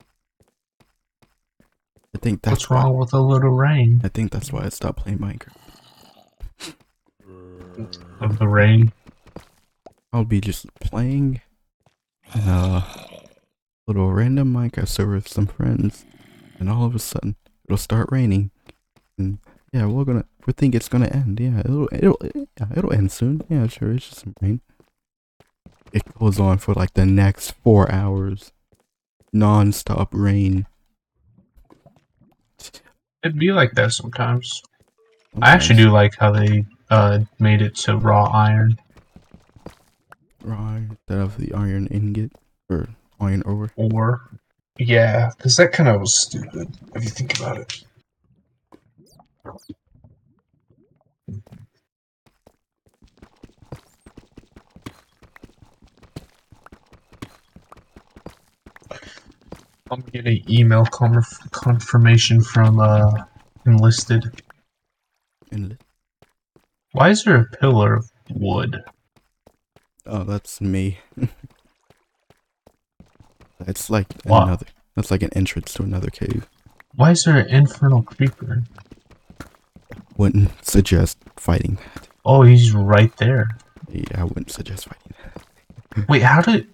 [2.15, 3.99] I think that's What's wrong with a little rain?
[4.05, 5.51] I think that's why I stopped playing Minecraft.
[8.21, 8.93] Of the rain?
[10.13, 11.41] I'll be just playing
[12.33, 12.85] in a
[13.85, 16.05] little random Minecraft server with some friends,
[16.59, 17.35] and all of a sudden
[17.65, 18.51] it'll start raining,
[19.17, 19.39] and
[19.73, 21.37] yeah, we're gonna we think it's gonna end.
[21.41, 23.41] Yeah, it'll it'll yeah, it'll end soon.
[23.49, 24.61] Yeah, sure, it's just some rain.
[25.91, 28.51] It goes on for like the next four hours,
[29.33, 30.67] non-stop rain.
[33.23, 34.61] It'd be like that sometimes.
[35.41, 38.77] I actually do like how they uh made it to raw iron
[40.43, 42.31] Right, instead of the iron ingot
[42.69, 42.87] or
[43.19, 43.71] iron ore.
[43.75, 44.21] or
[44.79, 47.83] yeah, because that kind of was stupid if you think about it.
[59.91, 63.11] I'm getting email conf- confirmation from uh
[63.65, 64.41] enlisted.
[65.51, 65.81] Inlet.
[66.91, 68.83] Why is there a pillar of wood?
[70.05, 70.99] Oh, that's me.
[73.67, 74.65] it's like another.
[74.95, 76.47] That's like an entrance to another cave.
[76.95, 78.63] Why is there an infernal creeper?
[80.17, 82.07] Wouldn't suggest fighting that.
[82.25, 83.49] Oh, he's right there.
[83.89, 86.09] Yeah, I wouldn't suggest fighting that.
[86.09, 86.67] Wait, how did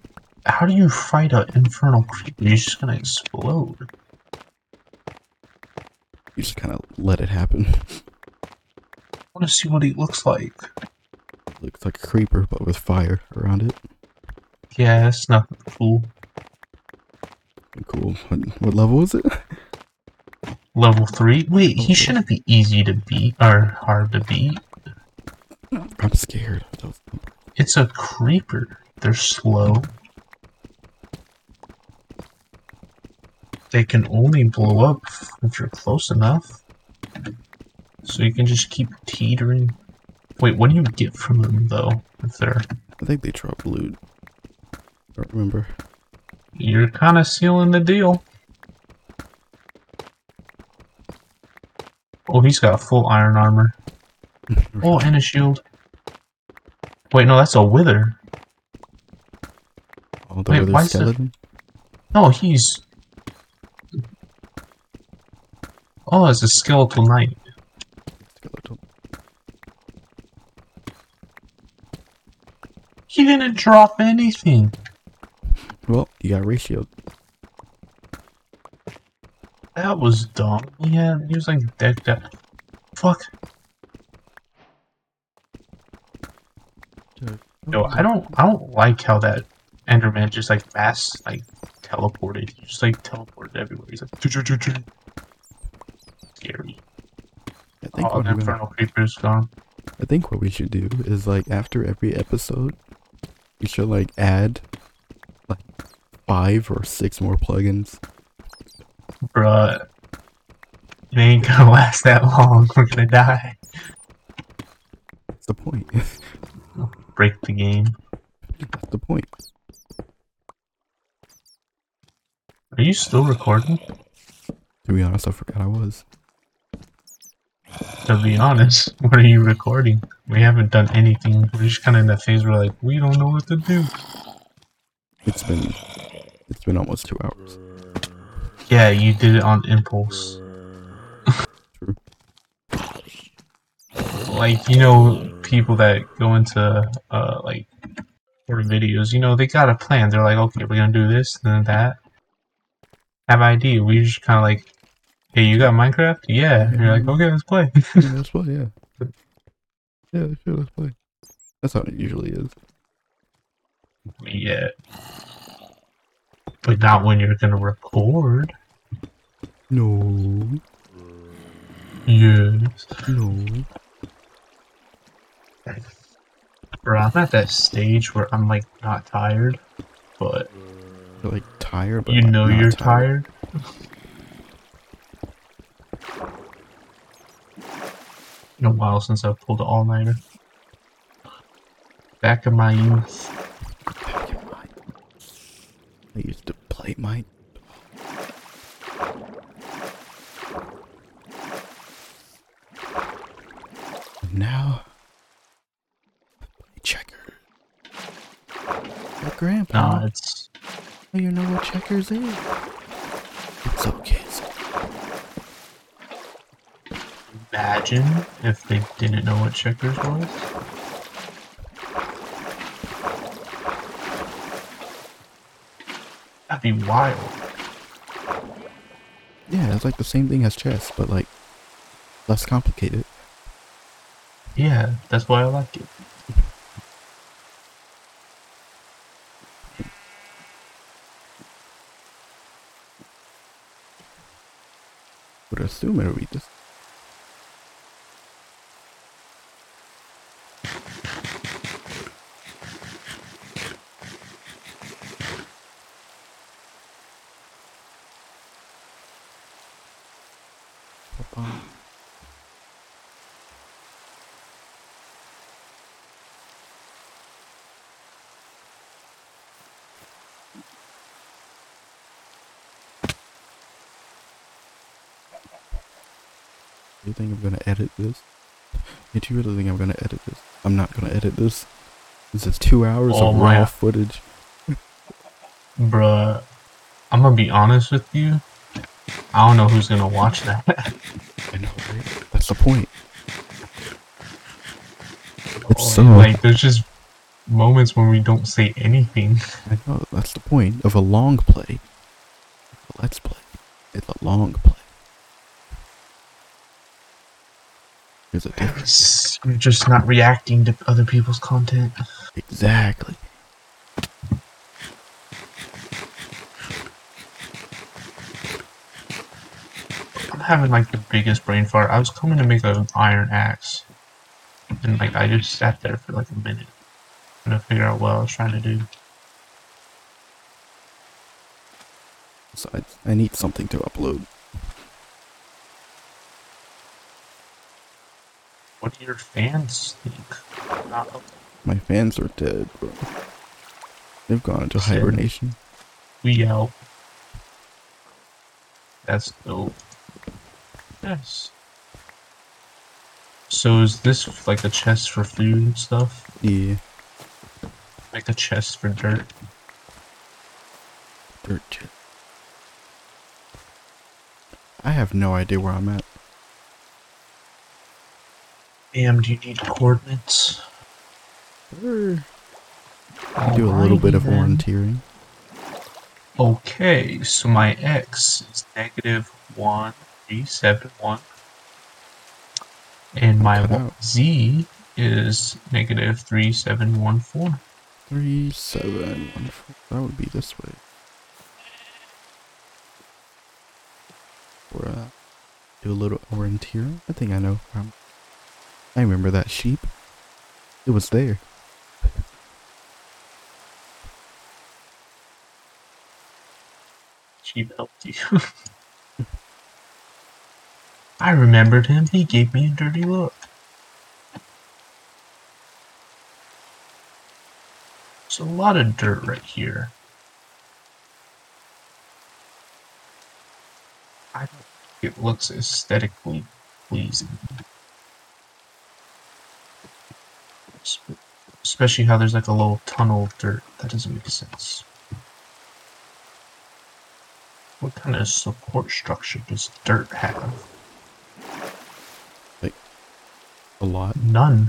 [0.46, 2.44] how do you fight an infernal creeper?
[2.44, 3.90] You're just gonna explode.
[6.36, 7.66] You just kind of let it happen.
[8.44, 8.48] I
[9.34, 10.54] want to see what he looks like.
[11.60, 13.74] Looks like a creeper, but with fire around it.
[14.76, 16.02] Yeah, that's nothing cool.
[17.86, 18.12] Cool.
[18.28, 19.24] What, what level is it?
[20.74, 21.46] Level three.
[21.48, 24.58] Wait, he shouldn't be easy to beat or hard to beat.
[25.72, 26.64] I'm scared.
[26.72, 27.32] of those numbers.
[27.56, 28.78] It's a creeper.
[29.00, 29.82] They're slow.
[33.74, 35.02] They can only blow up
[35.42, 36.62] if you're close enough.
[38.04, 39.68] So you can just keep teetering.
[40.38, 41.90] Wait, what do you get from them though?
[42.22, 42.62] If they're
[43.02, 43.98] I think they drop loot.
[44.72, 44.78] I
[45.16, 45.66] don't remember.
[46.52, 48.22] you're kind of sealing the deal.
[52.28, 53.72] Oh, he's got full iron armor.
[54.84, 55.64] Oh, and a shield.
[57.12, 58.20] Wait, no, that's a wither.
[60.30, 61.28] Oh, the wait, wither is there-
[62.14, 62.80] No, he's.
[66.16, 67.36] Oh, it's a skeletal knight.
[68.36, 68.78] Skeleton.
[73.08, 74.72] He didn't drop anything.
[75.88, 76.86] Well, you got ratio.
[79.74, 80.60] That was dumb.
[80.78, 82.32] Yeah, he was like decked out.
[82.94, 83.20] Fuck.
[87.66, 89.46] No, I don't, I don't like how that
[89.88, 91.42] Enderman just like fast like
[91.82, 92.50] teleported.
[92.50, 93.88] He just like teleported everywhere.
[93.90, 94.12] He's like,
[98.10, 99.48] think Oh, what the I'm gonna- infernal creeper's gone.
[100.00, 102.74] I think what we should do is like after every episode,
[103.60, 104.60] we should like add
[105.48, 105.60] like
[106.26, 107.98] five or six more plugins.
[109.34, 109.86] Bruh.
[111.12, 112.68] It ain't gonna last that long.
[112.76, 113.56] We're gonna die.
[115.28, 115.88] That's the point.
[117.14, 117.86] Break the game.
[118.58, 119.26] That's the point.
[122.76, 123.78] Are you still recording?
[124.86, 126.04] To be honest, I forgot I was.
[128.06, 130.02] To be honest, what are you recording?
[130.28, 131.50] We haven't done anything.
[131.54, 133.82] We're just kind of in the phase where like we don't know what to do.
[135.24, 135.72] It's been
[136.50, 137.58] it's been almost two hours.
[138.68, 140.38] Yeah, you did it on impulse.
[141.78, 141.94] True.
[144.28, 147.66] Like you know, people that go into uh like
[148.46, 150.10] for videos, you know, they got a plan.
[150.10, 151.96] They're like, okay, we're gonna do this and then that.
[153.30, 153.82] Have idea.
[153.82, 154.73] We just kind of like
[155.34, 156.20] Hey, you got Minecraft?
[156.28, 156.62] Yeah.
[156.70, 157.70] And you're like, okay, let's play.
[157.74, 158.66] Yeah, let's play, yeah.
[160.12, 160.92] Yeah, sure, let's play.
[161.60, 162.48] That's how it usually is.
[164.26, 164.68] yeah.
[166.62, 168.52] But not when you're gonna record.
[169.70, 170.48] No,
[172.06, 172.86] Yes.
[173.08, 173.64] no.
[176.84, 179.58] Bro, I'm at that stage where I'm like not tired,
[180.20, 180.50] but
[181.22, 183.26] You're like tired, but you like, know you're tired.
[188.56, 190.14] Been a while since I've pulled an all nighter.
[192.20, 193.30] Back in my youth.
[193.84, 194.68] Back in my-
[196.16, 197.24] I used to play my.
[204.22, 204.82] And now,
[206.40, 207.32] play checkers.
[209.36, 210.48] Grandpa, Nah, it's
[211.12, 212.36] do you know what checkers is?
[213.66, 214.22] It's okay.
[214.24, 214.40] It's
[217.54, 220.26] imagine if they didn't know what checkers was.
[226.48, 227.16] That'd be wild.
[229.50, 231.28] Yeah, it's like the same thing as chess, but like
[232.26, 233.04] less complicated.
[234.56, 235.86] Yeah, that's why I like it.
[245.50, 246.48] Would assume it'll read this.
[277.14, 278.22] Think I'm gonna edit this?
[279.12, 280.40] Did you really think I'm gonna edit this?
[280.64, 281.66] I'm not gonna edit this.
[282.32, 284.20] This is two hours Oh of raw footage.
[285.80, 286.42] Bruh,
[287.12, 288.40] I'm gonna be honest with you.
[289.32, 290.64] I don't know who's gonna watch that.
[291.52, 292.24] I know, right?
[292.32, 292.88] That's the point.
[295.66, 296.82] Oh, so, like, there's just
[297.46, 299.38] moments when we don't say anything.
[299.70, 301.78] I know that's the point of a long play.
[302.98, 303.38] A let's play.
[303.92, 304.74] It's a long play.
[308.32, 309.38] There's a difference.
[309.44, 311.90] We're just not reacting to other people's content.
[312.36, 313.14] Exactly.
[320.30, 321.90] I'm having like the biggest brain fart.
[321.90, 323.84] I was coming to make an iron axe,
[324.82, 326.66] and like I just sat there for like a minute
[327.42, 328.82] trying to figure out what I was trying to do.
[332.52, 334.26] Besides, I need something to upload.
[338.84, 341.24] What do your fans think?
[341.64, 342.90] My fans are dead, bro.
[344.28, 344.98] They've gone into Shit.
[344.98, 345.54] hibernation.
[346.22, 346.70] we out.
[349.06, 349.72] That's dope.
[351.02, 351.50] Yes.
[353.48, 356.30] So is this like a chest for food and stuff?
[356.42, 356.76] Yeah,
[358.12, 359.24] Like a chest for dirt?
[361.42, 361.78] dirt.
[364.84, 366.04] I have no idea where I'm at.
[368.94, 370.62] Damn, do you need coordinates?
[371.80, 372.24] Sure.
[373.56, 374.56] Do a little bit of Alrighty then.
[374.56, 374.96] orienteering.
[376.38, 379.92] Okay, so my x is negative one
[380.26, 381.20] three seven one,
[383.16, 384.04] and my Cut w- out.
[384.04, 384.66] z
[384.96, 387.60] is negative three seven one four.
[388.08, 389.74] Three, seven, one, four.
[389.90, 390.70] That would be this way.
[394.74, 395.04] Or uh,
[395.82, 397.00] do a little orienteering.
[397.08, 397.60] I think I know.
[397.74, 397.92] Um,
[398.96, 399.80] I remember that sheep.
[400.86, 401.38] It was there.
[407.42, 408.14] Sheep helped you.
[411.20, 412.06] I remembered him.
[412.06, 413.34] He gave me a dirty look.
[418.24, 419.90] There's a lot of dirt right here.
[424.34, 424.50] I don't
[425.00, 426.44] think it looks aesthetically
[426.88, 427.28] pleasing.
[431.62, 433.62] Especially how there's like a little tunnel of dirt.
[433.80, 434.84] That doesn't make sense.
[437.80, 440.54] What kind of support structure does dirt have?
[442.62, 442.74] Like,
[443.80, 444.16] a lot.
[444.16, 444.68] None.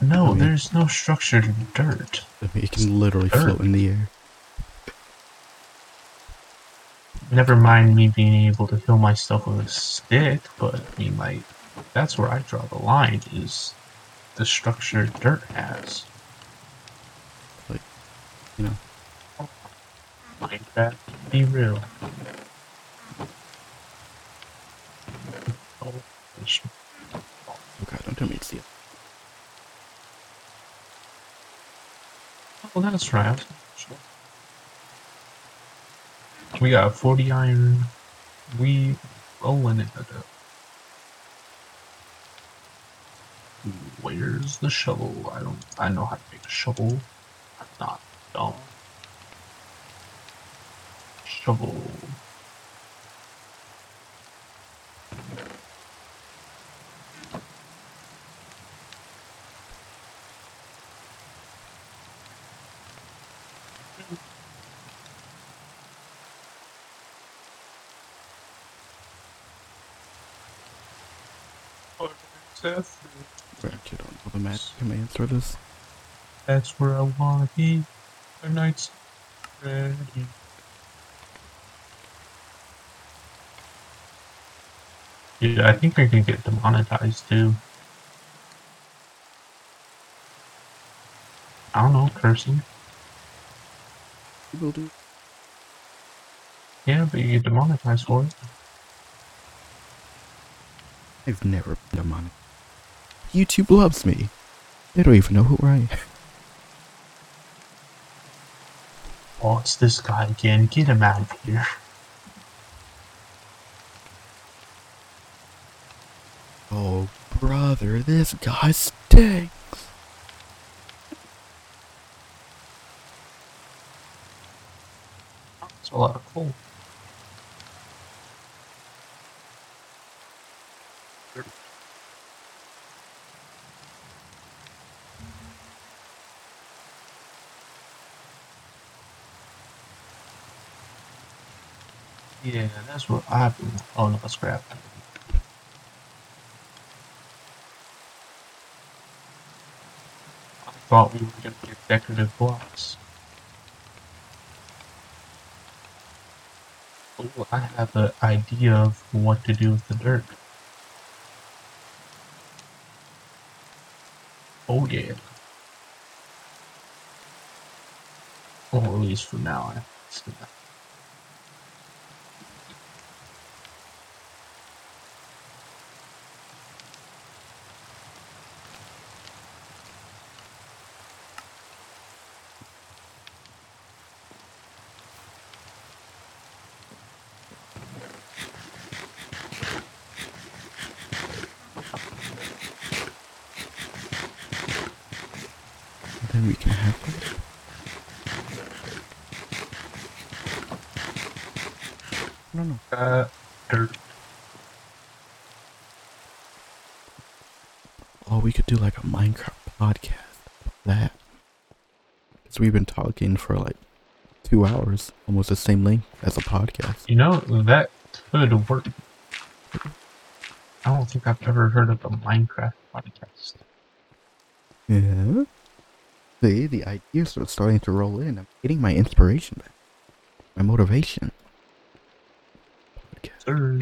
[0.00, 2.24] No, I mean- there's no structure to dirt.
[2.40, 3.44] I mean, it can literally Dirt.
[3.44, 4.08] float in the air.
[7.30, 11.40] never mind me being able to heal myself with a stick, but I mean, like,
[11.94, 13.74] that's where I draw the line is
[14.36, 16.04] the structure dirt has.
[17.68, 17.80] Like,
[18.58, 19.48] you know,
[20.40, 20.96] Minecraft,
[21.30, 21.80] be real.
[25.82, 25.92] Oh,
[26.40, 28.64] oh god, don't tell me to see it.
[32.74, 33.46] oh, that's right.
[36.60, 37.80] We got 40 iron.
[38.58, 38.96] We
[39.42, 39.88] oh, rolling it.
[39.96, 40.22] Uh,
[44.20, 45.32] Where's the shovel?
[45.34, 45.64] I don't.
[45.78, 47.06] I know how to make a shovel.
[47.60, 48.02] I'm not
[48.34, 48.70] dumb.
[51.24, 52.16] Shovel.
[72.54, 73.01] Seth,
[74.84, 75.56] magic for this.
[76.46, 77.84] That's where I wanna be.
[78.42, 78.90] The night's
[79.64, 79.96] ready.
[85.40, 87.54] Yeah, I think we can get demonetized too.
[91.74, 92.62] I don't know, cursing.
[94.50, 94.90] People do.
[96.86, 98.34] Yeah, but you get demonetized for it.
[101.26, 102.32] I've never been demonic.
[103.32, 104.28] YouTube loves me.
[104.94, 105.88] They don't even know who I am.
[109.62, 110.66] It's this guy again.
[110.66, 111.64] Get him out of here.
[116.72, 117.08] Oh,
[117.38, 119.54] brother, this guy stinks.
[125.80, 126.52] It's a lot of coal.
[142.44, 143.70] Yeah, that's what I've been.
[143.96, 144.62] Oh no, that's crap.
[150.66, 152.96] I thought we were gonna get decorative blocks.
[157.18, 160.24] Oh, I have an idea of what to do with the dirt.
[164.68, 165.14] Oh yeah.
[168.72, 169.72] Or at least for now.
[169.76, 170.48] I see that.
[196.20, 197.38] And then we can have that.
[202.54, 202.78] I don't know.
[202.92, 203.28] Uh,
[203.70, 203.96] dirt.
[208.30, 210.12] Oh, we could do like a Minecraft podcast.
[210.84, 211.12] That.
[212.42, 213.74] Because we've been talking for like
[214.44, 217.08] two hours, almost the same length as a podcast.
[217.08, 217.90] You know, that
[218.30, 218.86] could work.
[220.84, 223.54] I don't think I've ever heard of a Minecraft podcast.
[224.86, 225.42] Yeah.
[226.40, 228.38] See, the ideas are starting to roll in.
[228.38, 229.72] I'm getting my inspiration back.
[230.54, 231.32] My motivation.
[233.16, 233.44] Podcast.
[233.44, 233.80] Sir,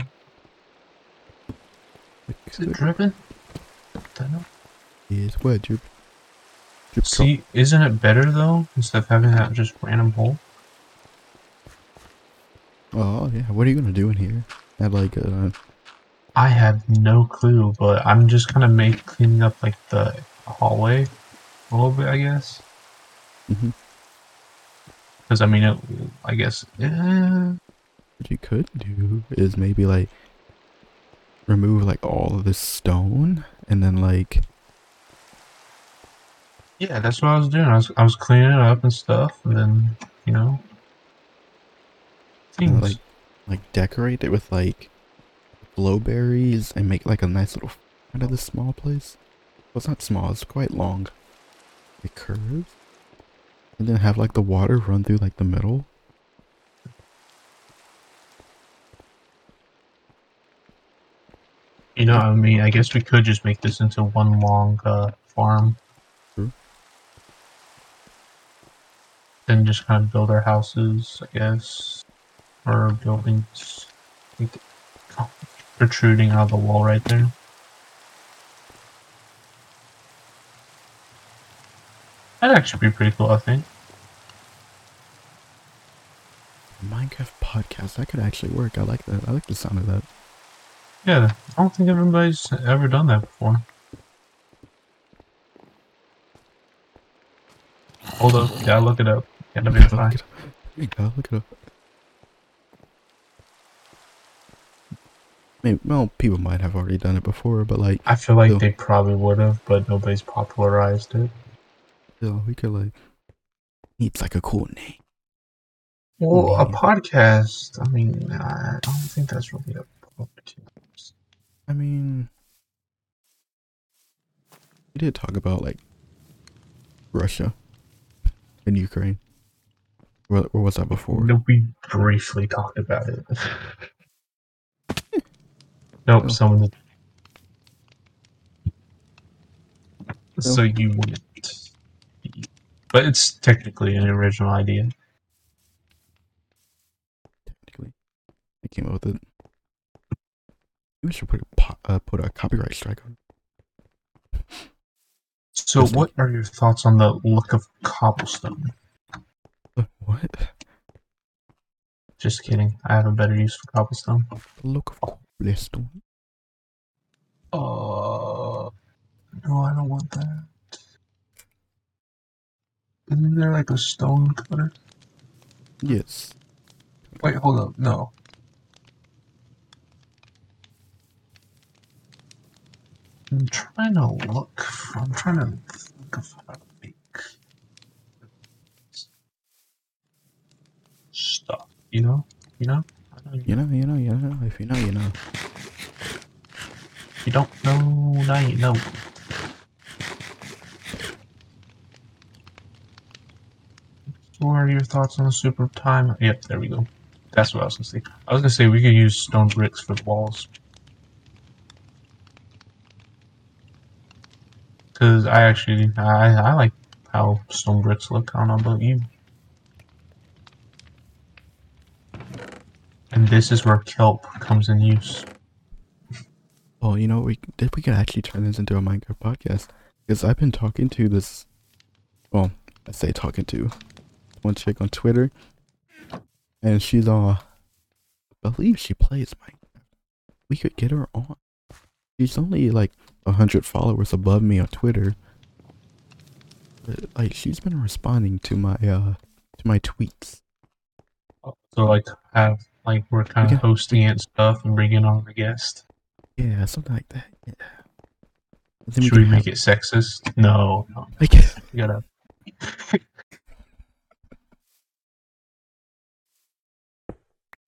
[1.48, 1.54] is
[2.28, 3.12] it could- driven?
[4.14, 4.44] Don't know.
[5.10, 5.99] Is what your your pro-
[7.04, 10.36] See, isn't it better though, instead of having that just random hole?
[12.92, 14.44] Oh yeah, what are you gonna do in here?
[14.78, 15.50] Have like uh
[16.34, 21.04] I have no clue, but I'm just gonna make cleaning up like the hallway
[21.70, 22.60] a little bit, I guess.
[23.48, 23.70] mhm.
[25.18, 25.78] Because I mean, it,
[26.24, 26.64] I guess.
[26.80, 26.88] eh,
[28.18, 30.08] what you could do is maybe like
[31.46, 34.42] remove like all of this stone and then like
[36.80, 37.66] yeah, that's what I was doing.
[37.66, 40.58] I was I was cleaning it up and stuff, and then you know,
[42.54, 42.82] things.
[42.82, 42.96] like
[43.46, 44.88] like decorate it with like
[45.76, 47.70] glow berries and make like a nice little
[48.14, 49.18] out of this small place.
[49.58, 51.08] Well, it's not small; it's quite long.
[52.02, 52.72] It curves,
[53.78, 55.84] and then have like the water run through like the middle.
[61.94, 65.10] You know, I mean, I guess we could just make this into one long uh,
[65.28, 65.76] farm.
[69.50, 72.04] Then just kind of build our houses, I guess,
[72.64, 73.86] or buildings
[74.38, 74.48] like,
[75.76, 77.26] protruding out of the wall right there.
[82.40, 83.64] That'd actually be pretty cool, I think.
[86.88, 87.96] Minecraft podcast.
[87.96, 88.78] That could actually work.
[88.78, 89.28] I like that.
[89.28, 90.04] I like the sound of that.
[91.04, 93.62] Yeah, I don't think everybody's ever done that before.
[98.18, 99.26] Hold up, gotta look it up.
[99.54, 100.04] Verify.
[100.04, 100.28] Look it up.
[100.76, 101.42] You gotta look up.
[105.62, 108.58] Maybe, well, people might have already done it before, but like, I feel like Still.
[108.60, 111.30] they probably would have, but nobody's popularized it.
[112.16, 112.92] still, we could like,
[113.98, 114.94] needs like a cool name.
[116.18, 117.78] Well, a podcast.
[117.84, 119.84] I mean, I don't think that's really a
[120.22, 121.12] podcast.
[121.68, 122.28] I mean,
[124.94, 125.78] we did talk about like
[127.12, 127.52] Russia
[128.64, 129.18] and Ukraine.
[130.30, 131.24] Or, or was that before?
[131.24, 133.24] No, we briefly talked about it.
[136.06, 136.28] nope, Oh.
[136.28, 136.70] someone.
[140.38, 141.20] So you wouldn't.
[142.92, 144.88] But it's technically an original idea.
[147.46, 147.92] Technically,
[148.64, 149.22] I came up with it.
[151.02, 153.16] We should put a po- uh, put a copyright strike on.
[155.52, 158.72] So, what are your thoughts on the look of cobblestone?
[160.00, 160.30] What?
[162.18, 162.78] Just kidding.
[162.84, 164.26] I have a better use for cobblestone.
[164.62, 166.02] Look of cobblestone.
[167.52, 168.70] Uh,
[169.44, 170.44] no, I don't want that.
[173.10, 174.72] Isn't there like a stone cutter?
[175.82, 176.32] Yes.
[177.22, 177.78] Wait, hold up.
[177.78, 178.12] No.
[183.32, 184.66] I'm trying to look.
[184.94, 186.94] I'm trying to think of how to make
[191.12, 191.68] stuff.
[191.90, 192.24] You know?
[192.58, 192.84] You know?
[193.26, 194.38] Know you, You know, you know, you know.
[194.46, 195.12] If you know, you know.
[197.24, 197.80] you don't know,
[198.26, 198.74] now you know.
[204.38, 206.16] What are your thoughts on the super time?
[206.20, 206.86] Yep, there we go.
[207.32, 208.02] That's what I was gonna say.
[208.26, 210.48] I was gonna say we could use stone bricks for the walls.
[214.94, 216.72] Cause I actually I I like
[217.12, 218.30] how stone bricks look.
[218.34, 219.00] I don't know about you.
[223.20, 225.26] And this is where kelp comes in use.
[226.80, 227.38] Oh, you know, we.
[227.60, 229.66] We could actually turn this into a Minecraft podcast
[230.06, 231.44] because I've been talking to this.
[232.32, 232.50] Well,
[232.88, 233.68] I say talking to
[234.40, 235.30] one chick on Twitter,
[236.62, 237.36] and she's uh,
[238.42, 239.82] I believe she plays Minecraft.
[240.48, 241.36] We could get her on.
[242.18, 242.92] She's only like
[243.26, 245.14] a hundred followers above me on Twitter,
[246.86, 249.12] but like she's been responding to my uh
[249.58, 250.40] to my tweets.
[251.74, 253.60] So like have like we're kind of Okay.
[253.60, 255.84] hosting it and stuff and bringing on a guest.
[256.36, 257.26] Yeah, something like that.
[257.46, 257.54] Yeah.
[258.86, 260.36] Then Should we can make it sexist?
[260.36, 261.06] No, no.
[261.20, 261.32] Like,
[261.72, 262.02] We gotta.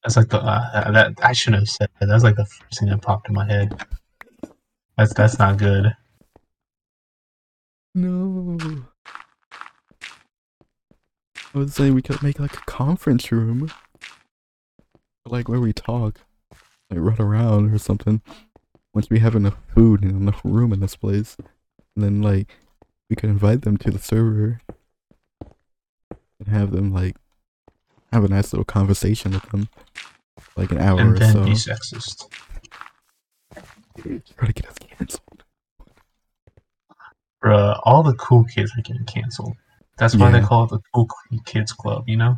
[0.02, 2.06] That's like the uh, that I shouldn't have said that.
[2.06, 3.80] That's like the first thing that popped in my head.
[4.96, 5.94] That's that's not good.
[7.94, 8.58] No.
[11.54, 13.70] I was saying we could make like a conference room.
[15.24, 16.20] Like where we talk.
[16.90, 18.20] Like run around or something.
[18.94, 21.36] Once we have enough food and enough room in this place.
[21.94, 22.48] And then like
[23.08, 24.60] we could invite them to the server.
[26.38, 27.16] And have them like
[28.12, 29.68] have a nice little conversation with them.
[30.56, 31.44] Like an hour And or then so.
[31.44, 32.28] be sexist.
[33.96, 35.44] Try to get us canceled.
[37.42, 39.56] Bruh, all the cool kids are getting canceled.
[39.98, 41.08] That's why they call it the Cool
[41.44, 42.36] Kids Club, you know?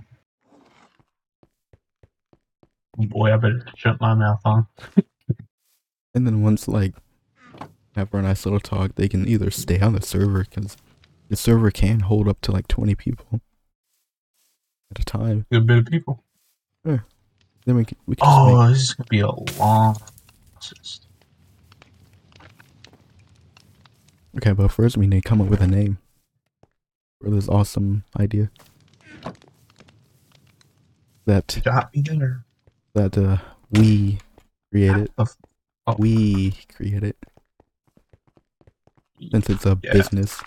[2.96, 4.66] Boy, I better shut my mouth on.
[6.16, 6.94] And then once like
[7.96, 10.76] after a nice little talk, they can either stay on the server because
[11.28, 13.40] the server can hold up to like twenty people
[14.92, 15.44] at a time.
[15.50, 16.22] Good bit of people.
[16.84, 16.98] Yeah.
[17.66, 19.96] Then we can we can Oh, this is gonna be a long
[24.36, 25.98] okay, but first we need to come up with a name
[27.20, 28.50] for this awesome idea
[31.24, 32.43] that You got me there.
[32.94, 33.38] That uh
[33.70, 34.18] we
[34.70, 35.10] created.
[35.18, 35.26] Oh.
[35.98, 37.14] We created
[39.30, 39.92] since it's a Yeah.
[39.92, 40.42] business.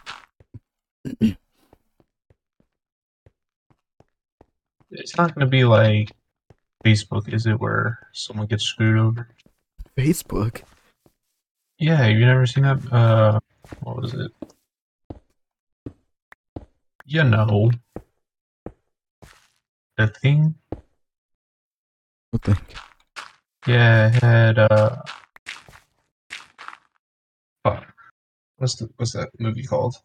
[4.90, 6.12] It's not gonna be like
[6.86, 9.30] Facebook, is it, where someone gets screwed over?
[9.98, 10.64] Facebook.
[11.78, 12.80] Yeah, you never seen that?
[12.92, 13.40] Uh,
[13.82, 14.32] what was it?
[17.06, 17.72] You know,
[19.98, 20.56] the thing.
[22.32, 22.58] What thing?
[23.66, 25.02] Yeah, it had uh
[27.64, 27.94] fuck.
[28.58, 29.96] What's the what's that movie called?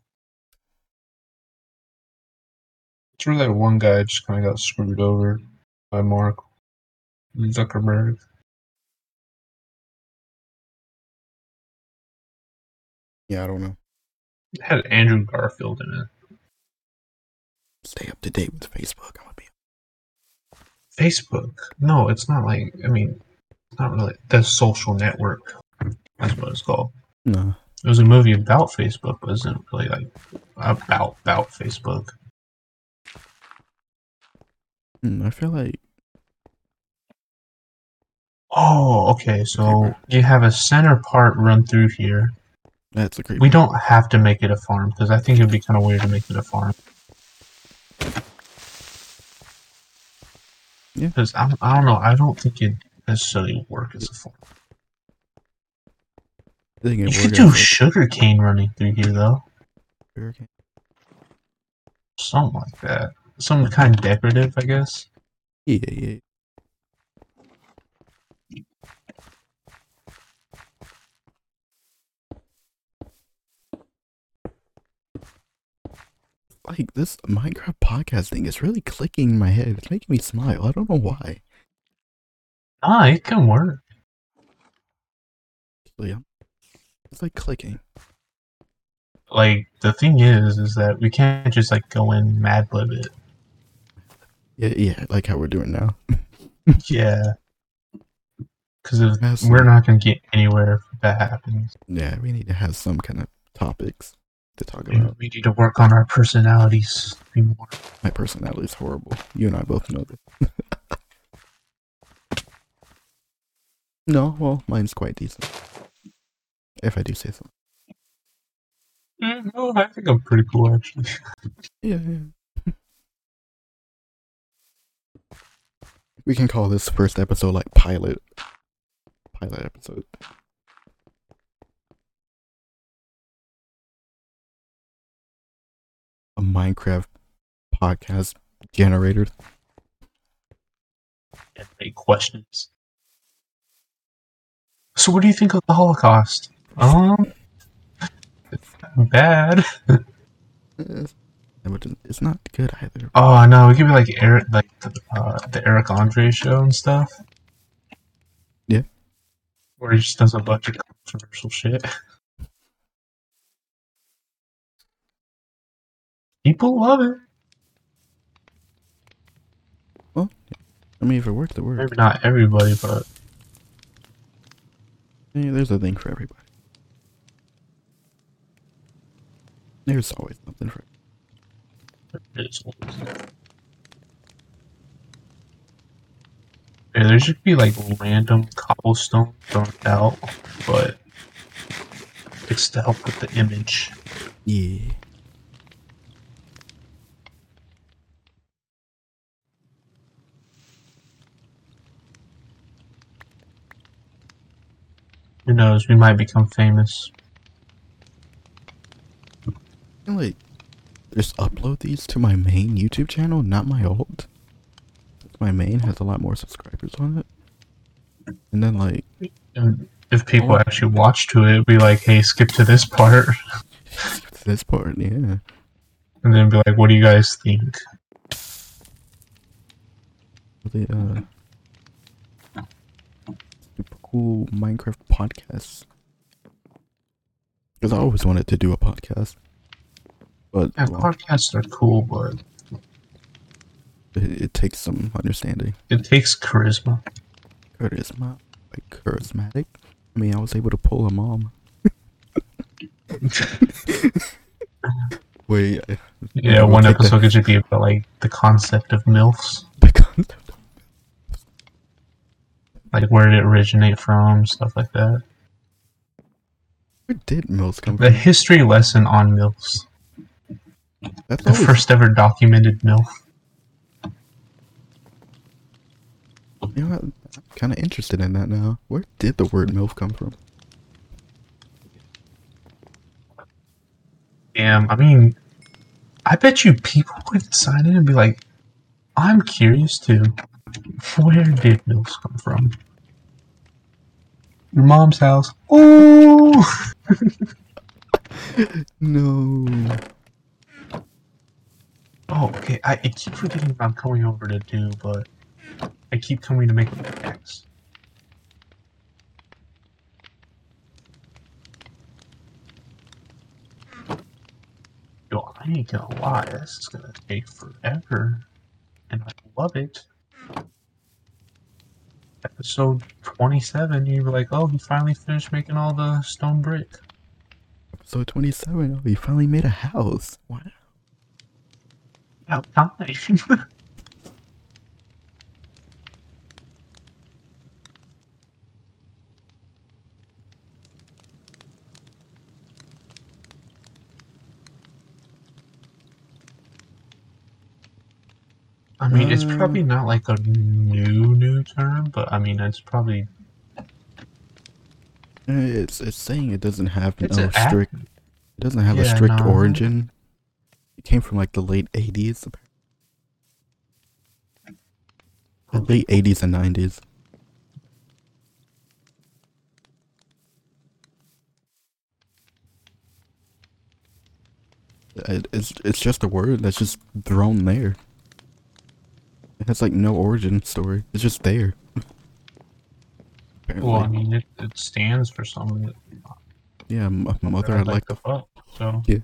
[3.14, 5.38] It's where that one guy just kinda got screwed over
[5.90, 6.38] by Mark
[7.36, 8.18] Zuckerberg.
[13.28, 13.76] Yeah, I don't know.
[14.52, 16.36] It had Andrew Garfield in it.
[17.84, 19.16] Stay up to date with Facebook.
[20.98, 21.12] I'm gonna be.
[21.12, 21.54] Facebook.
[21.80, 23.20] No, it's not like I mean
[23.70, 25.54] it's not really the social network.
[26.18, 26.92] That's what it's called.
[27.24, 27.54] No.
[27.84, 30.08] It was a movie about Facebook, but it isn't really like
[30.56, 32.08] about about Facebook.
[35.04, 35.80] Mm, I feel like
[38.54, 39.44] Oh, okay.
[39.44, 42.28] So you have a center part run through here.
[42.92, 43.40] that's a great.
[43.40, 45.84] We don't have to make it a farm because I think it'd be kind of
[45.84, 46.74] weird to make it a farm.
[50.94, 51.08] Yeah.
[51.08, 51.96] Because I, I don't know.
[51.96, 52.74] I don't think it
[53.08, 54.34] necessarily work as a farm.
[56.84, 59.42] You could do out sugar cane running through here though.
[62.18, 63.10] Something like that.
[63.38, 65.06] Something kind of decorative, I guess.
[65.66, 66.18] Yeah, yeah.
[76.78, 79.68] Like this Minecraft podcast thing is really clicking in my head.
[79.76, 80.64] It's making me smile.
[80.64, 81.42] I don't know why.
[82.82, 83.80] Ah, it can work.
[85.98, 86.20] Yeah.
[87.10, 87.78] It's like clicking.
[89.30, 93.08] Like the thing is, is that we can't just like go in mad lib it.
[94.56, 95.96] Yeah, yeah, like how we're doing now.
[96.86, 97.34] Yeah.
[98.82, 101.76] Because we're some- not gonna get anywhere if that happens.
[101.86, 104.14] Yeah, we need to have some kind of topics
[104.56, 105.16] to talk We about.
[105.18, 107.16] we need to work on our personalities.
[107.32, 107.66] Be more.
[108.02, 109.12] My personality is horrible.
[109.34, 110.04] You and I both know
[110.40, 110.50] this.
[114.06, 115.48] no, well, mine's quite decent.
[116.82, 117.46] If I do say so.
[119.22, 121.04] Mm, no, I think I'm pretty cool actually.
[121.82, 122.72] Yeah, yeah.
[126.24, 128.22] we can call this first episode like pilot.
[129.40, 130.04] Pilot episode.
[136.42, 137.04] A Minecraft
[137.80, 138.34] podcast
[138.72, 139.28] generator.
[141.54, 142.70] and make questions.
[144.96, 146.50] So, what do you think of the Holocaust?
[146.76, 147.32] Um,
[148.50, 149.64] it's not bad.
[152.04, 153.08] It's not good either.
[153.14, 156.74] Oh no, it could be like Eric, like the, uh, the Eric Andre show and
[156.74, 157.08] stuff.
[158.66, 158.82] Yeah.
[159.78, 161.86] Where he just does a bunch of controversial shit.
[166.44, 167.16] People love it.
[170.14, 170.30] Well,
[171.00, 171.78] I mean, if it works, it works.
[171.78, 173.06] Maybe not everybody, but
[175.34, 176.40] Yeah, there's a thing for everybody.
[179.84, 180.84] There's always something for.
[182.34, 182.62] it's
[186.94, 190.18] Yeah, there should be like random cobblestone thrown out,
[190.66, 190.98] but
[192.48, 193.90] it's to help with the image.
[194.44, 194.92] Yeah.
[205.46, 205.88] Who knows?
[205.88, 207.10] We might become famous.
[210.06, 210.36] Like,
[211.14, 214.26] just upload these to my main YouTube channel, not my old.
[215.40, 217.26] My main has a lot more subscribers on it.
[218.52, 219.04] And then like,
[220.10, 220.58] if people Oh.
[220.58, 223.26] actually watch to it, be like, "Hey, skip to this part,"
[224.44, 225.38] this part, yeah.
[226.22, 227.76] and then be like, "What do you guys think?"
[230.70, 231.20] The uh,
[234.12, 235.84] cool Minecraft podcast.
[237.74, 239.34] Because I always wanted to do a podcast,
[240.52, 242.34] but Yeah, well, podcasts are cool, but
[244.14, 245.74] it, it takes some understanding.
[245.90, 247.02] it takes charisma.
[247.80, 248.38] Charisma,
[248.70, 249.64] like charismatic.
[250.14, 251.50] I mean, I was able to pull a mom.
[255.48, 255.98] Wait, I-
[256.34, 260.50] Yeah, one episode could just be about like the concept of milfs, the concept.
[262.92, 265.22] Like where did it originate from, stuff like that.
[267.06, 268.04] Where did Mills come from?
[268.04, 268.20] The from?
[268.20, 269.86] history lesson on milfs.
[271.28, 273.06] That's The always first ever documented milf.
[276.74, 277.02] You know, what?
[277.02, 277.12] I'm
[277.56, 278.78] kind of interested in that now.
[278.88, 280.34] Where did the word MILF come from?
[284.54, 285.36] Damn, I mean,
[286.26, 288.44] I bet you people would sign in and be like,
[289.16, 290.22] I'm curious too.
[291.16, 292.72] Where did mills come from?
[294.72, 295.52] Your mom's house.
[295.70, 296.64] Oh!
[299.00, 299.92] No.
[302.30, 302.80] Oh, okay.
[302.84, 305.26] I, I keep forgetting I'm coming over to do, but
[306.12, 307.38] I keep coming to make a.
[315.32, 318.40] Yo, I ain't gonna lie, this is gonna take forever,
[319.10, 320.04] and I love it.
[322.44, 326.88] Episode 27, you were like, oh, he finally finished making all the stone brick.
[327.92, 329.00] Episode 27.
[329.04, 330.38] Oh, you finally made a house.
[330.48, 330.60] Wow.
[332.48, 333.38] About time.
[349.02, 352.80] I mean, it's Uh, probably not like a new new term, but I mean, it's
[352.80, 353.26] probably
[355.48, 357.94] It's it's saying it doesn't have It's no strict.
[357.94, 359.46] It doesn't have a strict no.
[359.48, 360.10] origin.
[360.96, 362.46] It came from like the late 80s.
[365.72, 367.00] The late 80s and 90s.
[375.14, 377.94] It's it's just a word that's just thrown there.
[379.66, 381.04] It has like no origin story.
[381.12, 381.74] It's just there.
[383.64, 383.90] Apparently.
[383.92, 385.92] well, I mean, it, it stands for something.
[386.88, 388.48] yeah, m- my mother I'd like to fuck.
[388.76, 389.18] So Yeah.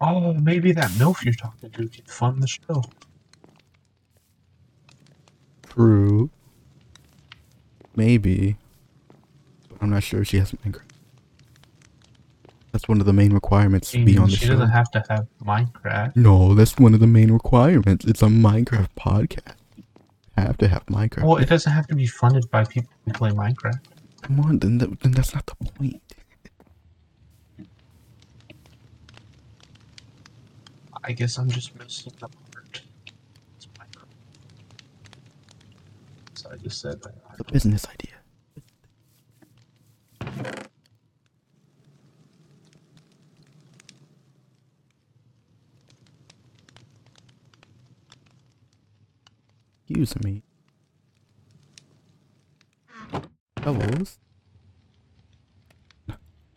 [0.00, 2.82] Oh, maybe that MILF you're talking to can fund the show.
[5.68, 6.30] True.
[7.94, 8.56] Maybe.
[9.68, 10.80] But I'm not sure she has Minecraft.
[12.76, 14.52] That's one of the main requirements to be on the she show.
[14.52, 16.14] doesn't have to have Minecraft.
[16.14, 18.04] no, that's one of the main requirements.
[18.04, 19.54] It's a Minecraft podcast.
[20.36, 21.22] Have to have Minecraft.
[21.24, 23.80] Well, it doesn't have to be funded by people who play Minecraft.
[24.20, 26.02] Come on, then, that, then that's not the point.
[31.02, 32.82] I guess I'm just missing the part.
[33.56, 34.04] It's Minecraft.
[36.34, 37.14] So I just said that.
[37.38, 38.15] A business idea.
[49.88, 50.42] Excuse me.
[53.62, 54.18] Hellos?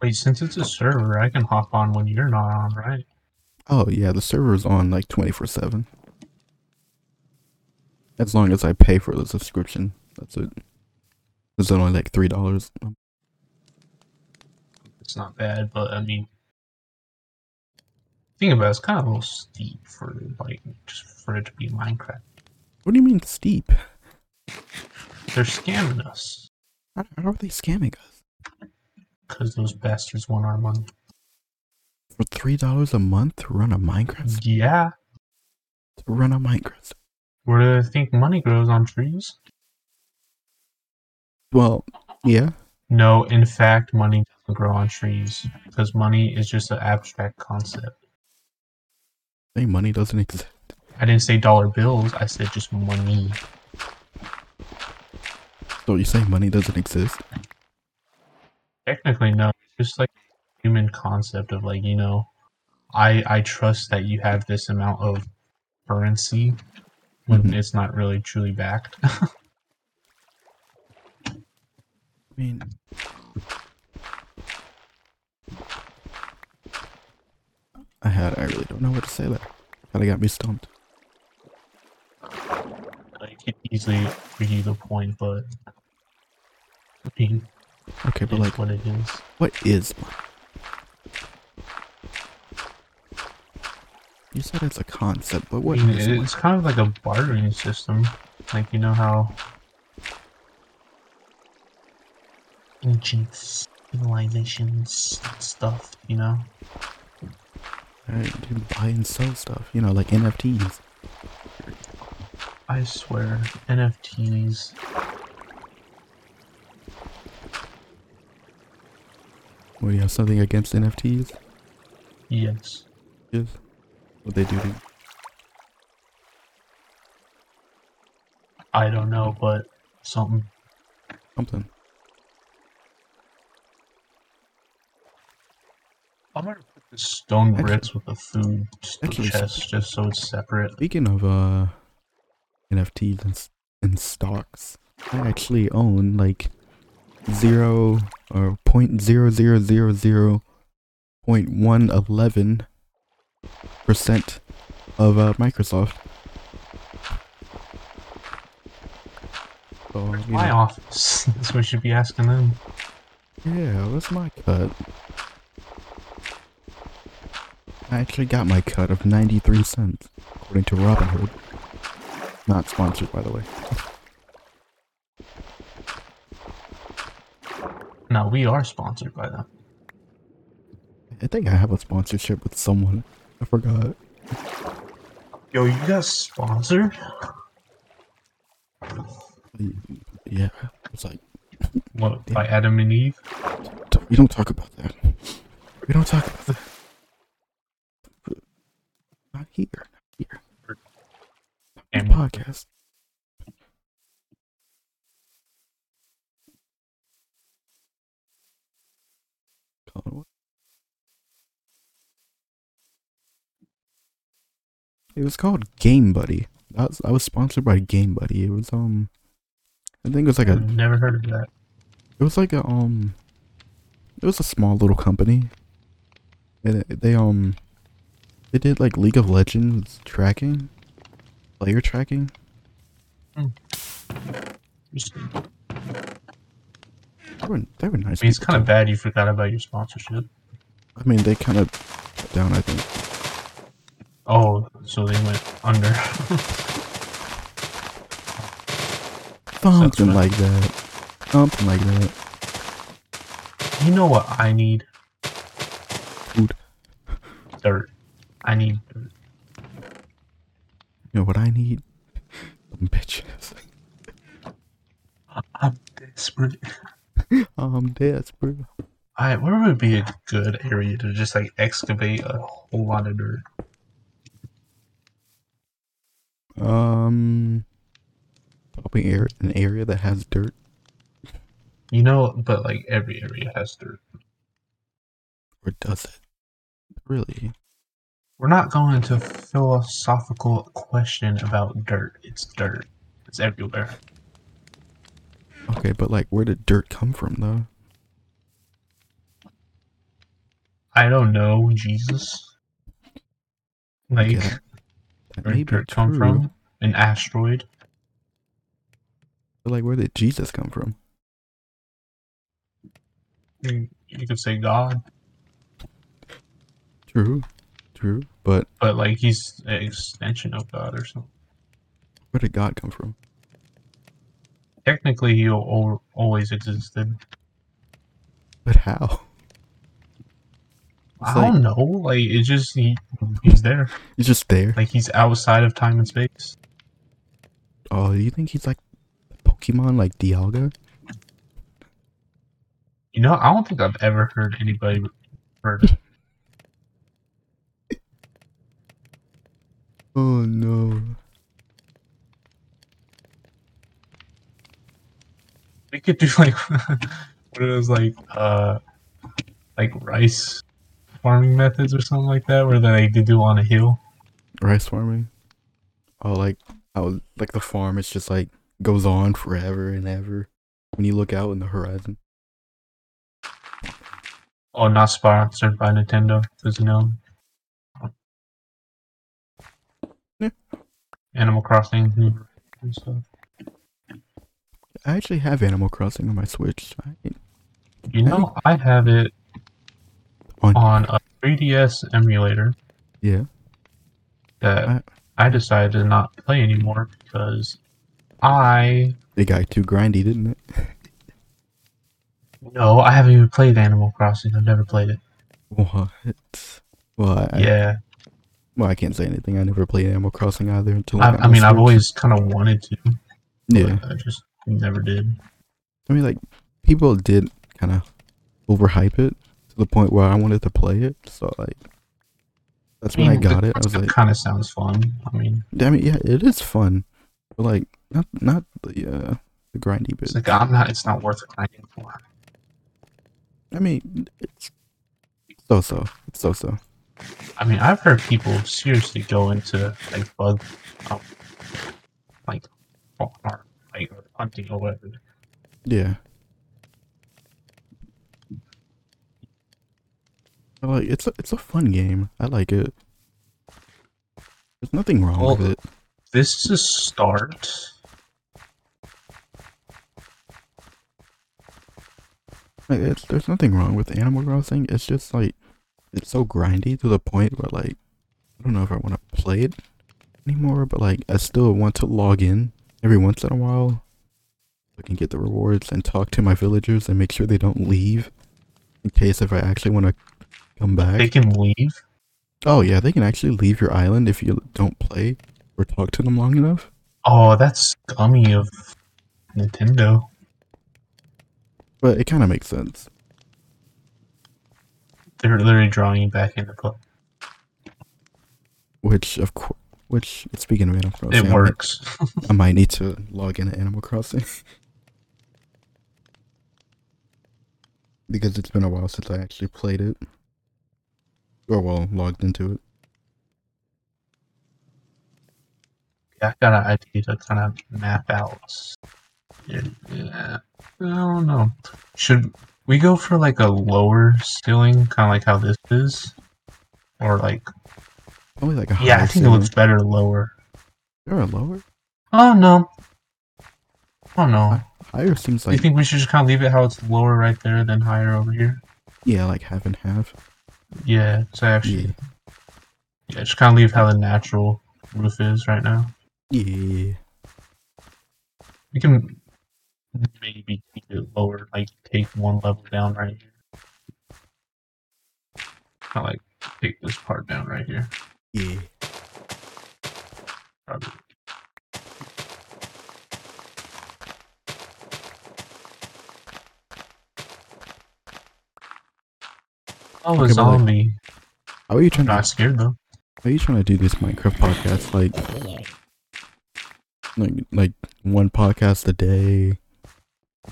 [0.02, 3.06] Wait, since it's a server, I can hop on when you're not on, right?
[3.70, 5.86] Oh yeah, the server's on like 24/7.
[8.18, 10.52] As long as I pay for the subscription, that's it.
[11.60, 12.72] It's only like three dollars.
[15.02, 16.28] It's not bad, but I mean,
[18.40, 21.52] think about it, it's kind of a little steep for like just for it to
[21.54, 22.22] be Minecraft.
[22.90, 23.72] What do you mean steep?
[25.36, 26.50] They're scamming us
[26.96, 28.24] How, how are they scamming us?
[29.28, 30.88] because those bastards want our money.
[32.18, 34.40] For three dollars a month to run a Minecraft?
[34.42, 34.90] Yeah,
[35.98, 36.94] To run a Minecraft?
[37.44, 39.38] where do they think money grows on trees?
[41.54, 41.86] Well,
[42.26, 42.54] yeah.
[42.90, 48.08] No, in fact, money doesn't grow on trees because money is just an abstract concept.
[49.54, 50.48] Hey, money doesn't exist.
[51.00, 52.14] I didn't say dollar bills.
[52.14, 53.32] I said just money.
[55.86, 57.20] So you say money doesn't exist?
[58.86, 59.50] Technically, no.
[59.50, 60.10] It's just like
[60.62, 62.28] human concept of like you know,
[62.94, 65.26] I I trust that you have this amount of
[65.88, 66.54] currency
[67.28, 67.54] when Mhm.
[67.56, 68.98] it's not really truly backed.
[69.04, 69.22] I
[72.38, 72.62] mean,
[78.02, 78.38] I had.
[78.38, 79.40] I really don't know what to say there.
[79.92, 80.68] Kinda got me stumped.
[82.22, 84.08] I can easily
[84.40, 85.44] argue the point, but
[87.06, 87.48] I mean,
[88.08, 89.10] Okay, but like, what it is.
[89.40, 89.94] what is?
[94.34, 96.78] You said it's a concept, but what I mean, is it- it's kind of like
[96.78, 98.08] a bartering system.
[98.54, 99.34] Like you know how
[102.84, 103.34] ancient
[103.92, 105.92] civilizations stuff.
[106.08, 106.40] You know.
[108.08, 110.80] Right, you can buy and sell stuff, you know, like NFTs.
[112.72, 114.78] I swear, NFTs.
[119.80, 121.32] What do you have something against NFTs?
[122.30, 122.84] Yes.
[123.32, 123.48] Yes.
[124.22, 124.76] What they do to
[128.72, 129.64] I don't know, but
[130.04, 130.46] something.
[131.36, 131.66] something.
[136.36, 140.30] I'm gonna put the Stone bricks with the food st- Actually, chest just so it's
[140.30, 140.72] separate.
[140.74, 141.66] Speaking of uh
[142.74, 143.50] NFTs and,
[143.82, 144.78] and stocks,
[145.12, 146.50] I actually own like
[147.32, 148.00] zero
[148.32, 150.44] or point zero zero zero zero
[151.26, 152.66] point one eleven
[153.86, 154.40] percent
[154.98, 155.96] of uh, Microsoft.
[159.92, 161.24] So, you My know, office.
[161.36, 162.52] That's what we should be asking them.
[163.44, 164.72] yeah, what's my cut?
[167.92, 171.30] I actually got my cut of 93 cents, according to Robinhood.
[172.50, 173.44] Not sponsored, by the way.
[178.10, 179.46] Now we are sponsored by them.
[181.22, 183.04] I think I have a sponsorship with someone.
[183.40, 183.96] I forgot.
[185.54, 186.98] Yo, you got sponsored?
[190.26, 190.50] Yeah,
[190.92, 191.20] it's like
[191.94, 193.16] What by Adam and Eve?
[194.10, 194.96] we don't talk about that.
[195.88, 196.58] We don't talk about that.
[199.36, 199.89] Not here.
[201.94, 202.66] And podcast.
[215.16, 216.48] It was called Game Buddy.
[216.72, 218.46] That was, I was sponsored by Game Buddy.
[218.46, 219.10] It was um,
[220.06, 221.48] I think it was like a I've never heard of that.
[222.20, 223.16] It was like a um,
[224.22, 225.50] it was a small little company,
[226.64, 227.56] and it- they um,
[228.52, 230.70] they did like League of Legends tracking,
[231.60, 232.32] player tracking.
[234.94, 235.14] Just-
[237.42, 238.22] They were they were nice.
[238.22, 240.26] I mean, it's kind of bad you forgot about your sponsorship.
[240.98, 241.70] I mean, they kind of
[242.34, 242.52] down.
[242.54, 242.82] I think.
[244.28, 245.94] Oh, so they went under.
[249.62, 250.64] Something like that.
[251.30, 252.12] Something like that.
[253.86, 254.86] you know what I need?
[255.24, 256.52] Food.
[257.62, 257.90] Dirt.
[258.46, 259.12] I need dirt.
[261.12, 261.82] You know what I need?
[262.70, 263.54] Some bitches.
[265.56, 266.58] I'm desperate.
[267.58, 268.58] I'm desperate.
[269.18, 273.18] I where would be a good area to just like excavate a whole lot of
[273.18, 273.40] dirt?
[276.60, 277.66] Um,
[278.74, 280.54] probably an area that has dirt.
[281.92, 284.00] You know, but like every area has dirt.
[285.66, 286.20] Or does it?
[287.08, 287.52] Really?
[288.40, 292.20] We're not going into a philosophical question about dirt.
[292.24, 292.86] It's dirt.
[293.28, 293.90] It's everywhere.
[295.78, 297.68] Okay, but like, where did dirt come from, though?
[300.96, 302.46] I don't know, Jesus.
[304.10, 304.58] Like, Yeah,
[305.36, 306.52] That where did dirt come true, from?
[306.82, 307.66] An asteroid?
[309.64, 310.96] But like, where did Jesus come from?
[313.62, 315.02] You you could say God,
[317.06, 317.42] True,
[318.00, 318.22] true.
[318.44, 321.30] But but like he's an extension of God or something.
[322.32, 323.16] where did God come from?
[324.86, 327.16] Technically, he al- always existed.
[328.64, 329.22] But how?
[331.22, 331.76] It's I don't know.
[331.76, 332.96] Like it's just he,
[333.44, 333.90] he's there.
[334.16, 334.74] He's just there.
[334.78, 336.56] Like he's outside of time and space.
[337.92, 338.78] Oh, you think he's like
[339.44, 340.74] Pokemon, like Dialga?
[343.14, 345.02] You know, I don't think I've ever heard anybody
[345.64, 345.98] heard.
[350.16, 351.02] Oh no.
[355.92, 358.80] We could do like what are those like uh
[359.78, 360.62] like rice
[361.22, 364.00] farming methods or something like that, where they they do on a hill.
[364.62, 365.30] Rice farming.
[366.22, 366.58] Oh, like
[366.96, 368.50] how like the farm is just like
[368.82, 370.50] goes on forever and ever
[370.96, 372.18] when you look out in the horizon.
[374.74, 377.12] Oh, not sponsored by Nintendo, because you know.
[381.40, 382.34] Animal Crossing New
[382.82, 383.16] and stuff.
[385.06, 386.94] I actually have Animal Crossing on my Switch.
[387.06, 387.12] I,
[388.12, 389.34] You know, I have it
[390.62, 392.74] on, on a 3DS emulator
[393.22, 393.44] yeah.
[394.60, 395.02] that I-
[395.38, 397.78] I decided to not play anymore because
[398.42, 400.58] I It got too grindy, didn't it?
[402.74, 404.54] no, I haven't even played Animal Crossing.
[404.54, 405.20] I've never played it.
[405.70, 406.82] What?
[407.16, 407.96] Well, I, yeah,
[408.80, 409.58] well, I can't say anything.
[409.58, 412.46] I never played Animal Crossing either until I, I my mean, I've always kind of
[412.46, 412.98] wanted to.
[413.68, 414.00] yeah.
[414.10, 415.40] I just never did.
[416.10, 416.38] I mean, like
[416.84, 418.14] people did kind of
[418.70, 419.36] overhype it
[419.70, 421.18] to the point where I wanted to play it.
[421.26, 421.78] So like,
[423.02, 423.74] that's when I got it.
[423.76, 425.14] I was like, kind of sounds fun.
[425.32, 427.04] I mean, I mean, yeah, it is fun,
[427.58, 429.36] but like, not not the uh,
[429.74, 430.24] the grindy bit.
[430.24, 430.90] it's like I'm not.
[430.90, 432.14] It's not worth grinding for.
[433.74, 434.72] I mean, it's
[435.50, 436.06] it's So so.
[436.34, 436.78] So so.
[437.58, 440.64] I mean, I've heard people seriously go into like bug,
[441.12, 441.20] um,
[442.48, 442.64] like,
[443.18, 443.62] farm,
[443.94, 445.12] like or hunting or whatever.
[445.86, 446.16] Yeah.
[450.82, 452.30] Like it's a it's a fun game.
[452.40, 452.94] I like it.
[454.82, 455.80] There's nothing wrong Well, with it.
[456.32, 457.70] This is a start.
[462.88, 464.88] Like, it's, there's nothing wrong with Animal Crossing.
[464.90, 465.56] It's just like
[466.14, 467.98] it's so grindy to the point where like
[468.60, 469.76] I don't know if I want to play it
[470.48, 472.72] anymore, but like I still want to log in
[473.04, 474.04] every once in a while.
[474.98, 477.88] I can get the rewards and talk to my villagers and make sure they don't
[477.88, 478.32] leave
[479.04, 480.16] in case if I actually want to
[480.78, 481.18] come back.
[481.20, 481.94] They can leave.
[482.66, 485.38] Oh yeah, they can actually leave your island if you don't play
[485.78, 486.92] or talk to them long enough.
[487.26, 488.70] Oh, that's scummy of
[489.58, 490.28] Nintendo.
[492.02, 493.10] But it kind of makes sense.
[495.42, 496.92] They're literally drawing you back into play.
[499.02, 502.18] Which of course, which speaking of Animal Crossing, It I might- works.
[502.50, 504.44] I might need to log into Animal Crossing
[508.30, 510.18] because it's been a while since I actually played it,
[511.68, 512.82] or well, logged into it.
[516.42, 518.60] Yeah, I got an idea to kind of map out.
[519.68, 519.82] Yeah.
[520.12, 520.60] I
[521.00, 521.72] don't know.
[522.16, 522.54] Should
[522.90, 526.34] we go for like a lower ceiling, kind of like how this is,
[527.22, 527.62] or like?
[528.58, 530.52] Probably like a Yeah, I higher think it looks better lower.
[531.26, 531.82] There a lower,
[532.34, 532.90] Oh no.
[534.36, 534.82] Oh no.
[535.14, 535.74] higher seems like.
[535.74, 538.02] you think we should just kind of leave it how it's lower right there, then
[538.02, 538.82] higher over here?
[539.24, 540.34] yeah, like half and half.
[541.06, 541.44] Yeah.
[541.54, 542.56] So actually, Yeah,
[543.30, 544.82] yeah, just kind of leave how the natural
[545.16, 546.08] roof is right now.
[546.50, 547.14] yeah.
[548.92, 549.39] We can
[550.42, 553.52] maybe keep it lower, like take one level down right here.
[556.16, 556.42] Of like
[556.82, 558.08] take this part down right here.
[558.54, 558.80] yeah.
[560.86, 561.12] Probably.
[570.26, 571.08] Oh, a Okay, but, like.
[571.90, 572.34] How are you trying to?
[572.34, 572.96] Not scared though.
[573.42, 575.14] How are you trying to do this Minecraft podcast?
[575.14, 575.34] Like,
[577.38, 579.80] like, like one podcast a day,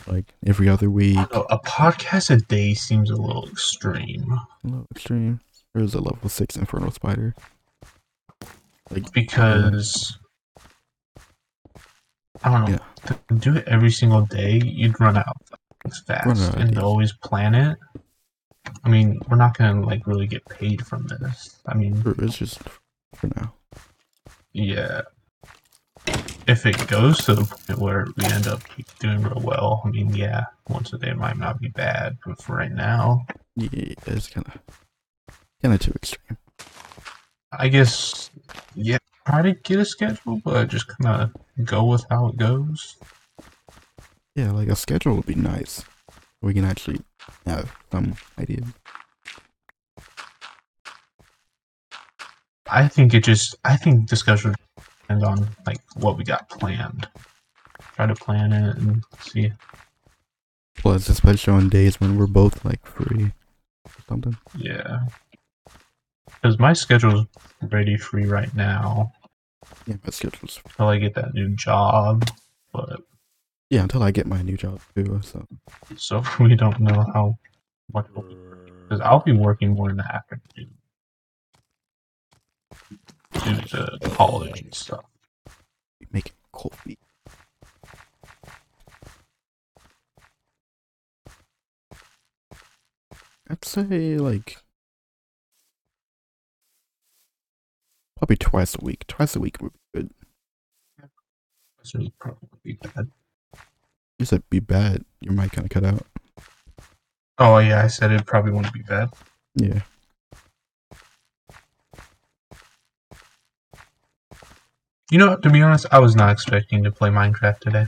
[0.07, 1.15] like every other week.
[1.15, 5.39] Know, a podcast a day seems a little extreme A little extreme.
[5.73, 7.35] There's a level six Infernal Spider.
[8.89, 10.17] Like, because
[12.43, 12.79] I don't know.
[13.29, 15.37] To do it every single day, you'd run out
[16.05, 17.77] fast, Run out and to always plan it.
[18.83, 21.61] I mean, we're not gonna like really get paid from this.
[21.65, 22.59] I mean, it's just
[23.15, 23.53] for now.
[24.51, 25.01] yeah.
[26.47, 28.61] If it goes to the point where we end up
[28.99, 32.55] doing real well, I mean, yeah, once a day might not be bad, but for
[32.55, 33.25] right now,
[33.57, 34.57] Yeah, it's kind of,
[35.61, 36.37] kind of too extreme.
[37.51, 38.29] I guess,
[38.75, 42.95] yeah, try to get a schedule, but just kind of go with how it goes.
[44.33, 45.83] Yeah, like a schedule would be nice.
[46.41, 47.01] We can actually
[47.45, 48.61] have some idea.
[52.69, 54.53] I think it just, I think the schedule
[55.07, 57.07] depends on like what we got planned.
[57.95, 59.51] Try to plan it and see.
[60.83, 63.31] Well, Plus, especially on days when we're both like free
[63.85, 64.37] or something.
[64.55, 64.99] Yeah.
[66.25, 67.25] Because my schedule's
[67.71, 69.11] ready free right now
[69.87, 72.29] Yeah, my schedule's until I get that new job.
[72.73, 73.01] But
[73.69, 75.19] yeah until I get my new job too.
[75.23, 75.47] So
[75.95, 77.37] so we don't know how
[77.93, 78.07] much
[78.83, 80.76] because I'll be working more in the afternoon
[83.33, 85.05] due the, college and stuff.
[86.11, 86.97] making coffee.
[93.49, 94.57] I'd say like
[98.17, 99.07] probably twice a week.
[99.07, 100.09] Twice a week would be good.
[101.83, 103.09] So it'd probably be bad.
[104.19, 105.05] You said be bad.
[105.21, 106.05] Your mic kind of cut out.
[107.37, 109.09] Oh yeah, I said it probably wouldn't be bad.
[109.55, 109.81] Yeah.
[115.09, 117.85] You know, to be honest, I was not expecting to play Minecraft today.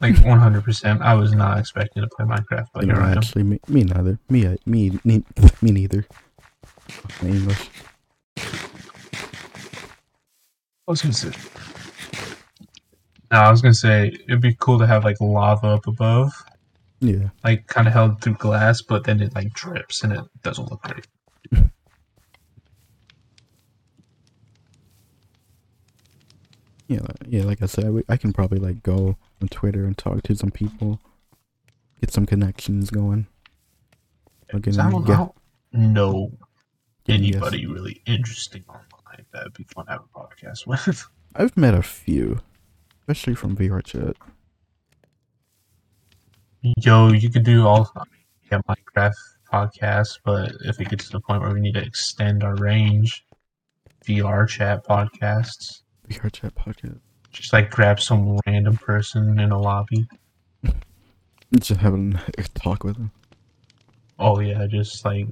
[0.00, 3.18] Like 100%, I was not expecting to play Minecraft, but You here know, I am.
[3.18, 4.18] actually, me, me neither.
[4.28, 5.24] Me, uh, me, me,
[5.62, 6.04] me neither.
[7.22, 7.70] My English.
[10.86, 11.30] I was gonna say.
[13.30, 16.32] No, I was gonna say it'd be cool to have like lava up above,
[17.00, 17.28] Yeah.
[17.44, 20.82] like kind of held through glass, but then it like drips and it doesn't look
[20.82, 21.06] great.
[26.88, 27.44] Yeah, yeah.
[27.44, 30.50] Like I said, we- I can probably like go on Twitter and talk to some
[30.50, 31.00] people,
[32.00, 33.26] get some connections going.
[34.52, 35.26] Again, I don't, yeah.
[35.72, 36.32] Know
[37.04, 37.18] yes.
[37.18, 41.06] anybody really interesting online that'd be fun to have a podcast with.
[41.36, 42.40] I've met a few,
[43.00, 44.16] especially from VR chat.
[46.78, 47.92] Yo, you could do all
[48.50, 49.12] yeah Minecraft
[49.52, 53.24] podcasts, but if it gets to the point where we need to extend our range,
[54.06, 55.82] VR chat podcasts.
[56.08, 57.00] VR chat podcast.
[57.32, 60.08] Just like grab some random person in a lobby.
[61.58, 63.10] Just having a talk with them.
[64.18, 65.26] Oh yeah, just like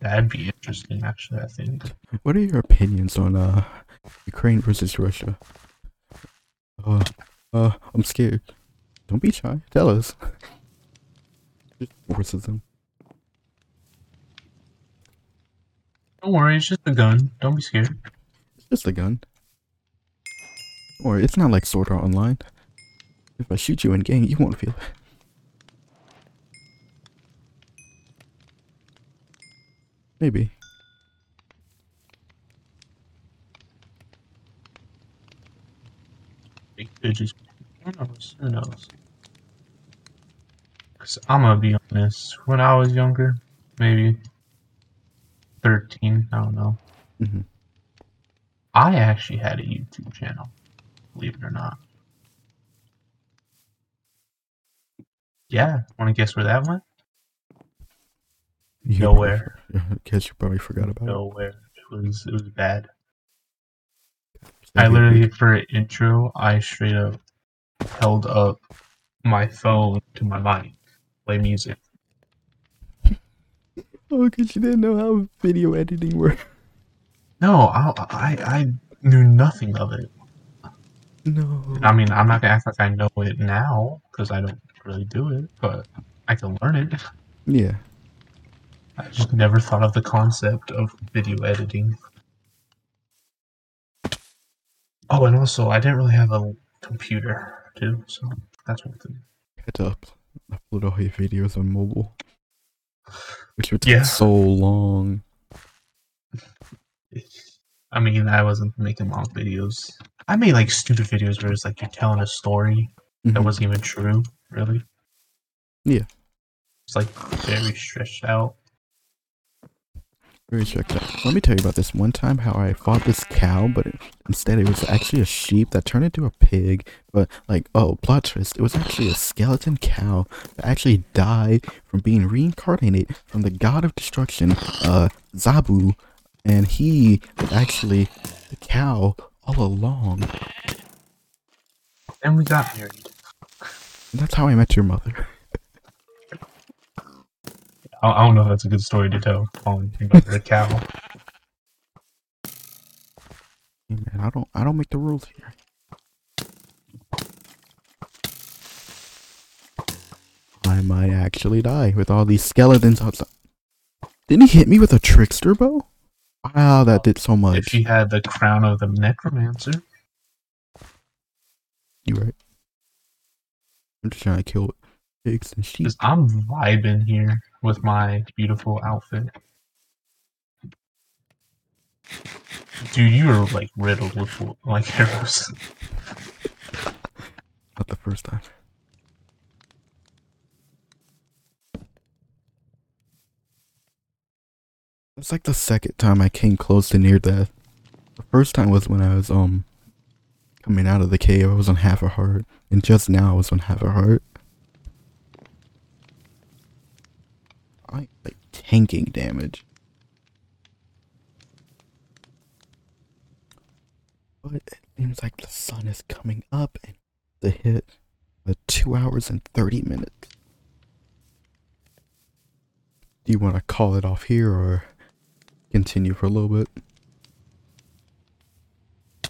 [0.00, 1.02] that'd be interesting.
[1.04, 1.82] Actually, I think.
[2.22, 3.64] What are your opinions on uh
[4.26, 5.38] Ukraine versus Russia?
[6.84, 7.02] Uh,
[7.52, 8.42] uh, I'm scared.
[9.08, 9.60] Don't be shy.
[9.70, 10.14] Tell us.
[11.78, 12.62] Just forces them.
[16.22, 17.30] Don't worry, it's just a gun.
[17.40, 17.96] Don't be scared.
[18.56, 19.20] It's just a gun.
[20.98, 22.38] Or it's not like Sword Art Online.
[23.38, 24.76] If I shoot you in game, you won't feel it.
[30.20, 30.50] Maybe.
[37.02, 37.34] Just.
[37.84, 38.36] Who knows?
[38.40, 38.86] Who knows?
[40.98, 42.36] Cause I'm gonna be honest.
[42.46, 43.36] When I was younger,
[43.78, 44.16] maybe
[45.62, 46.76] thirteen, I don't know.
[47.18, 47.40] hmm
[48.74, 50.48] I actually had a YouTube channel.
[51.16, 51.78] Believe it or not.
[55.48, 55.80] Yeah.
[55.98, 56.82] Want to guess where that went?
[58.82, 59.58] You Nowhere.
[59.70, 61.12] Probably, I guess you probably forgot about it.
[61.12, 61.48] Nowhere.
[61.48, 62.24] It was.
[62.26, 62.88] It was bad.
[64.76, 67.18] I literally, for an intro, I straight up
[67.98, 68.58] held up
[69.24, 70.72] my phone to my mic,
[71.26, 71.78] play music.
[74.08, 76.46] Oh, because you didn't know how video editing worked.
[77.40, 78.66] No, I, I, I
[79.02, 80.08] knew nothing of it.
[81.26, 81.78] No.
[81.82, 85.04] I mean, I'm not gonna act like I know it now because I don't really
[85.04, 85.86] do it, but
[86.28, 86.94] I can learn it.
[87.46, 87.74] Yeah.
[88.98, 91.96] I just never thought of the concept of video editing.
[95.10, 98.30] Oh, and also, I didn't really have a computer too, so
[98.66, 99.20] that's one thing.
[99.64, 100.06] had to up,
[100.50, 102.14] upload all your videos on mobile.
[103.56, 104.02] Which would take Yeah.
[104.02, 105.22] so long.
[107.92, 109.92] I mean, I wasn't making long videos.
[110.28, 112.88] I made like stupid videos where it's like you're telling a story
[113.24, 113.44] that Mhm.
[113.44, 114.82] wasn't even true, really.
[115.84, 116.02] Yeah.
[116.86, 117.08] It's like
[117.46, 118.56] very stretched out.
[120.48, 121.24] Very checked out.
[121.24, 123.98] Let me tell you about this one time how I fought this cow, but it,
[124.28, 126.86] instead it was actually a sheep that turned into a pig.
[127.12, 128.56] But like, oh, plot twist!
[128.56, 133.84] It was actually a skeleton cow that actually died from being reincarnated from the god
[133.84, 134.52] of destruction,
[134.84, 135.96] uh, Zabu,
[136.44, 138.08] and he was actually
[138.50, 140.28] the cow all along.
[142.22, 143.08] And we got married.
[144.14, 145.28] That's how I met your mother.
[148.02, 149.46] I, I don't know if that's a good story to tell.
[149.54, 150.66] Calling your mother a cow.
[153.88, 155.54] Hey, man, I don't, I don't make the rules here.
[160.66, 163.28] I might actually die with all these skeletons outside.
[164.26, 165.86] Didn't he hit me with a trickster bow?
[166.54, 167.58] Wow, that did so much.
[167.58, 169.72] If he had the crown of the necromancer,
[172.04, 172.34] You right?
[174.04, 174.70] I'm just trying to kill
[175.24, 175.88] pigs and sheep.
[176.00, 179.24] I'm vibing here with my beautiful outfit.
[182.92, 184.30] Dude, you are like riddled with
[184.64, 185.52] like arrows.
[187.76, 188.40] Not the first time.
[195.18, 197.50] It's like the second time I came close to near death.
[198.16, 199.64] The first time was when I was um
[200.62, 201.50] coming out of the cave.
[201.50, 204.22] I was on half a heart, and just now I was on half a heart.
[207.88, 209.64] I like tanking damage.
[214.42, 216.94] But it seems like the sun is coming up and
[217.40, 217.88] the hit
[218.44, 220.28] the two hours and 30 minutes.
[223.24, 224.84] Do you want to call it off here or
[225.70, 226.68] continue for a little bit?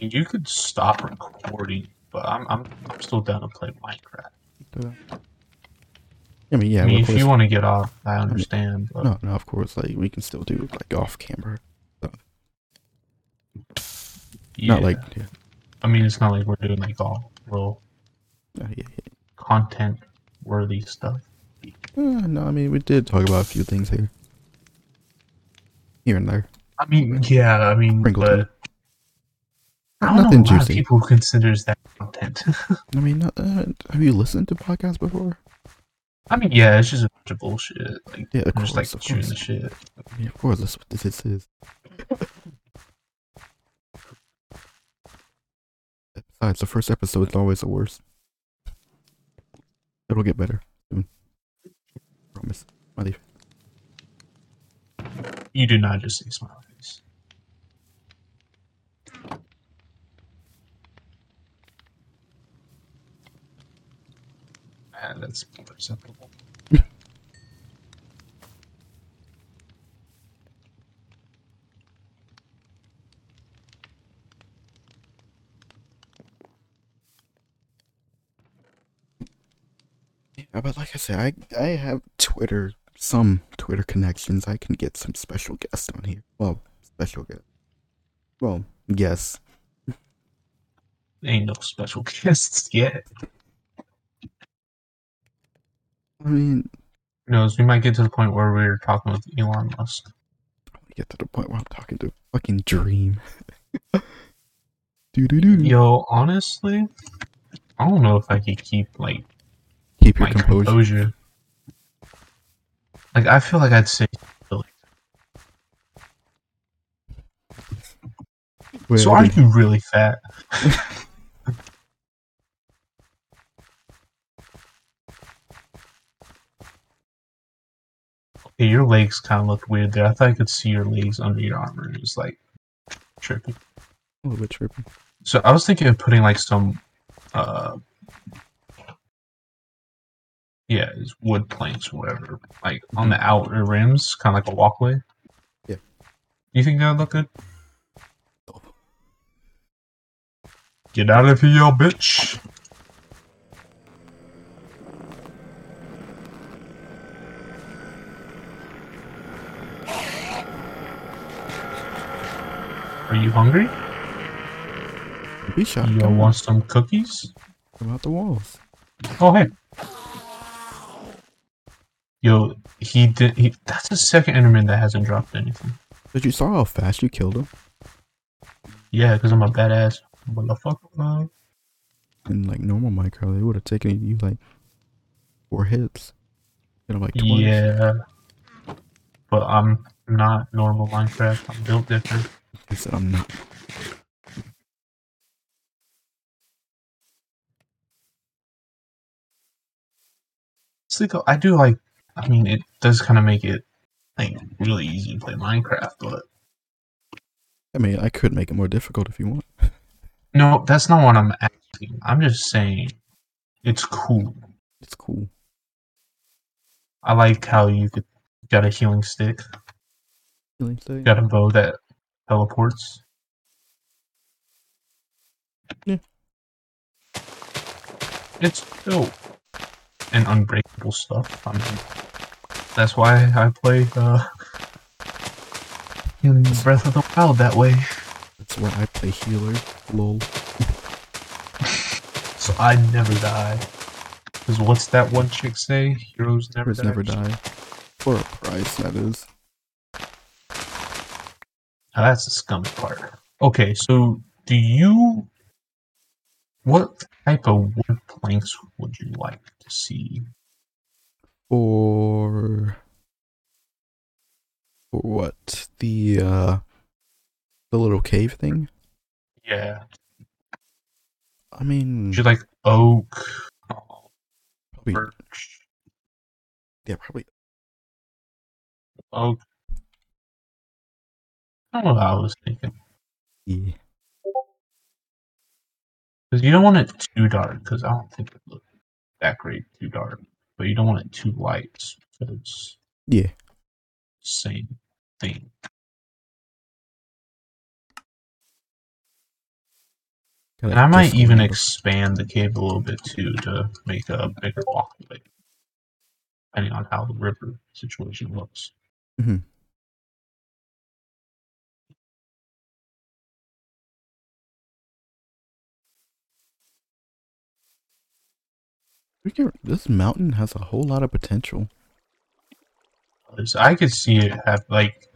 [0.00, 5.18] You could stop recording, but I'm I'm, I'm still down to play Minecraft.
[6.52, 8.90] I mean, yeah, I mean, if you want to get off, I understand.
[8.92, 11.58] But no, no, of course, like we can still do like off camera.
[14.56, 14.68] yeah.
[14.68, 15.24] Not like, yeah,
[15.82, 17.82] I mean, it's not like we're doing like all real
[18.60, 19.12] uh, yeah, yeah.
[19.36, 19.98] content
[20.44, 21.20] worthy stuff.
[21.97, 24.10] Uh, no, I mean, we did talk about a few things here,
[26.07, 26.47] here and there.
[26.78, 28.51] I mean, yeah, I mean, Sprinkle but.
[30.01, 30.75] I don't Nothing know a lot of juicy.
[30.75, 32.43] people considers that content.
[32.97, 35.39] I mean, not, uh, have you listened to podcasts before?
[36.31, 37.99] I mean, yeah, it's just a bunch of bullshit.
[38.09, 39.28] Like, Yeah, of I'm just like course, of course.
[39.31, 39.73] the shit.
[40.18, 41.49] Yeah, of course, that's what this is.
[46.15, 48.01] Besides, the first episode is always the worst.
[50.10, 50.60] It'll get better
[50.93, 51.09] soon.
[52.35, 52.65] Promise.
[52.94, 53.20] Smiley face.
[55.52, 57.00] You do not just say smiley face.
[64.94, 66.30] Ah, that's more acceptable.
[80.52, 84.47] But like I said, I I have Twitter, some Twitter connections.
[84.47, 86.23] I can get some special guests on here.
[86.39, 87.42] Well, special guest.
[88.41, 89.39] Well, yes.
[91.25, 93.05] Ain't no special guests yet.
[96.25, 96.68] I mean,
[97.26, 97.58] Who knows?
[97.58, 100.08] We might get to the point where we're talking with Elon Musk.
[100.73, 103.20] I want to get to the point where I'm talking to a fucking Dream.
[103.92, 105.55] do do do.
[105.65, 106.86] Yo, honestly,
[107.78, 109.25] I don't know if I could keep like
[110.02, 110.65] Keep your my composure.
[110.65, 111.12] composure.
[113.16, 114.06] Like I feel like I'd say.
[118.90, 120.18] Wait, so are you really fat?
[128.46, 130.04] okay, your legs kind of looked weird there.
[130.04, 131.90] I thought I could see your legs under your armor.
[131.90, 132.38] It was like
[133.22, 133.56] trippy.
[134.24, 134.86] a little bit trippy.
[135.24, 136.78] So I was thinking of putting like some,
[137.32, 137.78] uh,
[140.68, 144.56] yeah, it's wood planks or whatever, like on the outer rims, kind of like a
[144.56, 144.96] walkway.
[145.68, 145.76] Yeah.
[146.52, 147.28] You think that would look good?
[150.92, 152.40] Get out of here, you bitch!
[163.08, 163.68] Are you hungry?
[165.54, 165.88] Be shot.
[165.90, 167.32] You want some cookies?
[167.78, 168.58] Come out the walls.
[169.20, 169.46] Oh hey.
[172.26, 173.38] Yo, he did.
[173.38, 175.70] He that's the second Enderman that hasn't dropped anything.
[176.12, 177.46] But you saw how fast you killed him
[178.90, 181.30] Yeah, because I'm a badass motherfucker.
[182.28, 183.36] in like normal Minecraft.
[183.36, 184.38] They would have taken you like
[185.50, 186.14] four hits.
[186.88, 187.42] You know, like twice.
[187.42, 187.92] Yeah,
[189.30, 191.48] but I'm not normal Minecraft.
[191.48, 192.26] I'm built different.
[192.68, 193.30] He said I'm not.
[201.28, 201.76] I do like.
[202.16, 203.62] I mean, it does kind of make it
[204.18, 206.22] like really easy to play Minecraft, but
[207.74, 209.44] I mean, I could make it more difficult if you want.
[210.34, 211.98] no, that's not what I'm asking.
[212.02, 212.90] I'm just saying
[213.64, 214.34] it's cool.
[214.80, 215.28] It's cool.
[217.02, 218.04] I like how you could
[218.50, 219.40] got a healing stick,
[220.58, 221.04] Healing stick.
[221.04, 221.76] got a bow that
[222.28, 223.02] teleports.
[225.84, 225.98] Yeah.
[228.40, 229.12] It's dope.
[230.12, 231.46] And unbreakable stuff.
[231.46, 232.06] I mean,
[232.76, 234.22] that's why I play uh,
[236.22, 237.74] in Breath of the Wild that way.
[238.38, 239.55] That's why I play healer.
[239.92, 240.20] Lol.
[242.38, 243.58] So I never die.
[244.32, 245.94] Because what's that one chick say?
[246.16, 246.84] Heroes never Heroes die.
[246.84, 247.32] never die.
[247.98, 249.26] For a price, that is.
[251.96, 253.00] Now that's the scummy part.
[253.42, 255.26] Okay, so do you.
[256.62, 260.22] What type of wood planks would you like to see?
[261.49, 262.76] For
[264.92, 265.68] for what?
[265.78, 266.58] The uh
[267.70, 268.68] the little cave thing?
[269.44, 269.84] Yeah.
[271.52, 273.15] I mean you like oak?
[273.70, 274.10] Oh,
[274.75, 275.60] probably birch.
[276.86, 277.26] yeah, probably
[279.12, 279.41] Oak.
[281.73, 282.73] I don't know what I was thinking.
[283.47, 283.73] yeah.
[286.31, 288.66] Because you don't want it too dark, because I don't think it looks
[289.20, 290.20] that great too dark.
[290.57, 293.31] But you don't want it too light, because it's Yeah.
[294.20, 294.78] same
[295.20, 295.51] thing.
[300.60, 301.52] Gotta And I might even number.
[301.52, 305.20] expand the cave a little bit too to make a bigger walkway,
[306.51, 308.73] depending on how the river situation looks.
[309.20, 309.43] Mhm.
[319.26, 321.68] We can- This mountain has a whole lot of potential.
[323.58, 325.08] I could see it have like,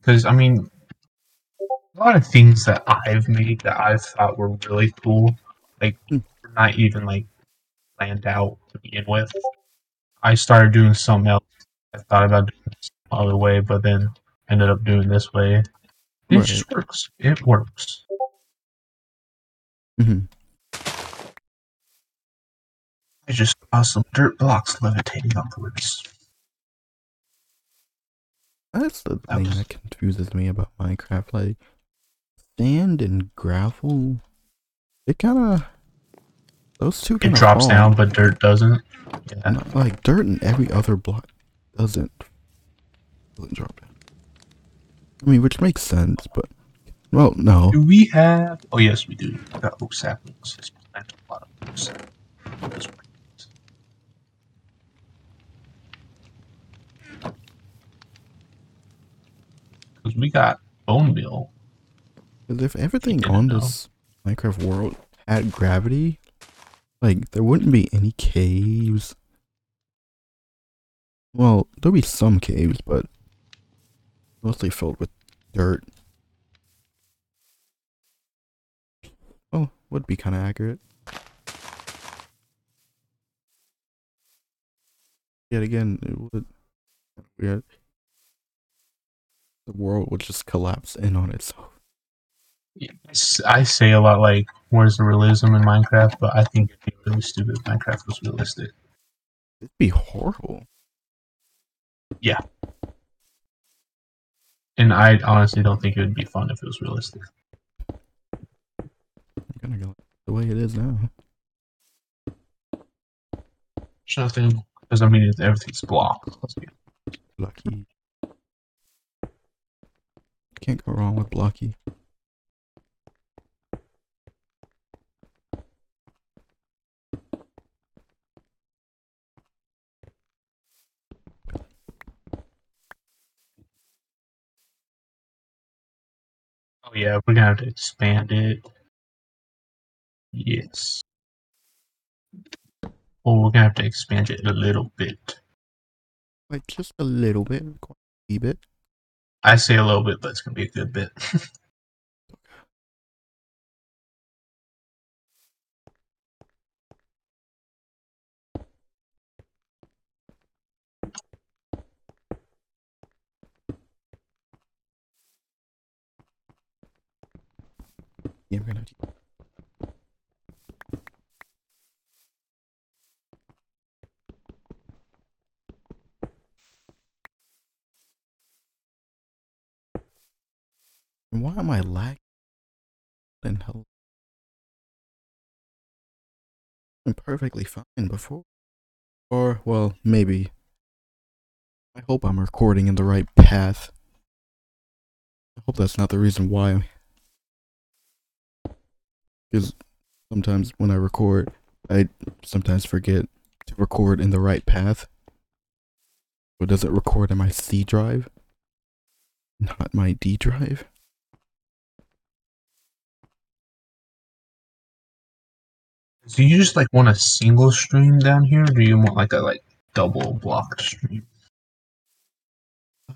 [0.00, 0.70] because I mean,
[1.60, 5.36] a lot of things that I've made that I thought were really cool,
[5.78, 6.20] like Hmm.
[6.54, 7.26] not even like
[7.98, 9.30] planned out to begin with.
[10.22, 11.44] I started doing something else.
[11.92, 14.08] I thought about doing it some other way, but then
[14.48, 15.56] ended up doing this way.
[16.30, 16.46] It Right.
[16.46, 17.10] just works.
[17.18, 18.06] It works.
[20.00, 20.20] hmm
[23.28, 26.02] I just saw some dirt blocks levitating upwards.
[28.72, 31.32] That's the That thing was- that confuses me about Minecraft.
[31.32, 31.56] Like
[32.58, 34.20] sand and gravel,
[35.06, 35.64] it kind of
[36.80, 38.82] those two It drops down, but dirt doesn't.
[39.30, 39.50] Yeah.
[39.50, 41.28] Not like dirt and every other block
[41.76, 42.10] doesn't
[43.36, 43.90] doesn't drop down.
[45.26, 46.46] I mean, which makes sense, but
[47.12, 47.70] well, no.
[47.70, 48.60] Do we have?
[48.72, 49.38] Oh yes, we do.
[49.54, 50.56] I got oak saplings.
[50.58, 52.88] Let's plant a lot of oak saplings.
[60.04, 61.50] Because we got bone meal.
[62.46, 63.58] Because if everything on know.
[63.58, 63.88] this
[64.26, 66.20] Minecraft world had gravity,
[67.00, 69.16] like there wouldn't be any caves.
[71.32, 73.06] Well, there'll be some caves, but
[74.42, 75.08] mostly filled with
[75.54, 75.84] dirt.
[79.52, 80.80] Oh, would be kind of accurate.
[85.50, 86.44] Yet again, it would
[87.38, 87.62] weird.
[89.66, 91.70] The world would just collapse in on itself.
[93.46, 96.92] I say a lot like, "Where's the realism in Minecraft?" But I think it'd be
[97.06, 98.72] really stupid if Minecraft was realistic.
[99.60, 100.66] It'd be horrible.
[102.20, 102.40] Yeah.
[104.76, 107.22] And I honestly don't think it would be fun if it was realistic.
[107.88, 108.90] I'm
[109.62, 109.94] gonna go
[110.26, 110.98] the way it is now.
[113.76, 116.36] There's nothing because I mean everything's blocked.
[117.38, 117.86] Lucky.
[120.64, 121.74] Can't go wrong with Blocky.
[136.82, 138.66] Oh yeah, we're gonna have to expand it.
[140.32, 141.02] Yes.
[143.26, 145.40] Oh, we're gonna have to expand it a little bit.
[146.48, 147.98] Like just a little bit, quite
[148.30, 148.58] a bit.
[149.44, 151.10] I say a little bit, but it's gonna be a good bit.
[168.52, 169.13] Gonna.
[181.42, 182.18] Why am I lagging?
[183.42, 183.84] Then hell.
[187.06, 188.42] I'm perfectly fine before.
[189.30, 190.50] Or, well, maybe.
[191.96, 193.90] I hope I'm recording in the right path.
[195.58, 196.84] I hope that's not the reason why
[199.54, 199.72] Because
[200.32, 201.52] sometimes when I record,
[201.88, 202.08] I
[202.42, 203.26] sometimes forget
[203.66, 205.06] to record in the right path.
[206.58, 208.28] But does it record in my C drive?
[209.60, 210.86] Not my D drive?
[216.28, 219.32] Do you just like want a single stream down here, or do you want like
[219.32, 219.62] a like
[219.94, 221.26] double blocked stream?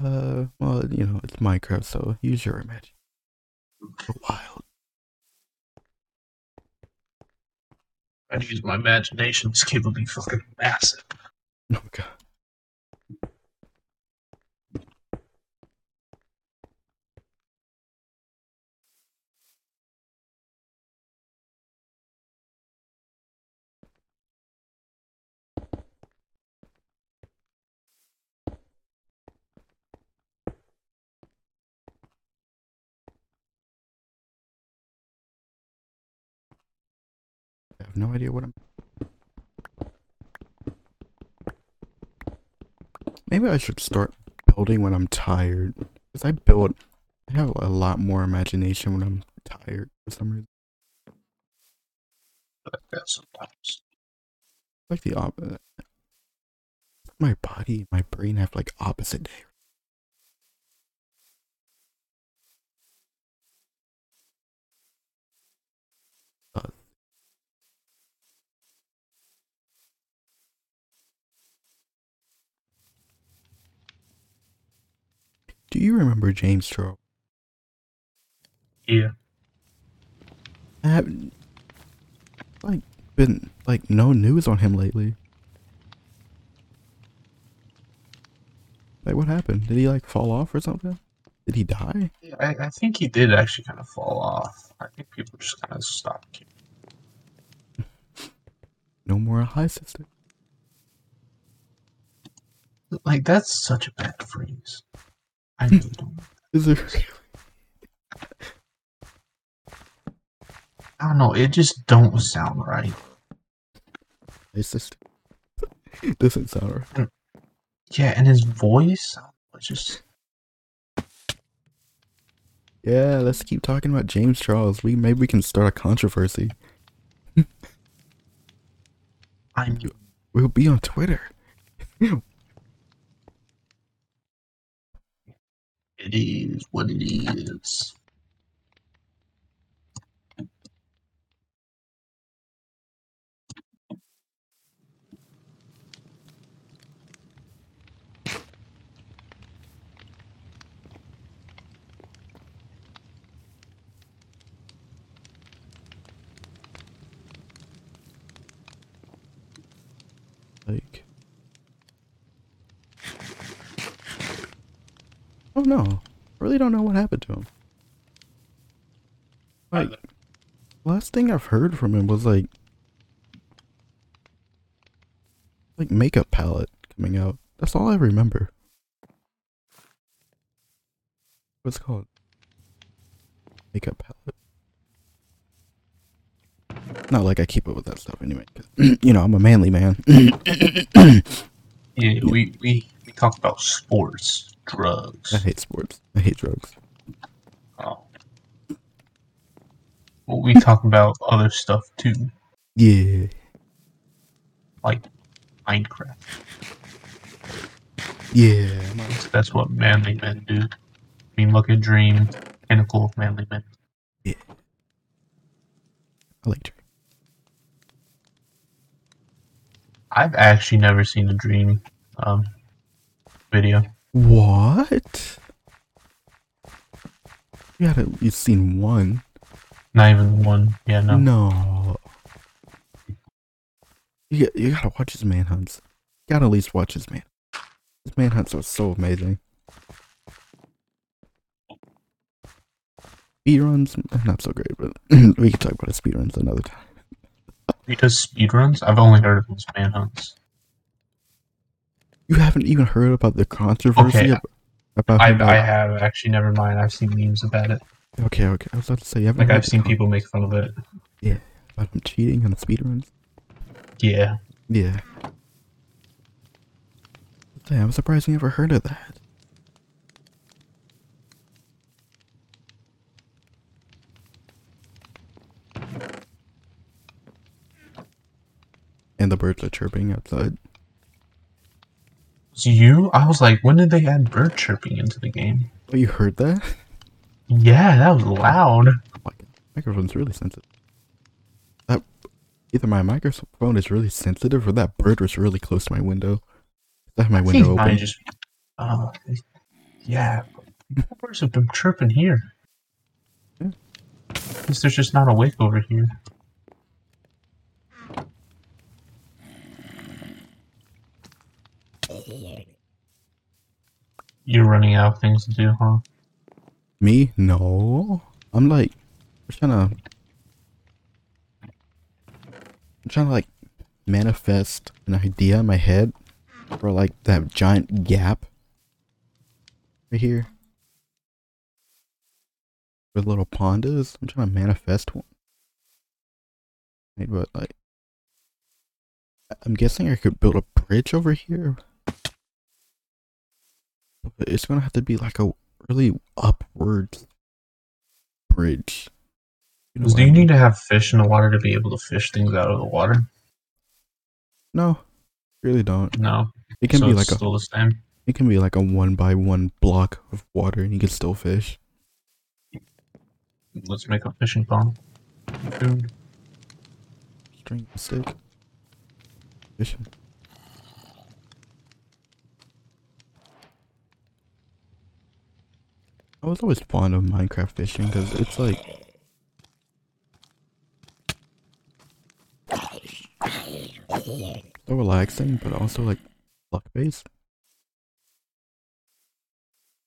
[0.02, 2.94] Uh, well, you know, it's Minecraft, so use your imagination.
[4.28, 4.62] Wild.
[8.30, 9.50] I'd use my imagination.
[9.50, 11.04] This cave would be fucking massive.
[11.72, 12.06] Oh god.
[37.98, 38.54] No idea what I'm.
[43.30, 44.14] Maybe I should start
[44.46, 45.74] building when I'm tired.
[46.12, 46.74] Because I build.
[47.30, 50.46] I have a lot more imagination when I'm tired for some reason.
[52.64, 53.82] Like that sometimes.
[54.88, 55.52] Like the opposite.
[55.54, 55.82] Uh,
[57.20, 59.44] my body and my brain have like opposite day.
[75.70, 76.98] Do you remember James Charles?
[78.86, 79.10] Yeah.
[80.82, 81.32] I haven't
[82.62, 82.80] like
[83.16, 85.14] been like no news on him lately.
[89.04, 89.66] Like, what happened?
[89.66, 90.98] Did he like fall off or something?
[91.46, 92.10] Did he die?
[92.40, 94.72] I, I think he did actually kind of fall off.
[94.80, 96.42] I think people just kind of stopped.
[99.06, 100.04] No more hi sister.
[103.04, 104.82] Like that's such a bad phrase.
[105.58, 106.18] I really don't.
[106.52, 106.76] Is there?
[111.00, 111.32] I don't know.
[111.32, 112.92] It just don't sound right.
[114.54, 114.96] Hi sister.
[116.18, 117.08] Doesn't sound right.
[117.92, 119.16] Yeah, and his voice,
[119.60, 120.02] just
[122.82, 124.82] Yeah, let's keep talking about James Charles.
[124.82, 126.50] We maybe we can start a controversy.
[129.56, 129.78] I'm
[130.32, 131.20] We'll be on Twitter.
[135.98, 137.94] It is what it is.
[160.66, 161.04] Like,
[165.58, 165.98] oh no, I
[166.38, 167.46] really don't know what happened to him.
[169.72, 169.90] Like,
[170.84, 172.46] last thing I've heard from him was like,
[175.76, 177.38] like makeup palette coming out.
[177.58, 178.50] That's all I remember.
[181.62, 182.06] What's it called?
[183.74, 184.36] Makeup palette.
[187.10, 188.44] Not like I keep up with that stuff anyway.
[188.76, 189.96] you know, I'm a manly man.
[192.00, 195.34] Yeah, we, we, we talk about sports, drugs.
[195.34, 196.00] I hate sports.
[196.14, 196.74] I hate drugs.
[197.78, 198.02] Oh.
[200.26, 202.12] Well, we talk about other stuff too,
[202.76, 203.26] Yeah.
[204.84, 205.00] like
[205.66, 206.14] Minecraft.
[208.34, 208.82] Yeah.
[209.32, 210.60] That's what manly men do.
[210.60, 210.66] I
[211.36, 212.28] mean, look at Dream,
[212.68, 213.64] pinnacle of manly men.
[214.24, 214.34] Yeah.
[216.44, 216.74] I like Dream.
[220.10, 221.80] I've actually never seen a Dream
[222.18, 222.44] um,
[223.52, 223.82] video.
[224.12, 225.38] What?
[227.78, 229.22] You had at least seen one.
[229.94, 230.74] Not even one.
[230.86, 231.16] Yeah, no.
[231.16, 231.96] No.
[234.30, 235.80] You, you gotta watch his manhunts.
[236.28, 237.22] You gotta at least watch his man.
[238.04, 239.38] His manhunts are so amazing.
[243.46, 243.96] Speedruns,
[244.26, 244.92] not so great, but
[245.38, 246.84] we can talk about his speedruns another time.
[247.86, 248.82] He does speedruns?
[248.86, 250.37] I've only heard of his manhunts.
[252.28, 254.36] You haven't even heard about the controversy Okay,
[254.96, 256.78] about I, uh, I have actually, never mind.
[256.78, 257.80] I've seen memes about it.
[258.20, 258.68] Okay, okay.
[258.72, 260.70] I was about to say, you haven't Like, I've seen people make fun of it.
[261.22, 261.38] Yeah,
[261.72, 263.06] about him cheating on the speedruns.
[264.00, 264.36] Yeah.
[264.68, 265.00] Yeah.
[267.66, 269.18] Damn, I'm surprised you never heard of that.
[279.18, 280.58] And the birds are chirping outside.
[282.64, 283.10] You?
[283.12, 285.70] I was like, when did they add bird chirping into the game?
[285.92, 286.62] Oh, you heard that?
[287.48, 288.88] Yeah, that was loud.
[288.88, 289.32] Oh my
[289.74, 290.68] microphone's really sensitive.
[291.86, 292.02] That
[292.72, 296.42] either my microphone is really sensitive or that bird was really close to my window.
[297.16, 297.96] I have my window open.
[297.96, 298.16] just.
[298.78, 299.10] Oh,
[300.02, 300.42] yeah.
[301.20, 302.38] Birds have been chirping here.
[303.60, 303.70] Yeah.
[304.66, 306.06] Guess there's just not a wake over here.
[314.44, 315.98] You're running out of things to do, huh?
[317.00, 317.32] Me?
[317.36, 318.22] No.
[318.52, 318.92] I'm like,
[319.48, 319.96] I'm trying to.
[321.62, 323.46] I'm trying to like
[324.06, 326.12] manifest an idea in my head
[326.78, 328.46] for like that giant gap
[330.10, 330.48] right here.
[333.14, 334.16] with little pond is.
[334.22, 335.24] I'm trying to manifest one.
[337.16, 337.74] But like,
[339.66, 341.76] I'm guessing I could build a bridge over here.
[344.38, 345.52] It's gonna have to be like a
[345.88, 347.18] really upward
[348.50, 349.08] bridge.
[349.94, 350.34] You know do you mean?
[350.34, 352.78] need to have fish in the water to be able to fish things out of
[352.78, 353.16] the water?
[354.74, 354.98] No,
[355.62, 356.18] really don't.
[356.18, 356.50] No.
[356.80, 358.02] It can so be like a still the same.
[358.26, 361.34] it can be like a one by one block of water, and you can still
[361.34, 361.78] fish.
[363.86, 364.98] Let's make a fishing pond.
[365.72, 366.12] Food.
[367.60, 368.34] String stick.
[369.76, 370.06] Fishing.
[376.42, 378.78] I was always fond of Minecraft fishing because it's like
[384.88, 386.18] so relaxing, but also like
[386.70, 387.28] luck based.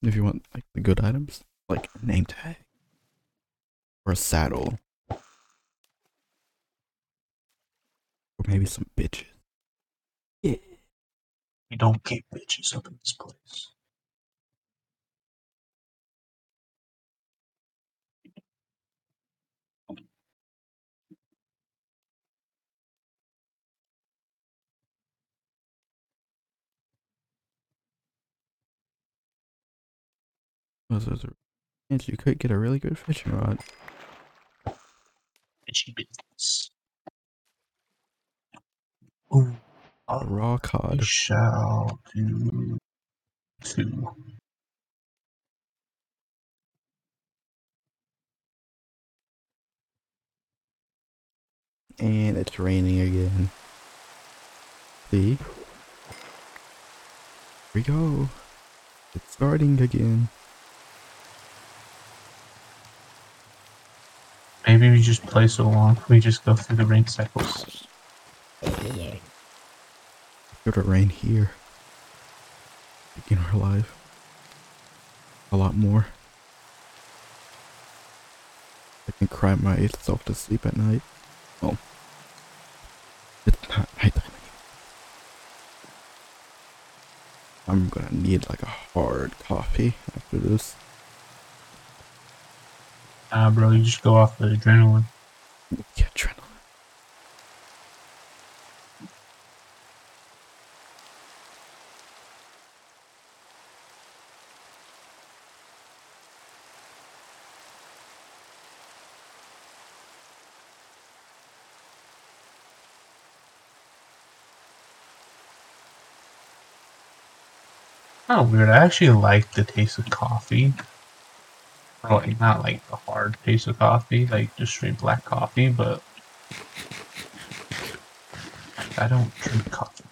[0.02, 2.58] If you want like the good items, like a name tag
[4.06, 4.80] or a saddle,
[5.10, 5.18] or
[8.48, 9.26] maybe some bitches.
[10.42, 10.56] Yeah.
[11.70, 13.72] We don't get bitches up in this place.
[30.92, 31.34] The-
[31.90, 33.60] And you could get a really good fishing rod.
[34.68, 36.70] Bitchy business.
[39.34, 39.56] Ooh.
[40.10, 41.02] A raw cod.
[41.06, 42.78] shall do
[43.64, 44.10] two.
[52.00, 53.50] And it's raining again.
[55.10, 55.36] See?
[55.36, 55.38] Here
[57.74, 58.28] we go.
[59.16, 60.28] It's starting again.
[64.68, 67.86] Maybe we just play so long, we just go through the rain cycles.
[70.64, 71.52] Should it rain here?
[73.30, 73.98] In our life.
[75.52, 76.08] A lot more.
[79.08, 81.02] I can cry myself to sleep at night.
[81.62, 81.78] Well,
[83.46, 84.40] it's not nighttime anymore.
[87.68, 90.76] I'm gonna need like a hard coffee after this.
[93.32, 95.06] Ah, bro, you just go off the adrenaline.
[95.96, 96.36] Yeah, adrenaline.
[118.30, 118.70] Oh, weird.
[118.70, 120.74] I actually like the taste of coffee.
[122.04, 126.02] Like not like the hard taste of coffee, like just straight black coffee, but
[128.98, 130.04] I don't drink coffee.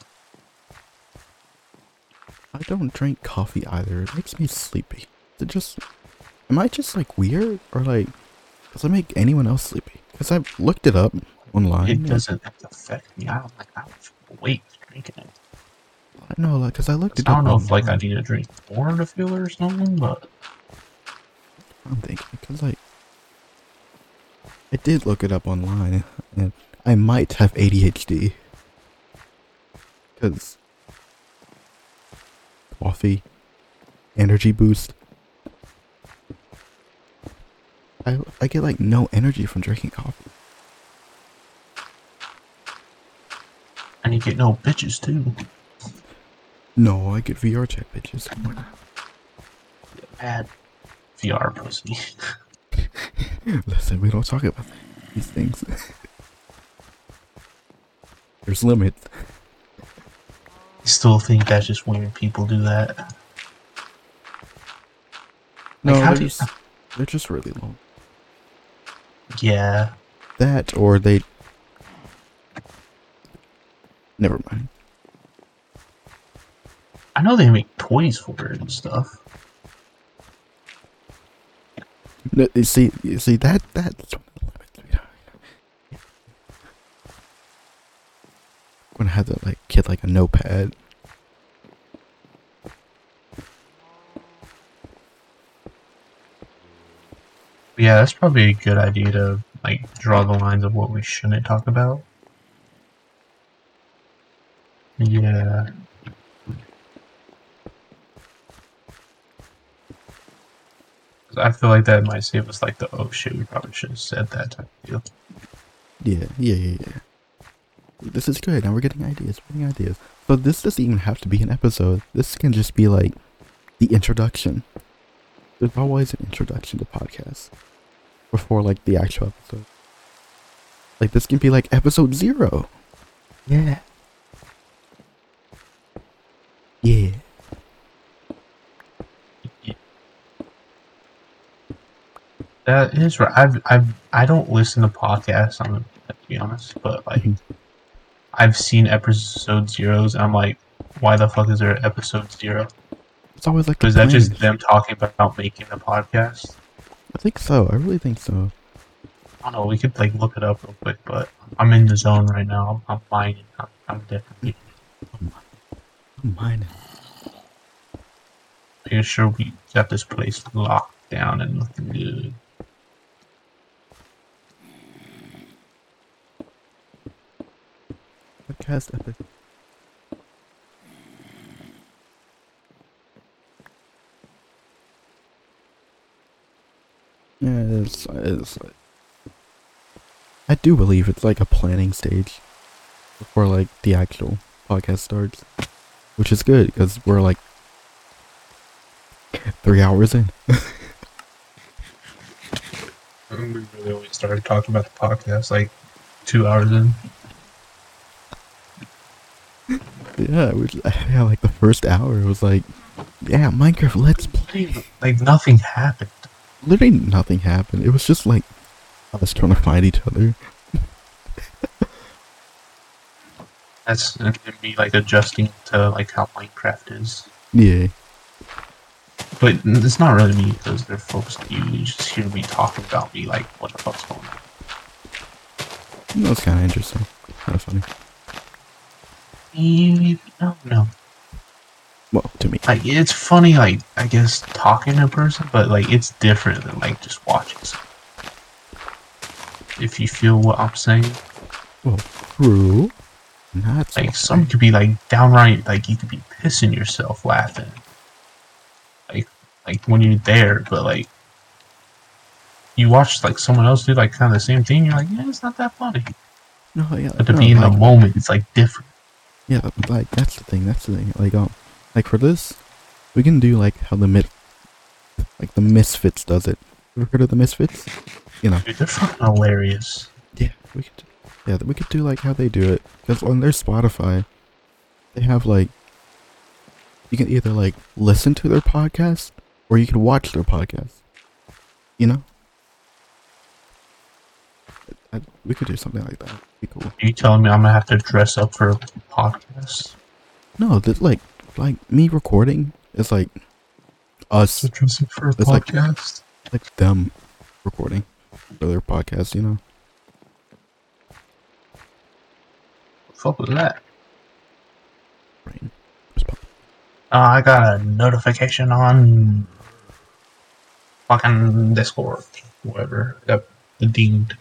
[2.53, 4.03] I don't drink coffee either.
[4.03, 5.05] It makes me sleepy.
[5.39, 5.79] It just.
[6.49, 7.59] Am I just like weird?
[7.71, 8.07] Or like.
[8.73, 9.99] Does it make anyone else sleepy?
[10.11, 11.13] Because I've looked it up
[11.53, 11.89] online.
[11.89, 13.27] It doesn't affect me.
[13.27, 15.29] I don't like I don't drinking it.
[16.29, 17.27] I know, like, because I looked it.
[17.27, 20.29] I don't know if like I need to drink more to feel or something, but
[21.89, 22.77] I'm thinking because like
[24.71, 26.03] I did look it up online,
[26.35, 26.51] and
[26.85, 28.33] I might have ADHD
[30.15, 30.57] because
[32.79, 33.23] coffee,
[34.15, 34.93] energy boost.
[38.05, 40.29] I I get like no energy from drinking coffee.
[44.03, 45.23] and you get no bitches too.
[46.75, 48.27] No, I get VR chat bitches.
[50.17, 50.47] Bad
[51.21, 51.97] VR pussy.
[53.67, 54.65] Listen, we don't talk about
[55.15, 55.63] these things.
[58.45, 59.05] There's limits.
[59.81, 63.13] I still think that's just weird people do that.
[65.83, 66.41] No, how they're do you- just
[66.97, 67.77] they're just really long.
[69.41, 69.91] Yeah.
[70.39, 71.21] That or they.
[74.17, 74.67] Never mind.
[77.15, 79.17] I know they make toys for it and stuff.
[82.31, 84.13] No, you see, you see that that's
[88.99, 90.75] I'm gonna have to like get like a notepad.
[97.77, 101.45] Yeah, that's probably a good idea to like draw the lines of what we shouldn't
[101.45, 102.01] talk about.
[104.97, 105.69] Yeah.
[111.37, 113.99] I feel like that might save us like the oh shit, we probably should have
[113.99, 115.03] said that type of deal.
[116.03, 117.47] Yeah, yeah, yeah, yeah.
[118.01, 118.63] This is good.
[118.63, 119.41] Now we're getting ideas.
[119.49, 119.97] We're getting ideas.
[120.27, 122.01] So this doesn't even have to be an episode.
[122.13, 123.13] This can just be like
[123.79, 124.63] the introduction.
[125.59, 127.49] There's always an introduction to podcasts
[128.31, 129.65] before like the actual episode.
[130.99, 132.69] Like this can be like episode zero.
[133.47, 133.79] Yeah.
[136.81, 137.11] Yeah.
[142.69, 143.31] That is right.
[143.35, 145.57] I've I've I don't listen to podcasts.
[145.59, 147.39] I'm to be honest, but like Mhm.
[148.35, 150.13] I've seen episode zeros.
[150.13, 150.59] And I'm like,
[150.99, 152.67] why the fuck is there episode zero?
[153.35, 156.53] It's always like Is that just them talking about making a podcast?
[157.15, 157.67] I think so.
[157.71, 158.51] I really think so.
[159.41, 159.65] I don't know.
[159.65, 162.83] We could like look it up real quick, but I'm in the zone right now.
[162.87, 163.45] I'm, I'm mining.
[163.59, 164.55] I'm, I'm definitely.
[166.21, 166.67] Mine.
[168.85, 172.33] making sure we got this place locked down and looking good.
[178.49, 179.15] Podcast epic.
[187.39, 188.57] Yeah, it's, it's
[190.49, 192.39] I do believe it's like a planning stage
[193.19, 195.43] before like the actual podcast starts,
[196.15, 197.37] which is good because we're like
[199.61, 200.31] three hours in.
[203.29, 205.69] We really only started talking about the podcast like
[206.25, 206.93] two hours in.
[210.17, 210.67] Yeah, we
[211.09, 212.63] yeah, like the first hour it was like,
[213.21, 214.83] yeah, Minecraft, let's play.
[215.01, 216.09] Like nothing happened.
[216.65, 217.83] Literally nothing happened.
[217.85, 218.43] It was just like
[219.13, 220.35] us trying to find each other.
[223.85, 227.27] That's and me like adjusting to like how Minecraft is.
[227.53, 227.87] Yeah.
[229.39, 231.63] But it's not really me because they're focused on you.
[231.65, 234.39] You just hear me talking about me like what the fuck's going on.
[236.23, 237.05] That was kind of interesting.
[237.39, 237.81] Kind of funny.
[239.53, 240.87] You, no, no.
[242.11, 242.59] Well, to me.
[242.67, 246.79] Like it's funny, like I guess talking to a person, but like it's different than
[246.79, 247.59] like just watching.
[247.59, 247.87] Something.
[249.81, 251.05] If you feel what I'm saying,
[251.83, 252.91] Well, true.
[253.53, 257.71] Not so like some could be like downright like you could be pissing yourself laughing.
[259.11, 259.27] Like
[259.65, 261.07] like when you're there, but like
[262.75, 265.27] you watch like someone else do like kind of the same thing, you're like, yeah,
[265.27, 266.03] it's not that funny.
[266.75, 267.11] No, yeah.
[267.17, 268.88] But to no, be in like, the moment, it's like different.
[269.49, 270.67] Yeah, like that's the thing.
[270.67, 271.11] That's the thing.
[271.17, 271.51] Like, um,
[271.95, 272.53] like for this,
[273.15, 274.27] we can do like how the mid,
[275.39, 276.59] like the Misfits does it.
[276.95, 277.87] Ever heard of the Misfits?
[278.43, 278.59] You know.
[278.59, 280.09] Dude, they're fucking hilarious.
[280.37, 281.03] Yeah, we could.
[281.47, 282.83] Yeah, we could do like how they do it.
[283.01, 284.25] Because on their Spotify,
[285.15, 285.69] they have like,
[287.09, 289.31] you can either like listen to their podcast
[289.67, 290.91] or you can watch their podcast.
[291.97, 292.23] You know.
[295.11, 296.39] I, we could do something like that.
[296.67, 296.83] Cool.
[296.83, 298.75] Are you telling me I'm gonna have to dress up for a
[299.11, 299.95] podcast?
[300.57, 301.19] No, that like
[301.57, 303.29] like me recording is like
[304.29, 306.21] us dress up for a It's like- podcast?
[306.51, 307.11] like them
[307.63, 309.57] recording for their podcast, you know.
[313.13, 313.81] fuck was that?
[315.45, 315.71] Rain.
[317.11, 319.47] Uh, I got a notification on
[321.07, 322.23] fucking Discord,
[322.63, 323.17] whatever.
[323.27, 323.43] Got
[323.79, 324.37] the deemed.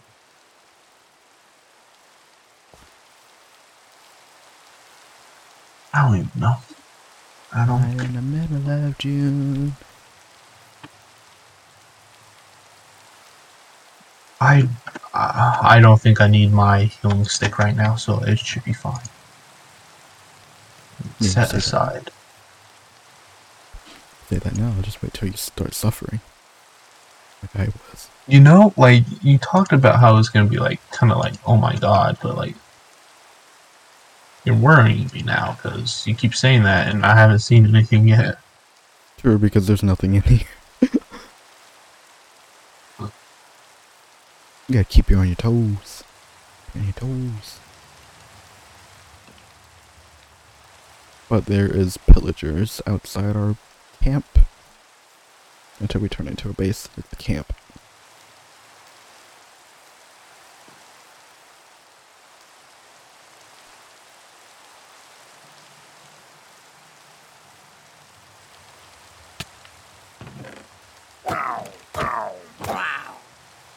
[5.93, 6.55] I don't even know.
[7.53, 7.81] I don't.
[7.81, 9.75] Right in the middle of June.
[14.39, 14.69] I.
[15.13, 18.73] I I don't think I need my healing stick right now, so it should be
[18.73, 18.99] fine.
[21.19, 22.11] Yeah, Set aside.
[24.29, 24.73] Say that now.
[24.75, 26.21] I'll just wait till you start suffering.
[27.41, 28.09] Like I was.
[28.27, 31.57] You know, like you talked about how it's gonna be like kind of like, oh
[31.57, 32.55] my god, but like
[34.49, 38.39] you're worrying me now because you keep saying that, and I haven't seen anything yet.
[39.17, 40.47] True, because there's nothing in here.
[42.99, 43.11] you
[44.71, 46.03] gotta keep you on your toes.
[46.73, 47.59] On your toes.
[51.29, 53.55] But there is pillagers outside our
[54.01, 54.25] camp.
[55.79, 57.53] Until we turn into a base, at the camp.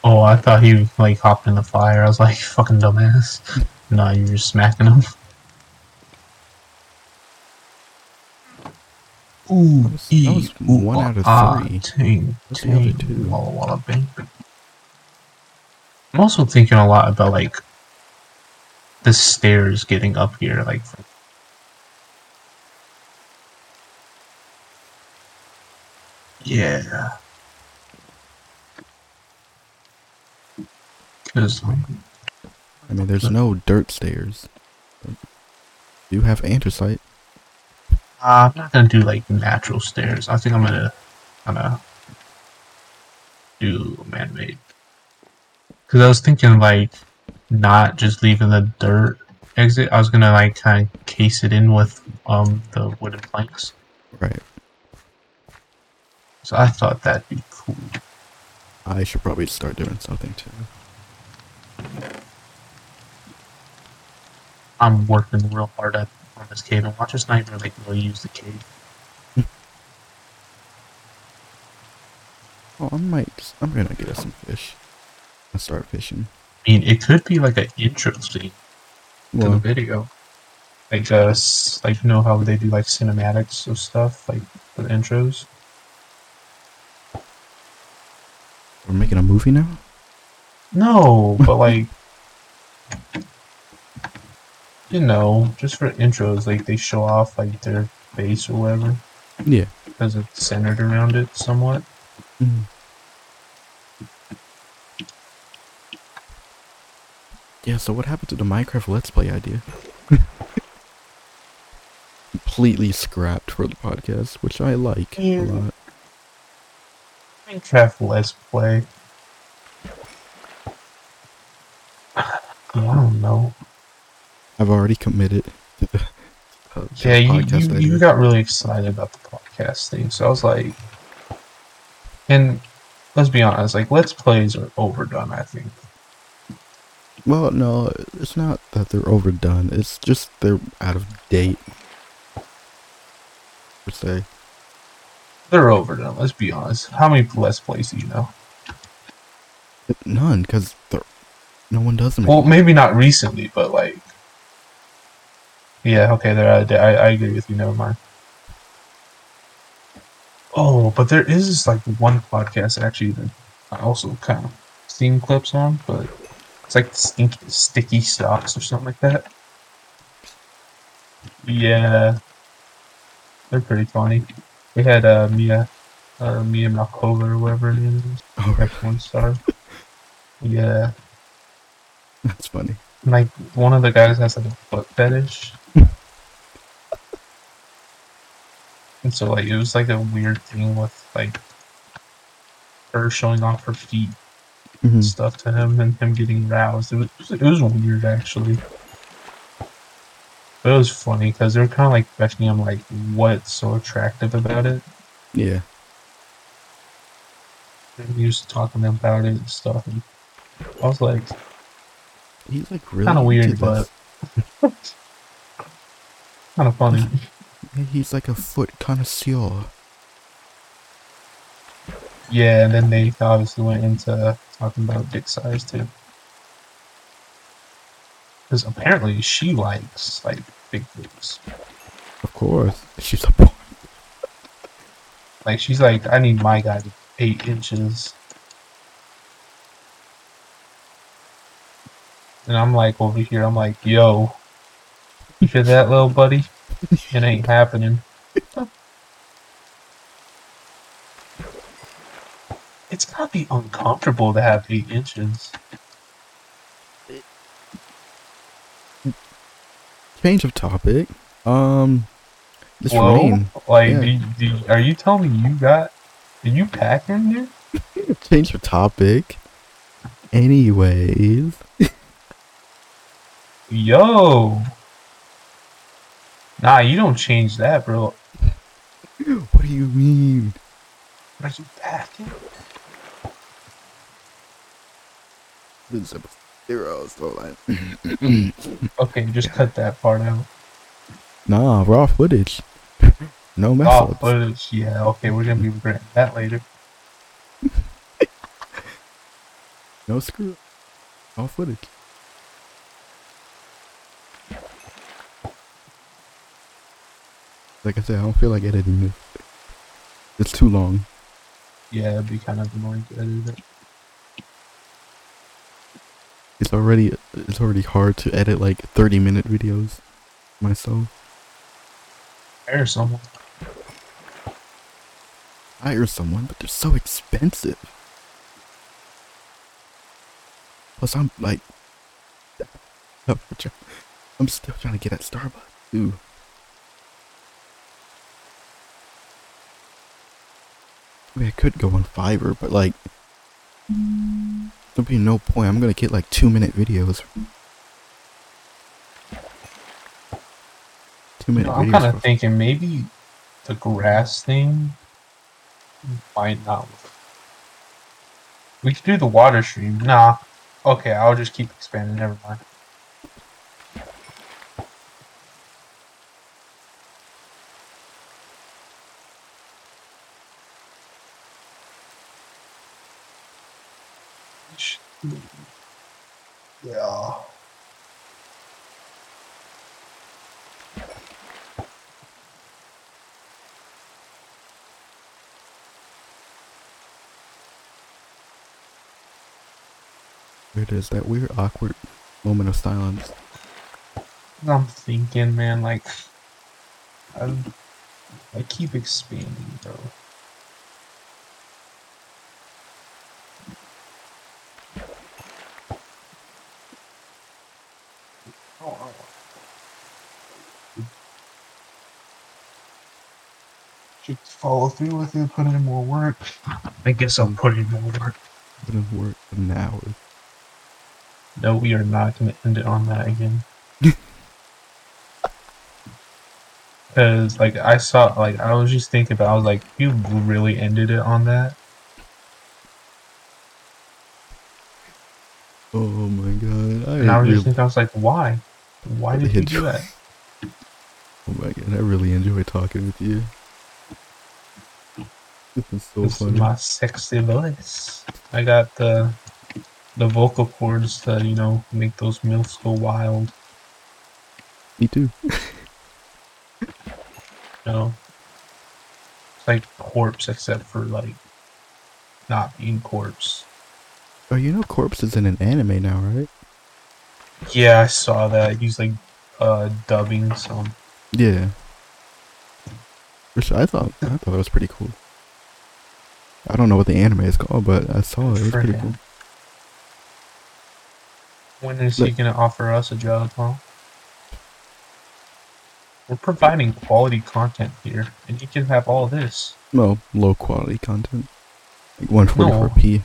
[0.05, 2.03] Oh, I thought he like hopped in the fire.
[2.03, 3.63] I was like, fucking dumbass.
[3.91, 5.01] no, you're just smacking him.
[9.51, 11.79] Ooh, was- that was one ah, out of three.
[11.79, 13.29] Ting, What's the ting, two?
[13.29, 14.07] walla walla bing.
[16.13, 17.57] I'm also thinking a lot about like
[19.03, 21.03] the stairs getting up here, like from
[26.43, 27.17] Yeah.
[31.33, 34.47] Because I mean, there's no dirt stairs.
[35.03, 35.15] But
[36.09, 36.99] you have andesite.
[38.21, 40.29] uh, I'm not gonna do like natural stairs.
[40.29, 40.93] I think I'm gonna
[41.45, 41.81] kind of
[43.59, 44.57] do man-made.
[45.87, 46.91] Because I was thinking like
[47.49, 49.17] not just leaving the dirt
[49.57, 49.89] exit.
[49.91, 53.73] I was gonna like kind of case it in with um the wooden planks.
[54.19, 54.39] Right.
[56.43, 57.75] So I thought that'd be cool.
[58.85, 60.51] I should probably start doing something too.
[64.79, 67.99] I'm working real hard at on this cave, and watch us not even like really
[67.99, 68.63] use the cave.
[72.79, 73.53] Oh, I might.
[73.61, 74.73] I'm gonna get us some fish.
[75.51, 76.27] and start fishing.
[76.65, 78.51] I mean, it could be like an intro scene
[79.31, 80.09] to the video.
[80.91, 81.33] Like, uh,
[81.83, 84.41] like you know how they do like cinematics of stuff, like
[84.75, 85.45] the intros.
[88.87, 89.77] we're making a movie now.
[90.73, 91.85] No, but like,
[94.89, 97.83] you know, just for intros, like they show off like their
[98.15, 98.95] face or whatever
[99.45, 99.65] Yeah.
[99.85, 101.83] because it's centered around it somewhat.
[102.41, 102.63] Mm.
[107.65, 109.61] Yeah, so what happened to the Minecraft Let's Play idea?
[112.31, 115.41] Completely scrapped for the podcast, which I like Yeah.
[115.41, 115.73] a lot.
[117.47, 118.83] Minecraft Let's Play.
[122.73, 123.53] I don't know.
[124.59, 125.45] I've already committed
[125.79, 126.01] to the,
[126.75, 130.43] uh, Yeah, you, you, you got really excited about the podcast thing, so I was
[130.43, 130.73] like,
[132.29, 132.59] and
[133.15, 135.31] let's be honest, like Let's Plays are overdone.
[135.31, 135.67] I think.
[137.25, 139.69] Well, no, it's not that they're overdone.
[139.71, 141.59] It's just they're out of date.
[143.85, 144.23] Per se.
[145.49, 146.17] They're overdone.
[146.17, 146.89] Let's be honest.
[146.89, 148.29] How many Let's Plays do you know?
[150.05, 150.75] None, because
[151.73, 152.25] no one does them.
[152.25, 153.97] Well, maybe not recently, but like,
[155.83, 156.77] yeah, okay, they're out of date.
[156.77, 157.55] I, I agree with you.
[157.55, 157.97] Never mind.
[160.55, 163.29] Oh, but there is this, like one podcast actually that
[163.71, 164.53] I also kind of
[164.87, 166.07] seen clips on, but
[166.63, 169.33] it's like stinky, sticky stocks or something like that.
[171.45, 172.19] Yeah,
[173.49, 174.23] they're pretty funny.
[174.75, 175.67] We had uh, Mia,
[176.19, 178.21] uh, Mia Malkova or whatever her name is.
[178.37, 179.35] Oh, That one star.
[180.41, 180.91] Yeah.
[182.23, 182.75] That's funny.
[183.05, 185.53] like one of the guys has like a foot fetish.
[189.03, 191.37] and so like it was like a weird thing with like
[192.93, 194.09] her showing off her feet
[194.83, 194.93] Mhm.
[194.95, 196.91] and stuff to him and him getting roused.
[196.93, 198.57] It was it was weird actually.
[200.61, 202.79] But it was funny because they were kind of like questioning him like
[203.13, 204.81] what's so attractive about it.
[205.33, 205.59] Yeah.
[207.97, 209.85] And he was talking about it and stuff.
[209.87, 210.01] And
[210.81, 211.23] I was like,
[212.49, 213.91] He's like really kind of weird, into but
[216.55, 217.05] kind of funny.
[217.91, 219.65] He's like a foot connoisseur.
[222.29, 225.87] Yeah, and then they obviously went into talking about dick size too.
[228.45, 230.39] Because apparently she likes like
[230.71, 231.39] big boobs.
[232.23, 232.83] Of course.
[232.99, 233.51] She's a boy.
[235.45, 238.13] Like she's like, I need my guy to eight inches.
[242.47, 244.33] And I'm like over here, I'm like, yo,
[245.39, 246.43] you hear that little buddy?
[246.91, 248.01] It ain't happening.
[252.91, 255.51] It's gotta be uncomfortable to have eight inches.
[260.21, 261.07] Change of topic.
[261.45, 262.07] Um,
[262.79, 263.45] this Whoa, rain.
[263.67, 263.99] like, yeah.
[264.01, 265.91] do you, do you- are you telling me you got?
[266.43, 267.47] Did you pack in here?
[268.21, 269.37] Change of topic.
[270.31, 271.57] Anyways,
[273.77, 274.61] Yo,
[276.61, 278.13] nah, you don't change that, bro.
[279.17, 280.53] what do you mean?
[281.39, 282.29] What Are you packing?
[285.89, 286.37] This is episode
[286.67, 287.57] zero slow line.
[288.99, 290.45] Okay, just cut that part out.
[291.47, 292.61] nah, raw footage.
[293.57, 294.19] no mess Oh, ups.
[294.19, 294.67] footage.
[294.71, 296.61] Yeah, okay, we're gonna be regretting that later.
[300.07, 300.57] No screw.
[301.37, 301.79] Raw footage.
[307.83, 309.13] Like I said, I don't feel like editing this.
[310.39, 311.05] It's too long.
[311.91, 313.59] Yeah, it'd be kind of annoying to edit it.
[316.59, 319.99] It's already it's already hard to edit like 30 minute videos
[320.61, 321.07] myself.
[322.65, 323.19] Hire someone.
[325.81, 327.77] Hire someone, but they're so expensive.
[330.97, 331.59] Plus, I'm like,
[333.27, 335.51] I'm still trying to get at Starbucks
[335.91, 336.13] too.
[341.35, 342.93] I mean, I could go on Fiverr, but like,
[344.95, 345.67] there'll be no point.
[345.67, 347.23] I'm gonna get like two minute videos.
[351.39, 353.03] Two You minute know, I'm kind of thinking maybe
[353.65, 354.93] the grass thing
[356.35, 356.81] might not.
[356.81, 357.11] work.
[358.83, 359.97] We could do the water stream.
[359.99, 360.37] Nah.
[360.85, 362.17] Okay, I'll just keep expanding.
[362.17, 362.59] Never mind.
[376.83, 377.35] Yeah.
[390.83, 391.95] It is that weird, awkward
[392.43, 393.31] moment of silence.
[394.67, 396.05] I'm thinking, man, like,
[397.39, 397.55] I,
[398.53, 399.93] I keep expanding, bro.
[408.81, 409.13] Oh,
[414.23, 416.35] Should follow through with it, put in more work.
[417.05, 418.35] I guess I'll put in more work.
[418.85, 420.01] Gonna work an hour.
[421.63, 423.63] No, we are not going to end it on that again.
[427.07, 430.79] Because, like, I saw, like, I was just thinking about, I was like, you really
[430.79, 431.75] ended it on that?
[435.93, 437.07] Oh my god.
[437.07, 438.57] I And I was really, just thinking, I was like, why?
[439.19, 440.01] Why did you do that?
[440.63, 443.43] oh my god, I really enjoy talking with you.
[445.75, 448.25] This is so This is my sexy voice.
[448.51, 449.31] I got the
[450.17, 453.51] the vocal cords that you know, make those milfs go wild.
[454.99, 455.29] Me too.
[457.85, 458.13] You know?
[459.57, 461.35] It's like corpse except for like
[462.49, 463.65] not being corpse.
[464.51, 466.49] Oh, you know Corpse is in an anime now, right?
[467.71, 468.77] Yeah, I saw that.
[468.77, 469.11] He's like
[469.59, 470.93] uh dubbing some
[471.31, 471.69] Yeah.
[473.53, 475.09] Which I thought I thought that was pretty cool.
[476.67, 478.59] I don't know what the anime is called, but I saw it.
[478.59, 479.15] It was pretty cool.
[481.83, 483.73] When is he gonna offer us a job, huh?
[486.29, 489.75] We're providing quality content here, and you can have all this.
[489.91, 491.47] Well, low quality content.
[492.21, 493.23] Like 144p.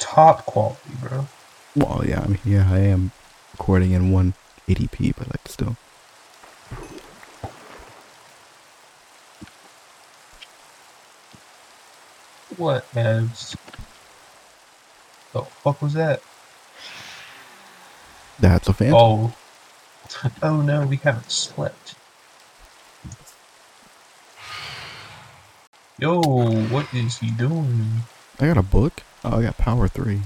[0.00, 1.28] Top quality, bro.
[1.76, 3.12] Well, yeah, I mean, yeah, I am
[3.52, 5.76] recording in 180p, but like still.
[12.56, 13.56] What has
[15.32, 16.20] the fuck was that?
[18.42, 18.92] That's a fan.
[18.94, 19.32] Oh.
[20.42, 21.94] Oh no, we haven't slept.
[25.98, 26.20] Yo,
[26.68, 28.02] what is he doing?
[28.38, 29.02] I got a book.
[29.24, 30.20] Oh, I got Power 3.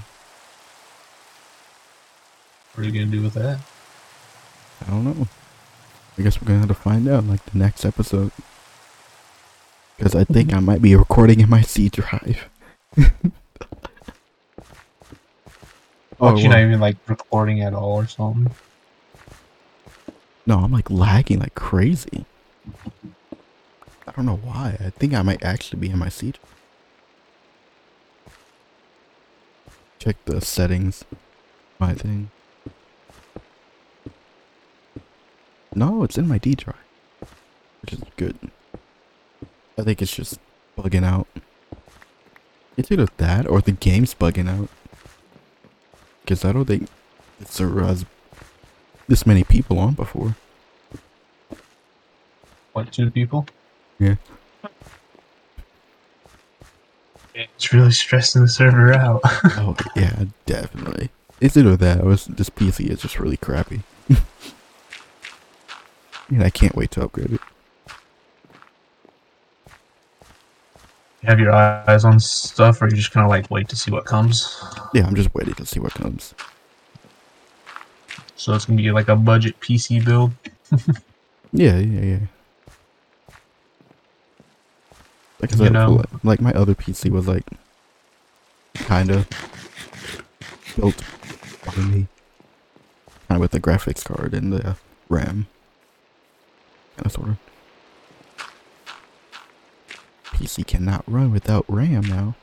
[2.75, 3.61] What are you gonna do with that?
[4.85, 5.29] I don't know.
[6.19, 8.33] I guess we're gonna have to find out like the next episode.
[9.97, 12.49] Because I think I might be recording in my C drive.
[16.19, 18.53] Oh, you're not even like recording at all or something.
[20.47, 22.25] no, I'm like lagging like crazy.
[24.07, 24.79] I don't know why.
[24.81, 26.39] I think I might actually be in my seat.
[29.99, 31.05] Check the settings.
[31.79, 32.31] My thing.
[35.75, 36.77] No, it's in my D drive.
[37.83, 38.39] Which is good.
[39.77, 40.39] I think it's just
[40.79, 41.27] bugging out.
[42.79, 44.71] It's either that or the game's bugging out.
[46.27, 46.89] Because I don't think
[47.45, 48.05] server has
[49.07, 50.35] this many people on before.
[52.73, 53.47] What, two people?
[54.01, 54.17] Yeah.
[57.33, 59.21] It's really stressing the server out.
[59.59, 61.11] Oh, yeah, definitely.
[61.41, 63.83] It's either that or it's- this PC is just really crappy.
[66.29, 67.41] and I can't wait to upgrade it.
[71.27, 74.05] Have your eyes on stuff, or you just kind of like wait to see what
[74.05, 74.63] comes.
[74.95, 76.35] Yeah, I'm just waiting to see what comes.
[78.37, 80.33] So it's gonna be like a budget PC build.
[81.53, 82.19] Yeah, yeah, yeah.
[85.41, 87.45] Like You know- li- like my other PC was like
[88.75, 89.27] kinda
[90.77, 91.03] built
[91.65, 92.07] by me.
[93.29, 94.77] Kinda with the graphics card and the
[95.09, 95.47] RAM.
[96.97, 97.37] Kinda sorta.
[100.37, 102.35] PC cannot run without RAM now.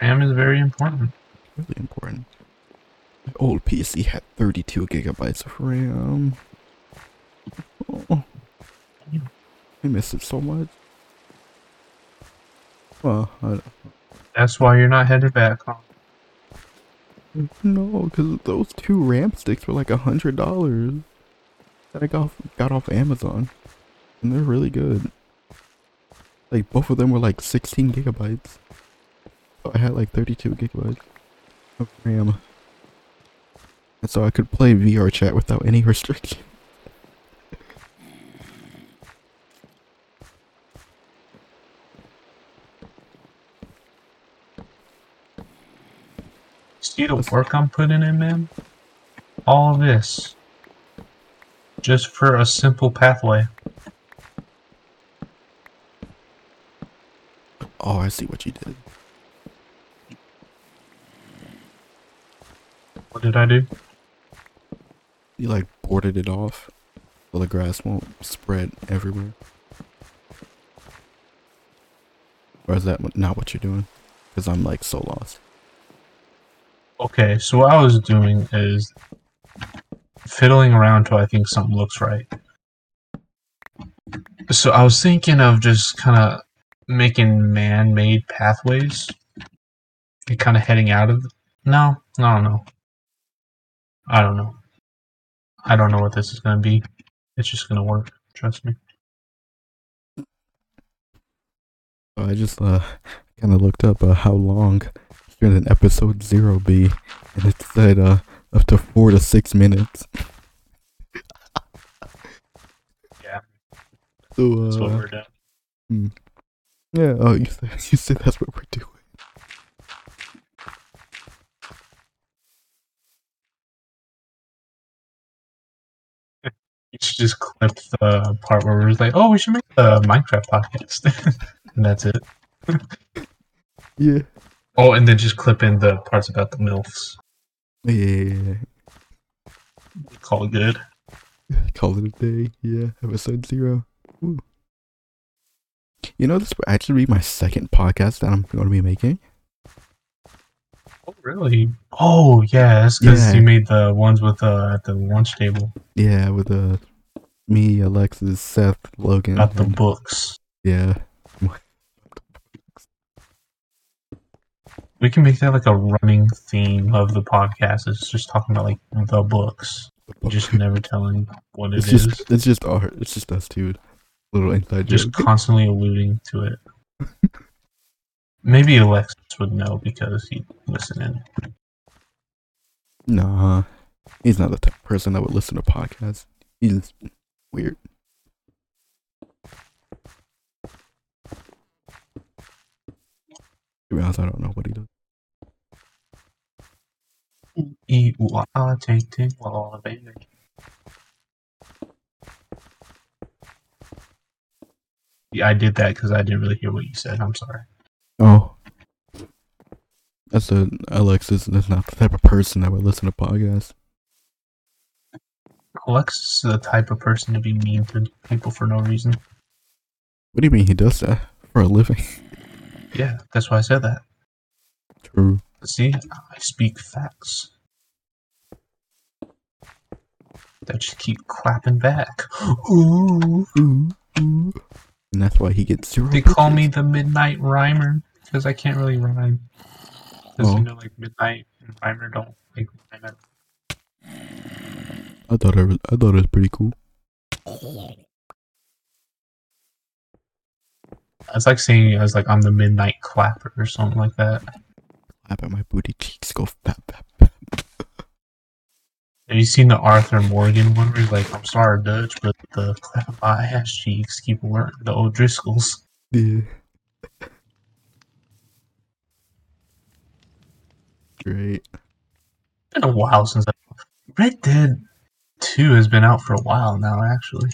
[0.00, 1.10] RAM is very important.
[1.56, 2.24] Really important.
[3.26, 6.34] My old PC had 32 gigabytes of RAM.
[7.92, 8.22] Oh,
[9.82, 10.68] I miss it so much.
[13.02, 13.60] Well, I,
[14.36, 15.62] That's why you're not headed back.
[15.66, 15.74] Huh?
[17.64, 20.94] no, because those two RAM sticks were like a hundred dollars
[21.92, 23.50] that I got got off Amazon,
[24.22, 25.10] and they're really good.
[26.50, 28.58] Like both of them were like 16 gigabytes.
[29.62, 31.00] So I had like 32 gigabytes
[31.78, 32.40] of RAM,
[34.00, 36.38] and so I could play VRChat without any restriction.
[46.96, 48.48] the work I'm putting in, man.
[49.46, 50.34] All of this.
[51.80, 53.46] Just for a simple pathway.
[57.88, 58.74] Oh, I see what you did.
[63.12, 63.64] What did I do?
[65.36, 66.68] You like boarded it off
[67.30, 69.34] so the grass won't spread everywhere.
[72.66, 73.86] Or is that not what you're doing?
[74.34, 75.38] Because I'm like so lost.
[76.98, 78.92] Okay, so what I was doing is
[80.26, 82.26] fiddling around till I think something looks right.
[84.50, 86.40] So I was thinking of just kind of
[86.88, 89.08] making man-made pathways
[90.28, 91.24] and kind of heading out of.
[91.64, 92.64] No, I don't know.
[94.08, 94.54] I don't know.
[95.64, 96.82] I don't know what this is gonna be.
[97.36, 98.10] It's just gonna work.
[98.34, 98.74] Trust me.
[102.16, 102.80] I just uh
[103.40, 104.82] kind of looked up uh, how long
[105.38, 106.84] should an episode zero be,
[107.34, 108.18] and it said uh
[108.52, 110.06] up to four to six minutes.
[113.22, 113.40] Yeah,
[114.34, 115.24] So that's what uh, we're
[115.90, 116.12] doing.
[116.96, 117.14] Yeah.
[117.18, 118.86] Oh, you said you said that's what we're doing.
[126.44, 130.46] You should just clip the part where we're like, "Oh, we should make a Minecraft
[130.46, 131.36] podcast,"
[131.76, 132.16] and that's it.
[133.98, 134.20] Yeah.
[134.76, 137.16] Oh, and then just clip in the parts about the milfs.
[137.84, 138.34] Yeah.
[138.34, 138.54] yeah,
[140.20, 140.78] Call it good.
[141.72, 142.50] Call it a day.
[142.60, 142.88] Yeah.
[143.02, 143.86] Episode zero.
[144.20, 144.38] Woo.
[146.18, 149.18] You know, this will actually be my second podcast that I'm going to be making.
[151.08, 151.68] Oh, really?
[151.98, 152.82] Oh, yeah.
[152.82, 153.34] That's because Yeah.
[153.34, 156.78] you made the ones with uh at the lunch table Yeah, with uh,
[157.46, 159.34] me, Alexis, Seth, Logan.
[159.34, 160.38] about the and- books.
[160.64, 160.94] yeah.
[164.98, 167.86] We can make that like a running theme of the podcast.
[167.86, 168.78] It's just talking about like
[169.08, 169.90] the books,
[170.28, 172.06] just never telling what it It's is.
[172.06, 172.94] just it's just art.
[172.98, 173.74] It's just us two.
[174.32, 175.24] Little inside just joke.
[175.24, 176.58] constantly alluding to it.
[178.42, 181.24] Maybe Alexis would know because he'd listen in.
[183.06, 183.64] Nah,
[184.22, 186.26] he's not the type of person that would listen to podcasts.
[186.60, 186.92] He's
[187.52, 187.76] weird.
[193.90, 194.86] To be honest, I don't know what he does.
[197.88, 200.12] Eat, ooh, take, take, wah, baby.
[205.36, 207.20] Yeah, I did that because I didn't really hear what you said.
[207.20, 207.60] I'm sorry.
[208.18, 208.54] Oh,
[210.30, 211.44] that's a Alexis.
[211.44, 213.74] That's not the type of person that would listen to podcasts.
[215.86, 219.12] Alexis is the type of person to be mean to people for no reason.
[220.32, 221.20] What do you mean he does that
[221.52, 222.02] for a living?
[222.94, 224.00] Yeah, that's why I said that.
[225.02, 225.40] True.
[225.64, 227.50] See, I speak facts.
[230.62, 232.22] That just keep clapping back.
[232.70, 233.46] Ooh.
[233.58, 234.52] Ooh, ooh.
[235.12, 236.08] And that's why he gets zero.
[236.08, 239.40] They call me the Midnight Rhymer because I can't really rhyme.
[240.36, 240.56] Because Oh.
[240.58, 243.14] you know, like Midnight and Rhymer don't like rhyme at
[245.28, 245.78] I thought it was.
[245.90, 246.72] I thought it was pretty cool.
[251.34, 254.42] It's like saying I was like I'm the Midnight Clapper or something like that.
[255.26, 256.32] Clap at my booty cheeks.
[256.32, 257.04] Go fat, fat.
[259.28, 262.74] Have you seen the Arthur Morgan one where he's like, I'm sorry, Dutch, but the
[262.80, 265.82] clap of my ass cheeks keep learning the O'Driscolls.
[266.12, 266.42] Yeah.
[271.24, 271.66] Great.
[272.72, 273.52] been a while since I...
[274.16, 274.80] Red Dead
[275.40, 277.50] 2 has been out for a while now, actually.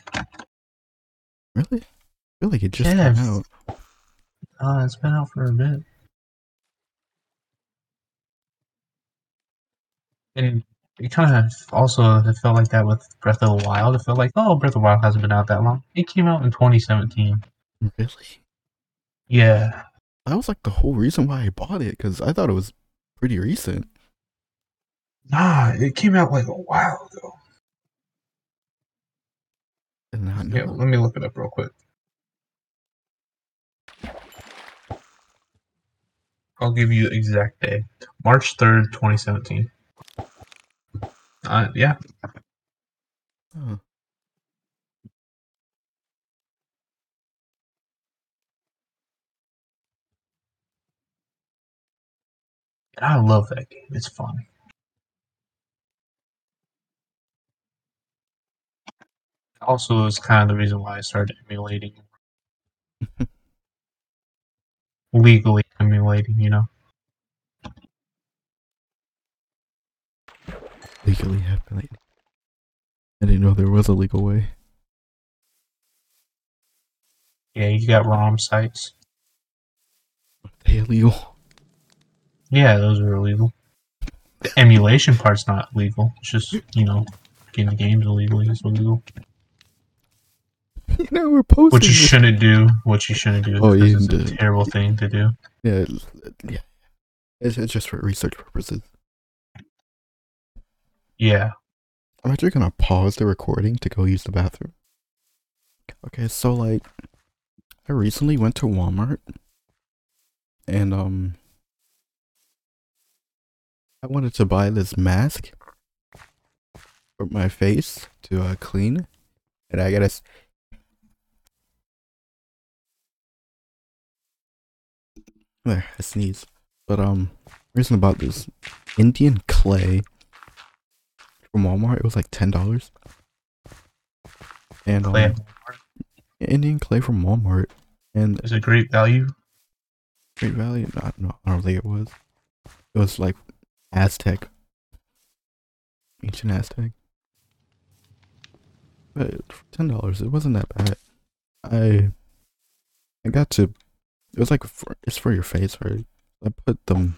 [1.55, 1.83] Really?
[1.83, 3.15] I feel like it just Yeah.
[3.15, 3.47] came out.
[4.61, 5.81] Uh, it's been out for a bit.
[10.37, 10.65] And
[11.03, 13.97] it kind of also it felt like that with Breath of the Wild.
[13.97, 15.83] It felt like, oh, Breath of the Wild hasn't been out that long.
[15.97, 17.43] It came out in 2017.
[17.99, 18.09] Really?
[19.27, 19.83] Yeah.
[20.27, 22.73] That was like the whole reason why I bought it because I thought it was
[23.17, 23.89] pretty recent.
[25.29, 27.33] Nah, it came out like a while ago.
[30.13, 31.73] Did not Yeah, let me look it up real quick.
[36.61, 37.83] I'll give you exact day.
[38.25, 39.69] March 3rd, 2017.
[41.47, 41.97] Uh, yeah.
[43.55, 43.77] Huh.
[52.97, 53.89] And I love that game.
[53.91, 54.47] It's fun.
[59.63, 61.95] Also, is kind of the reason why I started emulating.
[65.15, 66.67] Legally emulating, you know.
[71.07, 71.89] Legally happen.
[73.23, 74.49] I didn't know there was a legal way.
[77.55, 78.93] Yeah, you got ROM sites.
[80.45, 81.37] Are they illegal?
[82.51, 83.53] Yeah, those are illegal.
[84.41, 86.13] The emulation part's not legal.
[86.21, 87.05] It's just you know,
[87.53, 89.03] getting the games illegally is illegal.
[90.99, 91.71] You know, we're posting.
[91.71, 92.69] What you this- shouldn't do.
[92.85, 93.59] What you shouldn't do.
[93.63, 95.31] Oh, you it's a terrible thing to do.
[95.63, 95.87] Yeah,
[96.47, 96.59] yeah.
[97.41, 98.83] It's, it's just for research purposes.
[101.23, 101.53] Yeah.
[102.25, 104.75] I'm actually gonna pause the recording to go use the bathroom.
[106.07, 106.87] Okay, so like,
[107.89, 109.19] I recently went to Walmart,
[110.67, 111.35] and um,
[114.03, 115.53] I wanted to buy this mask
[117.17, 119.07] for my face to uh, clean,
[119.71, 120.07] and I gotta.
[120.07, 120.23] s-
[125.65, 126.47] There, I sneeze.
[126.87, 127.31] But um,
[127.75, 128.49] reason about this
[128.99, 130.03] Indian clay
[131.53, 131.99] from Walmart.
[131.99, 132.91] It was like ten dollars.
[134.85, 135.35] And um,
[136.41, 137.67] Indian clay from Walmart,
[138.15, 139.29] and is a great value.
[140.39, 140.91] Great Value.
[140.95, 142.09] Not, no, I don't think it was.
[142.95, 143.37] It was like
[143.93, 144.49] Aztec,
[146.25, 146.93] ancient Aztec.
[149.15, 150.97] But for ten dollars, it wasn't that bad.
[151.65, 152.11] I
[153.25, 153.75] I got to.
[154.35, 156.07] It was like for, it's for your face, right?
[156.45, 157.13] I put the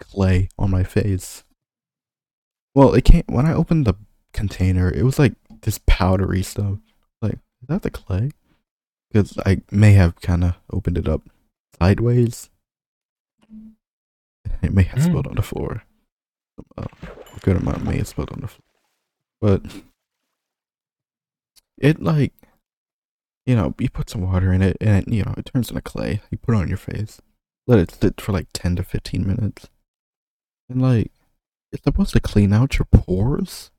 [0.00, 1.44] clay on my face.
[2.78, 3.94] Well, it came when I opened the
[4.32, 4.88] container.
[4.88, 6.78] It was like this powdery stuff.
[7.20, 8.30] Like, is that the clay?
[9.10, 11.22] Because I may have kind of opened it up
[11.80, 12.50] sideways.
[14.62, 15.04] It may have Mm.
[15.06, 15.82] spilled on the floor.
[16.76, 16.86] Uh,
[17.36, 18.62] a good amount may have spilled on the floor.
[19.40, 19.82] But
[21.78, 22.32] it like
[23.44, 25.82] you know, you put some water in it and it, you know, it turns into
[25.82, 26.20] clay.
[26.30, 27.20] You put it on your face.
[27.66, 29.68] Let it sit for like 10 to 15 minutes.
[30.68, 31.10] And like
[31.72, 33.70] it's supposed to clean out your pores,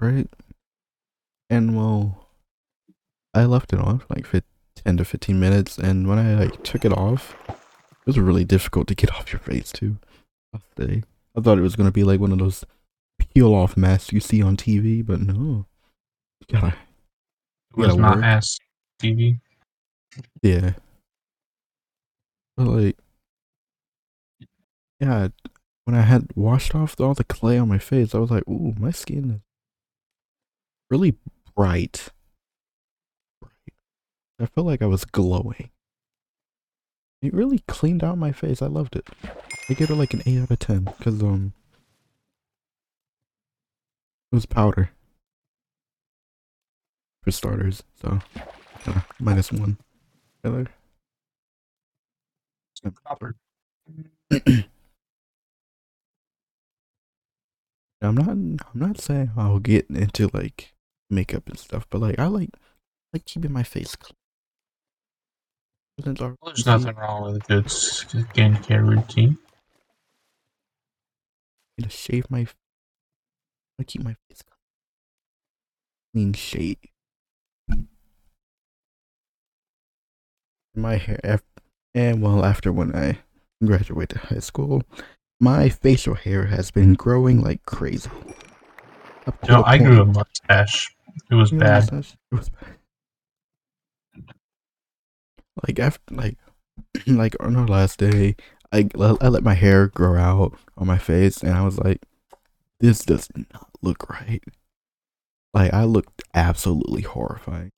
[0.00, 0.28] right?
[1.50, 2.28] And well,
[3.34, 4.44] I left it on for like fif-
[4.76, 8.88] 10 to 15 minutes and when I like took it off, it was really difficult
[8.88, 9.98] to get off your face too.
[10.76, 11.02] Day.
[11.36, 12.64] I thought it was gonna be like one of those
[13.18, 15.66] peel off masks you see on TV, but no.
[16.48, 18.24] You gotta It was not work.
[18.24, 18.58] as
[19.00, 19.38] TV.
[20.42, 20.72] Yeah.
[22.56, 22.96] But like,
[25.00, 25.28] yeah,
[25.84, 28.74] when I had washed off all the clay on my face, I was like, ooh,
[28.78, 29.40] my skin is
[30.90, 31.16] really
[31.56, 32.10] bright.
[33.40, 33.52] Bright.
[34.40, 35.70] I felt like I was glowing.
[37.20, 38.62] It really cleaned out my face.
[38.62, 39.08] I loved it.
[39.68, 41.52] I gave it like an 8 out of 10 because, um,
[44.30, 44.90] it was powder.
[47.22, 48.18] For starters, so,
[48.86, 49.78] uh, minus one.
[53.04, 53.36] Copper.
[58.02, 60.74] I'm not I'm not saying I'll get into like
[61.08, 62.50] makeup and stuff, but like I like
[63.12, 64.16] like keeping my face clean.
[66.18, 69.38] Well, there's nothing wrong with a good skincare routine.
[71.80, 72.46] to shave my
[73.78, 74.42] I keep my face
[76.12, 76.76] clean shave.
[80.74, 81.40] My hair
[81.94, 83.18] and well after when I
[83.64, 84.82] graduated high school,
[85.42, 88.08] my facial hair has been growing like crazy.
[89.48, 90.94] You I grew a mustache.
[91.32, 91.92] It was bad.
[91.92, 92.16] mustache?
[92.30, 92.76] It was bad.
[95.66, 96.38] Like after, like,
[97.08, 98.36] like on our last day,
[98.70, 102.06] I I let my hair grow out on my face, and I was like,
[102.78, 104.44] "This does not look right."
[105.52, 107.72] Like I looked absolutely horrifying.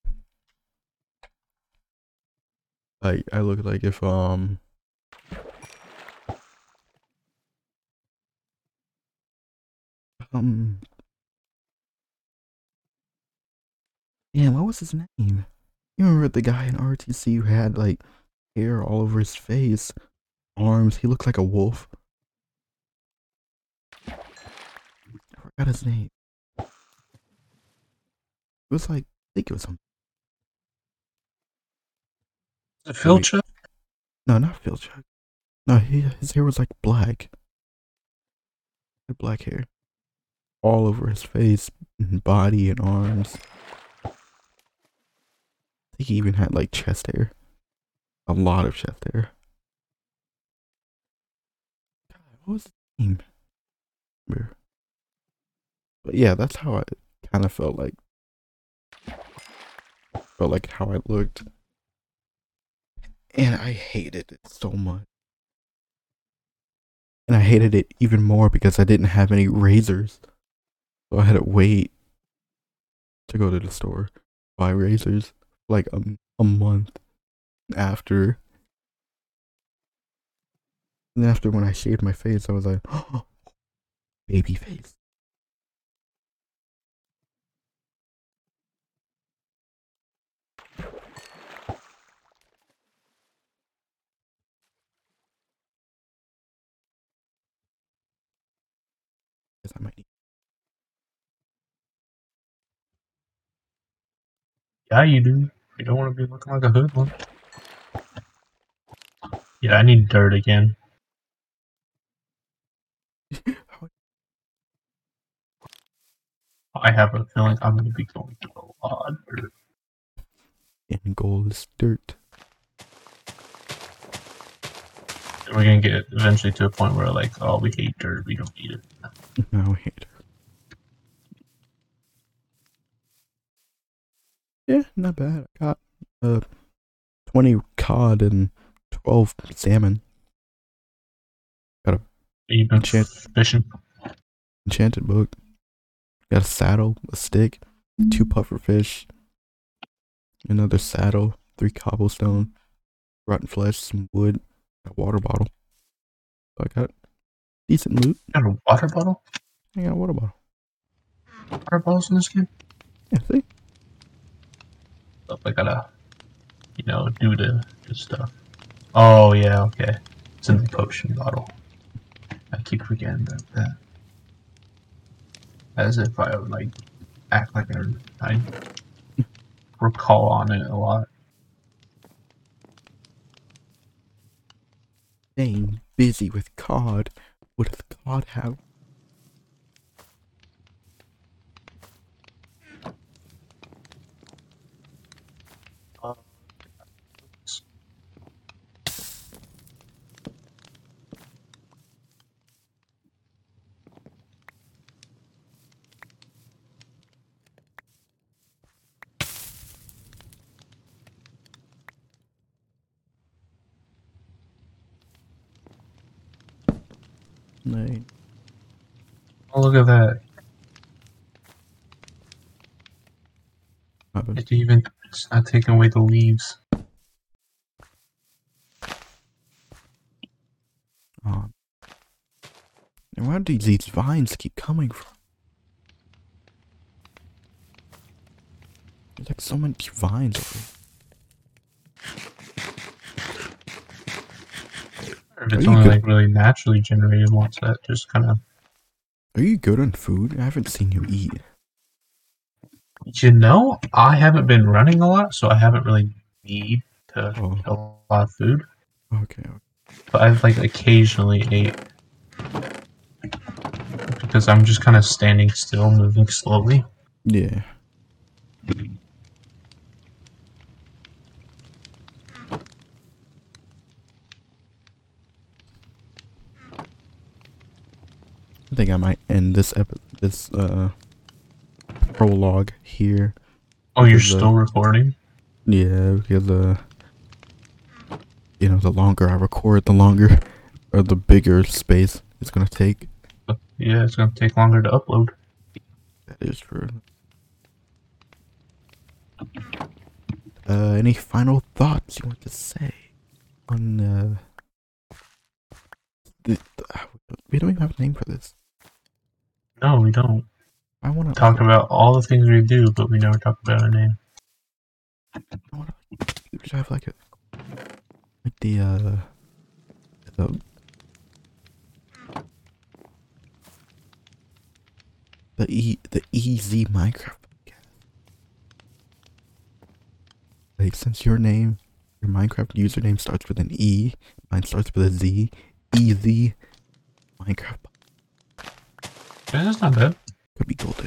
[3.00, 4.60] Like I looked like if um.
[10.34, 10.80] Um.
[14.32, 15.46] Yeah, what was his name?
[15.96, 18.00] You remember the guy in RTC who had like
[18.56, 19.92] hair all over his face,
[20.56, 20.96] arms?
[20.98, 21.88] He looked like a wolf.
[24.08, 24.14] I
[25.38, 26.10] forgot his name.
[26.58, 26.66] It
[28.70, 29.78] was like I think it was some
[32.92, 33.30] Phil Wait.
[34.26, 35.02] No, not Philchuck.
[35.66, 37.28] No, he, his hair was like black.
[39.06, 39.64] He had black hair,
[40.64, 41.70] all over his face,
[42.00, 43.36] and body, and arms.
[44.04, 44.10] I
[45.98, 47.32] think he even had like chest hair,
[48.26, 49.28] a lot of chest hair.
[52.10, 52.68] God, what was
[52.98, 53.18] name?
[54.26, 54.52] Where?
[56.02, 56.84] But yeah, that's how I
[57.30, 57.94] kind of felt like.
[60.38, 61.44] Felt like how I looked.
[63.34, 65.04] And I hated it so much.
[67.28, 70.20] And I hated it even more because I didn't have any razors.
[71.12, 71.92] So I had to wait
[73.28, 74.08] to go to the store,
[74.56, 75.32] buy razors
[75.68, 76.00] like a,
[76.38, 76.98] a month
[77.76, 78.38] after.
[81.16, 83.24] And after when I shaved my face, I was like, oh,
[84.28, 84.94] baby face.
[104.94, 105.50] Yeah, you do.
[105.76, 107.10] You don't want to be looking like a hoodlum.
[109.60, 110.76] Yeah, I need dirt again.
[116.76, 119.52] I have a feeling I'm going to be going through a lot of dirt.
[121.04, 122.14] and gold is dirt.
[125.48, 128.26] We're going to get eventually to a point where, like, oh, we hate dirt.
[128.26, 129.44] We don't need it.
[129.50, 130.13] No we hate her.
[134.66, 135.46] Yeah, not bad.
[135.60, 135.78] I got
[136.22, 136.40] uh
[137.26, 138.50] twenty cod and
[138.90, 140.00] twelve salmon.
[142.46, 143.64] You've been Enchant- fishing.
[144.66, 145.34] Enchanted book.
[146.30, 147.62] Got a saddle, a stick,
[148.10, 149.06] two puffer fish,
[150.46, 152.52] another saddle, three cobblestone,
[153.26, 154.40] rotten flesh, some wood,
[154.86, 155.46] a water bottle.
[156.58, 156.90] So I got
[157.66, 158.18] decent loot.
[158.32, 159.22] Got a water bottle?
[159.76, 160.36] I got a water bottle.
[161.50, 162.48] Water bottles in this game?
[163.10, 163.42] Yeah, see?
[165.34, 165.88] Stuff I gotta,
[166.76, 167.60] you know, do the
[167.92, 168.30] stuff.
[168.94, 169.96] Oh, yeah, okay.
[170.38, 171.48] It's in the potion bottle.
[172.52, 173.76] I keep forgetting about that.
[175.76, 176.68] As if I would, like,
[177.32, 177.80] act like I,
[178.20, 178.40] I
[179.80, 181.08] recall on it a lot.
[185.32, 187.10] Staying busy with cod.
[187.56, 188.56] What does cod have?
[217.66, 218.04] Nine.
[219.50, 220.20] Oh, look at that.
[224.14, 224.38] Eleven.
[224.38, 226.58] It even, it's not taking away the leaves.
[231.24, 231.52] Um,
[233.16, 235.16] and where do these vines keep coming from?
[239.16, 240.68] There's like so many vines over here.
[245.36, 245.90] Or if it's only good?
[245.90, 248.38] like really naturally generated ones that just kind of,
[249.36, 250.38] Are you good on food?
[250.38, 251.32] I haven't seen you eat.
[253.22, 256.14] you know, I haven't been running a lot, so I haven't really
[256.44, 257.56] need to Oh.
[257.58, 258.62] eat a lot of food.
[259.12, 259.42] Okay.
[259.42, 259.50] okay.
[260.10, 261.74] But I've like occasionally ate
[264.20, 266.84] because I'm just kind of standing still, moving slowly.
[267.24, 267.62] Yeah.
[278.74, 280.88] I think I might end this epi- this uh
[282.12, 283.32] prologue here.
[283.94, 285.14] Oh, you're uh, still recording?
[285.64, 286.76] Yeah, because uh,
[288.58, 290.40] you know, the longer I record, the longer
[290.92, 293.06] or the bigger space it's gonna take.
[293.78, 295.28] Yeah, it's gonna take longer to upload.
[296.26, 296.88] That is true.
[300.68, 302.92] Uh, any final thoughts you want to say
[303.68, 304.36] on uh?
[306.42, 306.84] The, the,
[307.50, 308.54] we don't even have a name for this.
[309.84, 310.46] No, we don't
[311.02, 313.82] I want to talk about all the things we do, but we never talk about
[313.82, 314.16] our name.
[315.34, 315.40] I
[315.74, 316.34] want to.
[316.52, 317.12] We should have like a
[318.46, 319.16] like the uh
[320.36, 320.58] the
[325.56, 327.36] the e the easy Minecraft.
[330.78, 331.76] Like since your name,
[332.22, 334.14] your Minecraft username starts with an E,
[334.50, 335.50] mine starts with a Z.
[335.94, 336.54] Easy
[337.38, 337.84] Minecraft
[339.62, 340.16] That's not bad.
[340.56, 341.06] could be golden.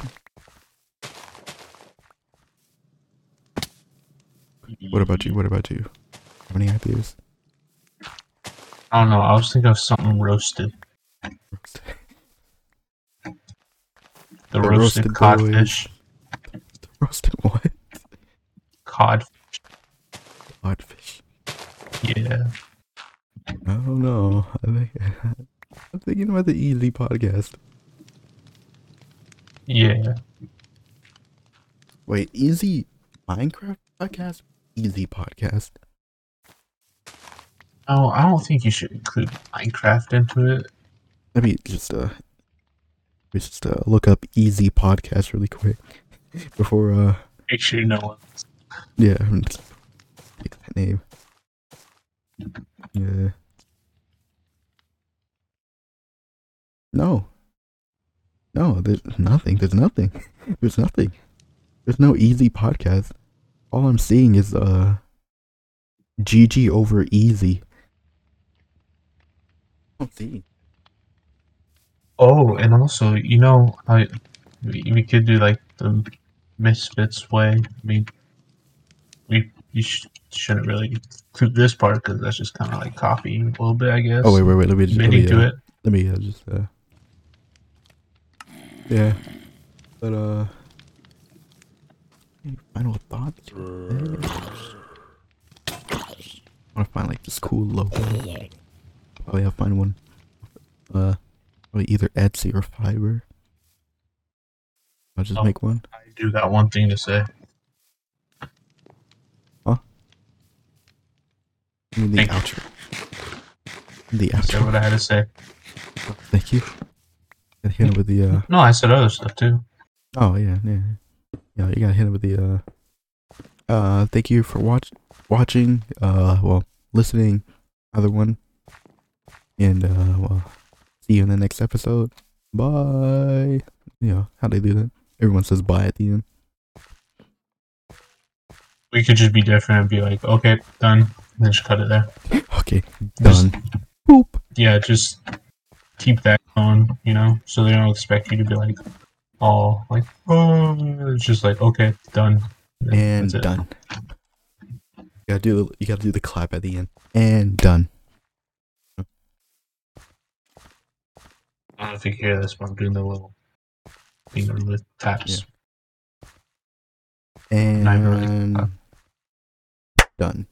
[4.90, 5.34] What about you?
[5.34, 5.84] What about you?
[6.48, 7.16] Have any ideas?
[8.90, 9.20] I don't know.
[9.20, 10.72] I was thinking of something roasted.
[14.50, 15.88] The, The roasted, roasted codfish.
[17.02, 17.70] Roasted what?
[18.86, 19.24] Cod.
[20.62, 21.20] Codfish.
[22.02, 22.44] Yeah.
[23.46, 24.46] I don't know.
[24.64, 24.90] I think
[25.92, 27.52] I'm thinking about the easy podcast.
[29.68, 30.14] Yeah.
[32.06, 32.86] Wait, easy
[33.28, 34.40] Minecraft podcast?
[34.74, 35.72] Easy podcast.
[37.86, 40.66] Oh, I don't think you should include Minecraft into it.
[41.34, 42.08] Let me just uh
[43.30, 45.76] just uh look up easy podcast really quick
[46.56, 47.16] before uh
[47.50, 48.16] Make sure no one.
[48.96, 51.02] yeah I'm that name.
[52.94, 53.30] Yeah.
[56.94, 57.26] No.
[58.58, 59.58] No, there's nothing.
[59.58, 60.10] There's nothing.
[60.60, 61.12] There's nothing.
[61.84, 63.12] There's no easy podcast.
[63.70, 64.96] All I'm seeing is uh
[66.20, 67.62] GG over easy.
[70.00, 70.42] I don't see.
[72.18, 74.08] Oh, and also, you know I
[74.64, 76.04] we, we could do like the
[76.58, 77.50] Misfits way.
[77.50, 78.06] I mean,
[79.28, 80.96] we you sh- shouldn't really
[81.32, 84.22] include this part because that's just kind of like copying a little bit, I guess.
[84.24, 84.68] Oh wait, wait, wait.
[84.68, 85.54] Let me just let me, uh, it.
[85.84, 86.62] let me uh, just uh
[88.88, 89.12] yeah
[90.00, 90.44] but uh
[92.44, 93.58] any final thoughts i
[96.74, 97.98] want to find like this cool logo
[99.24, 99.94] probably i'll find one
[100.94, 101.14] uh
[101.70, 103.22] probably either etsy or fiverr
[105.16, 105.44] i'll just Oh.
[105.44, 107.24] make one I do got one thing to say.
[108.40, 109.76] Huh?
[111.96, 112.36] I mean, the Thank you.
[112.36, 112.62] outro
[114.12, 115.24] the I said what I had to say.
[116.32, 116.62] thank you
[117.68, 119.62] and hit it with the uh No, I said other stuff too.
[120.16, 120.80] Oh yeah, yeah,
[121.56, 121.68] yeah.
[121.68, 122.36] You gotta hit it with the
[123.68, 124.06] uh, uh.
[124.06, 124.90] Thank you for watch
[125.28, 125.84] watching.
[126.00, 127.42] Uh, well, listening.
[127.94, 128.38] Other one.
[129.58, 130.42] And uh, well,
[131.02, 132.12] see you in the next episode.
[132.54, 133.60] Bye.
[134.00, 134.90] Yeah, how they do that?
[135.20, 136.22] Everyone says bye at the end.
[138.92, 141.88] We could just be different and be like, okay, done, and then just cut it
[141.88, 142.08] there.
[142.60, 142.82] Okay,
[143.22, 143.62] Just- done.
[144.08, 144.26] Boop.
[144.56, 145.18] Yeah, just
[145.98, 148.76] keep that going, you know, so they don't expect you to be like,
[149.40, 150.76] all like, oh,
[151.12, 152.42] it's just like, okay, done.
[152.92, 153.68] And that's done.
[154.98, 155.64] You gotta do.
[155.64, 156.88] the- You gotta do the clap at the end.
[157.14, 157.88] And done.
[158.98, 159.04] I
[161.78, 163.34] don't know if you can hear this, but I'm doing the little
[164.30, 165.44] finger with taps.
[167.50, 168.56] And Not really.
[170.18, 170.46] done.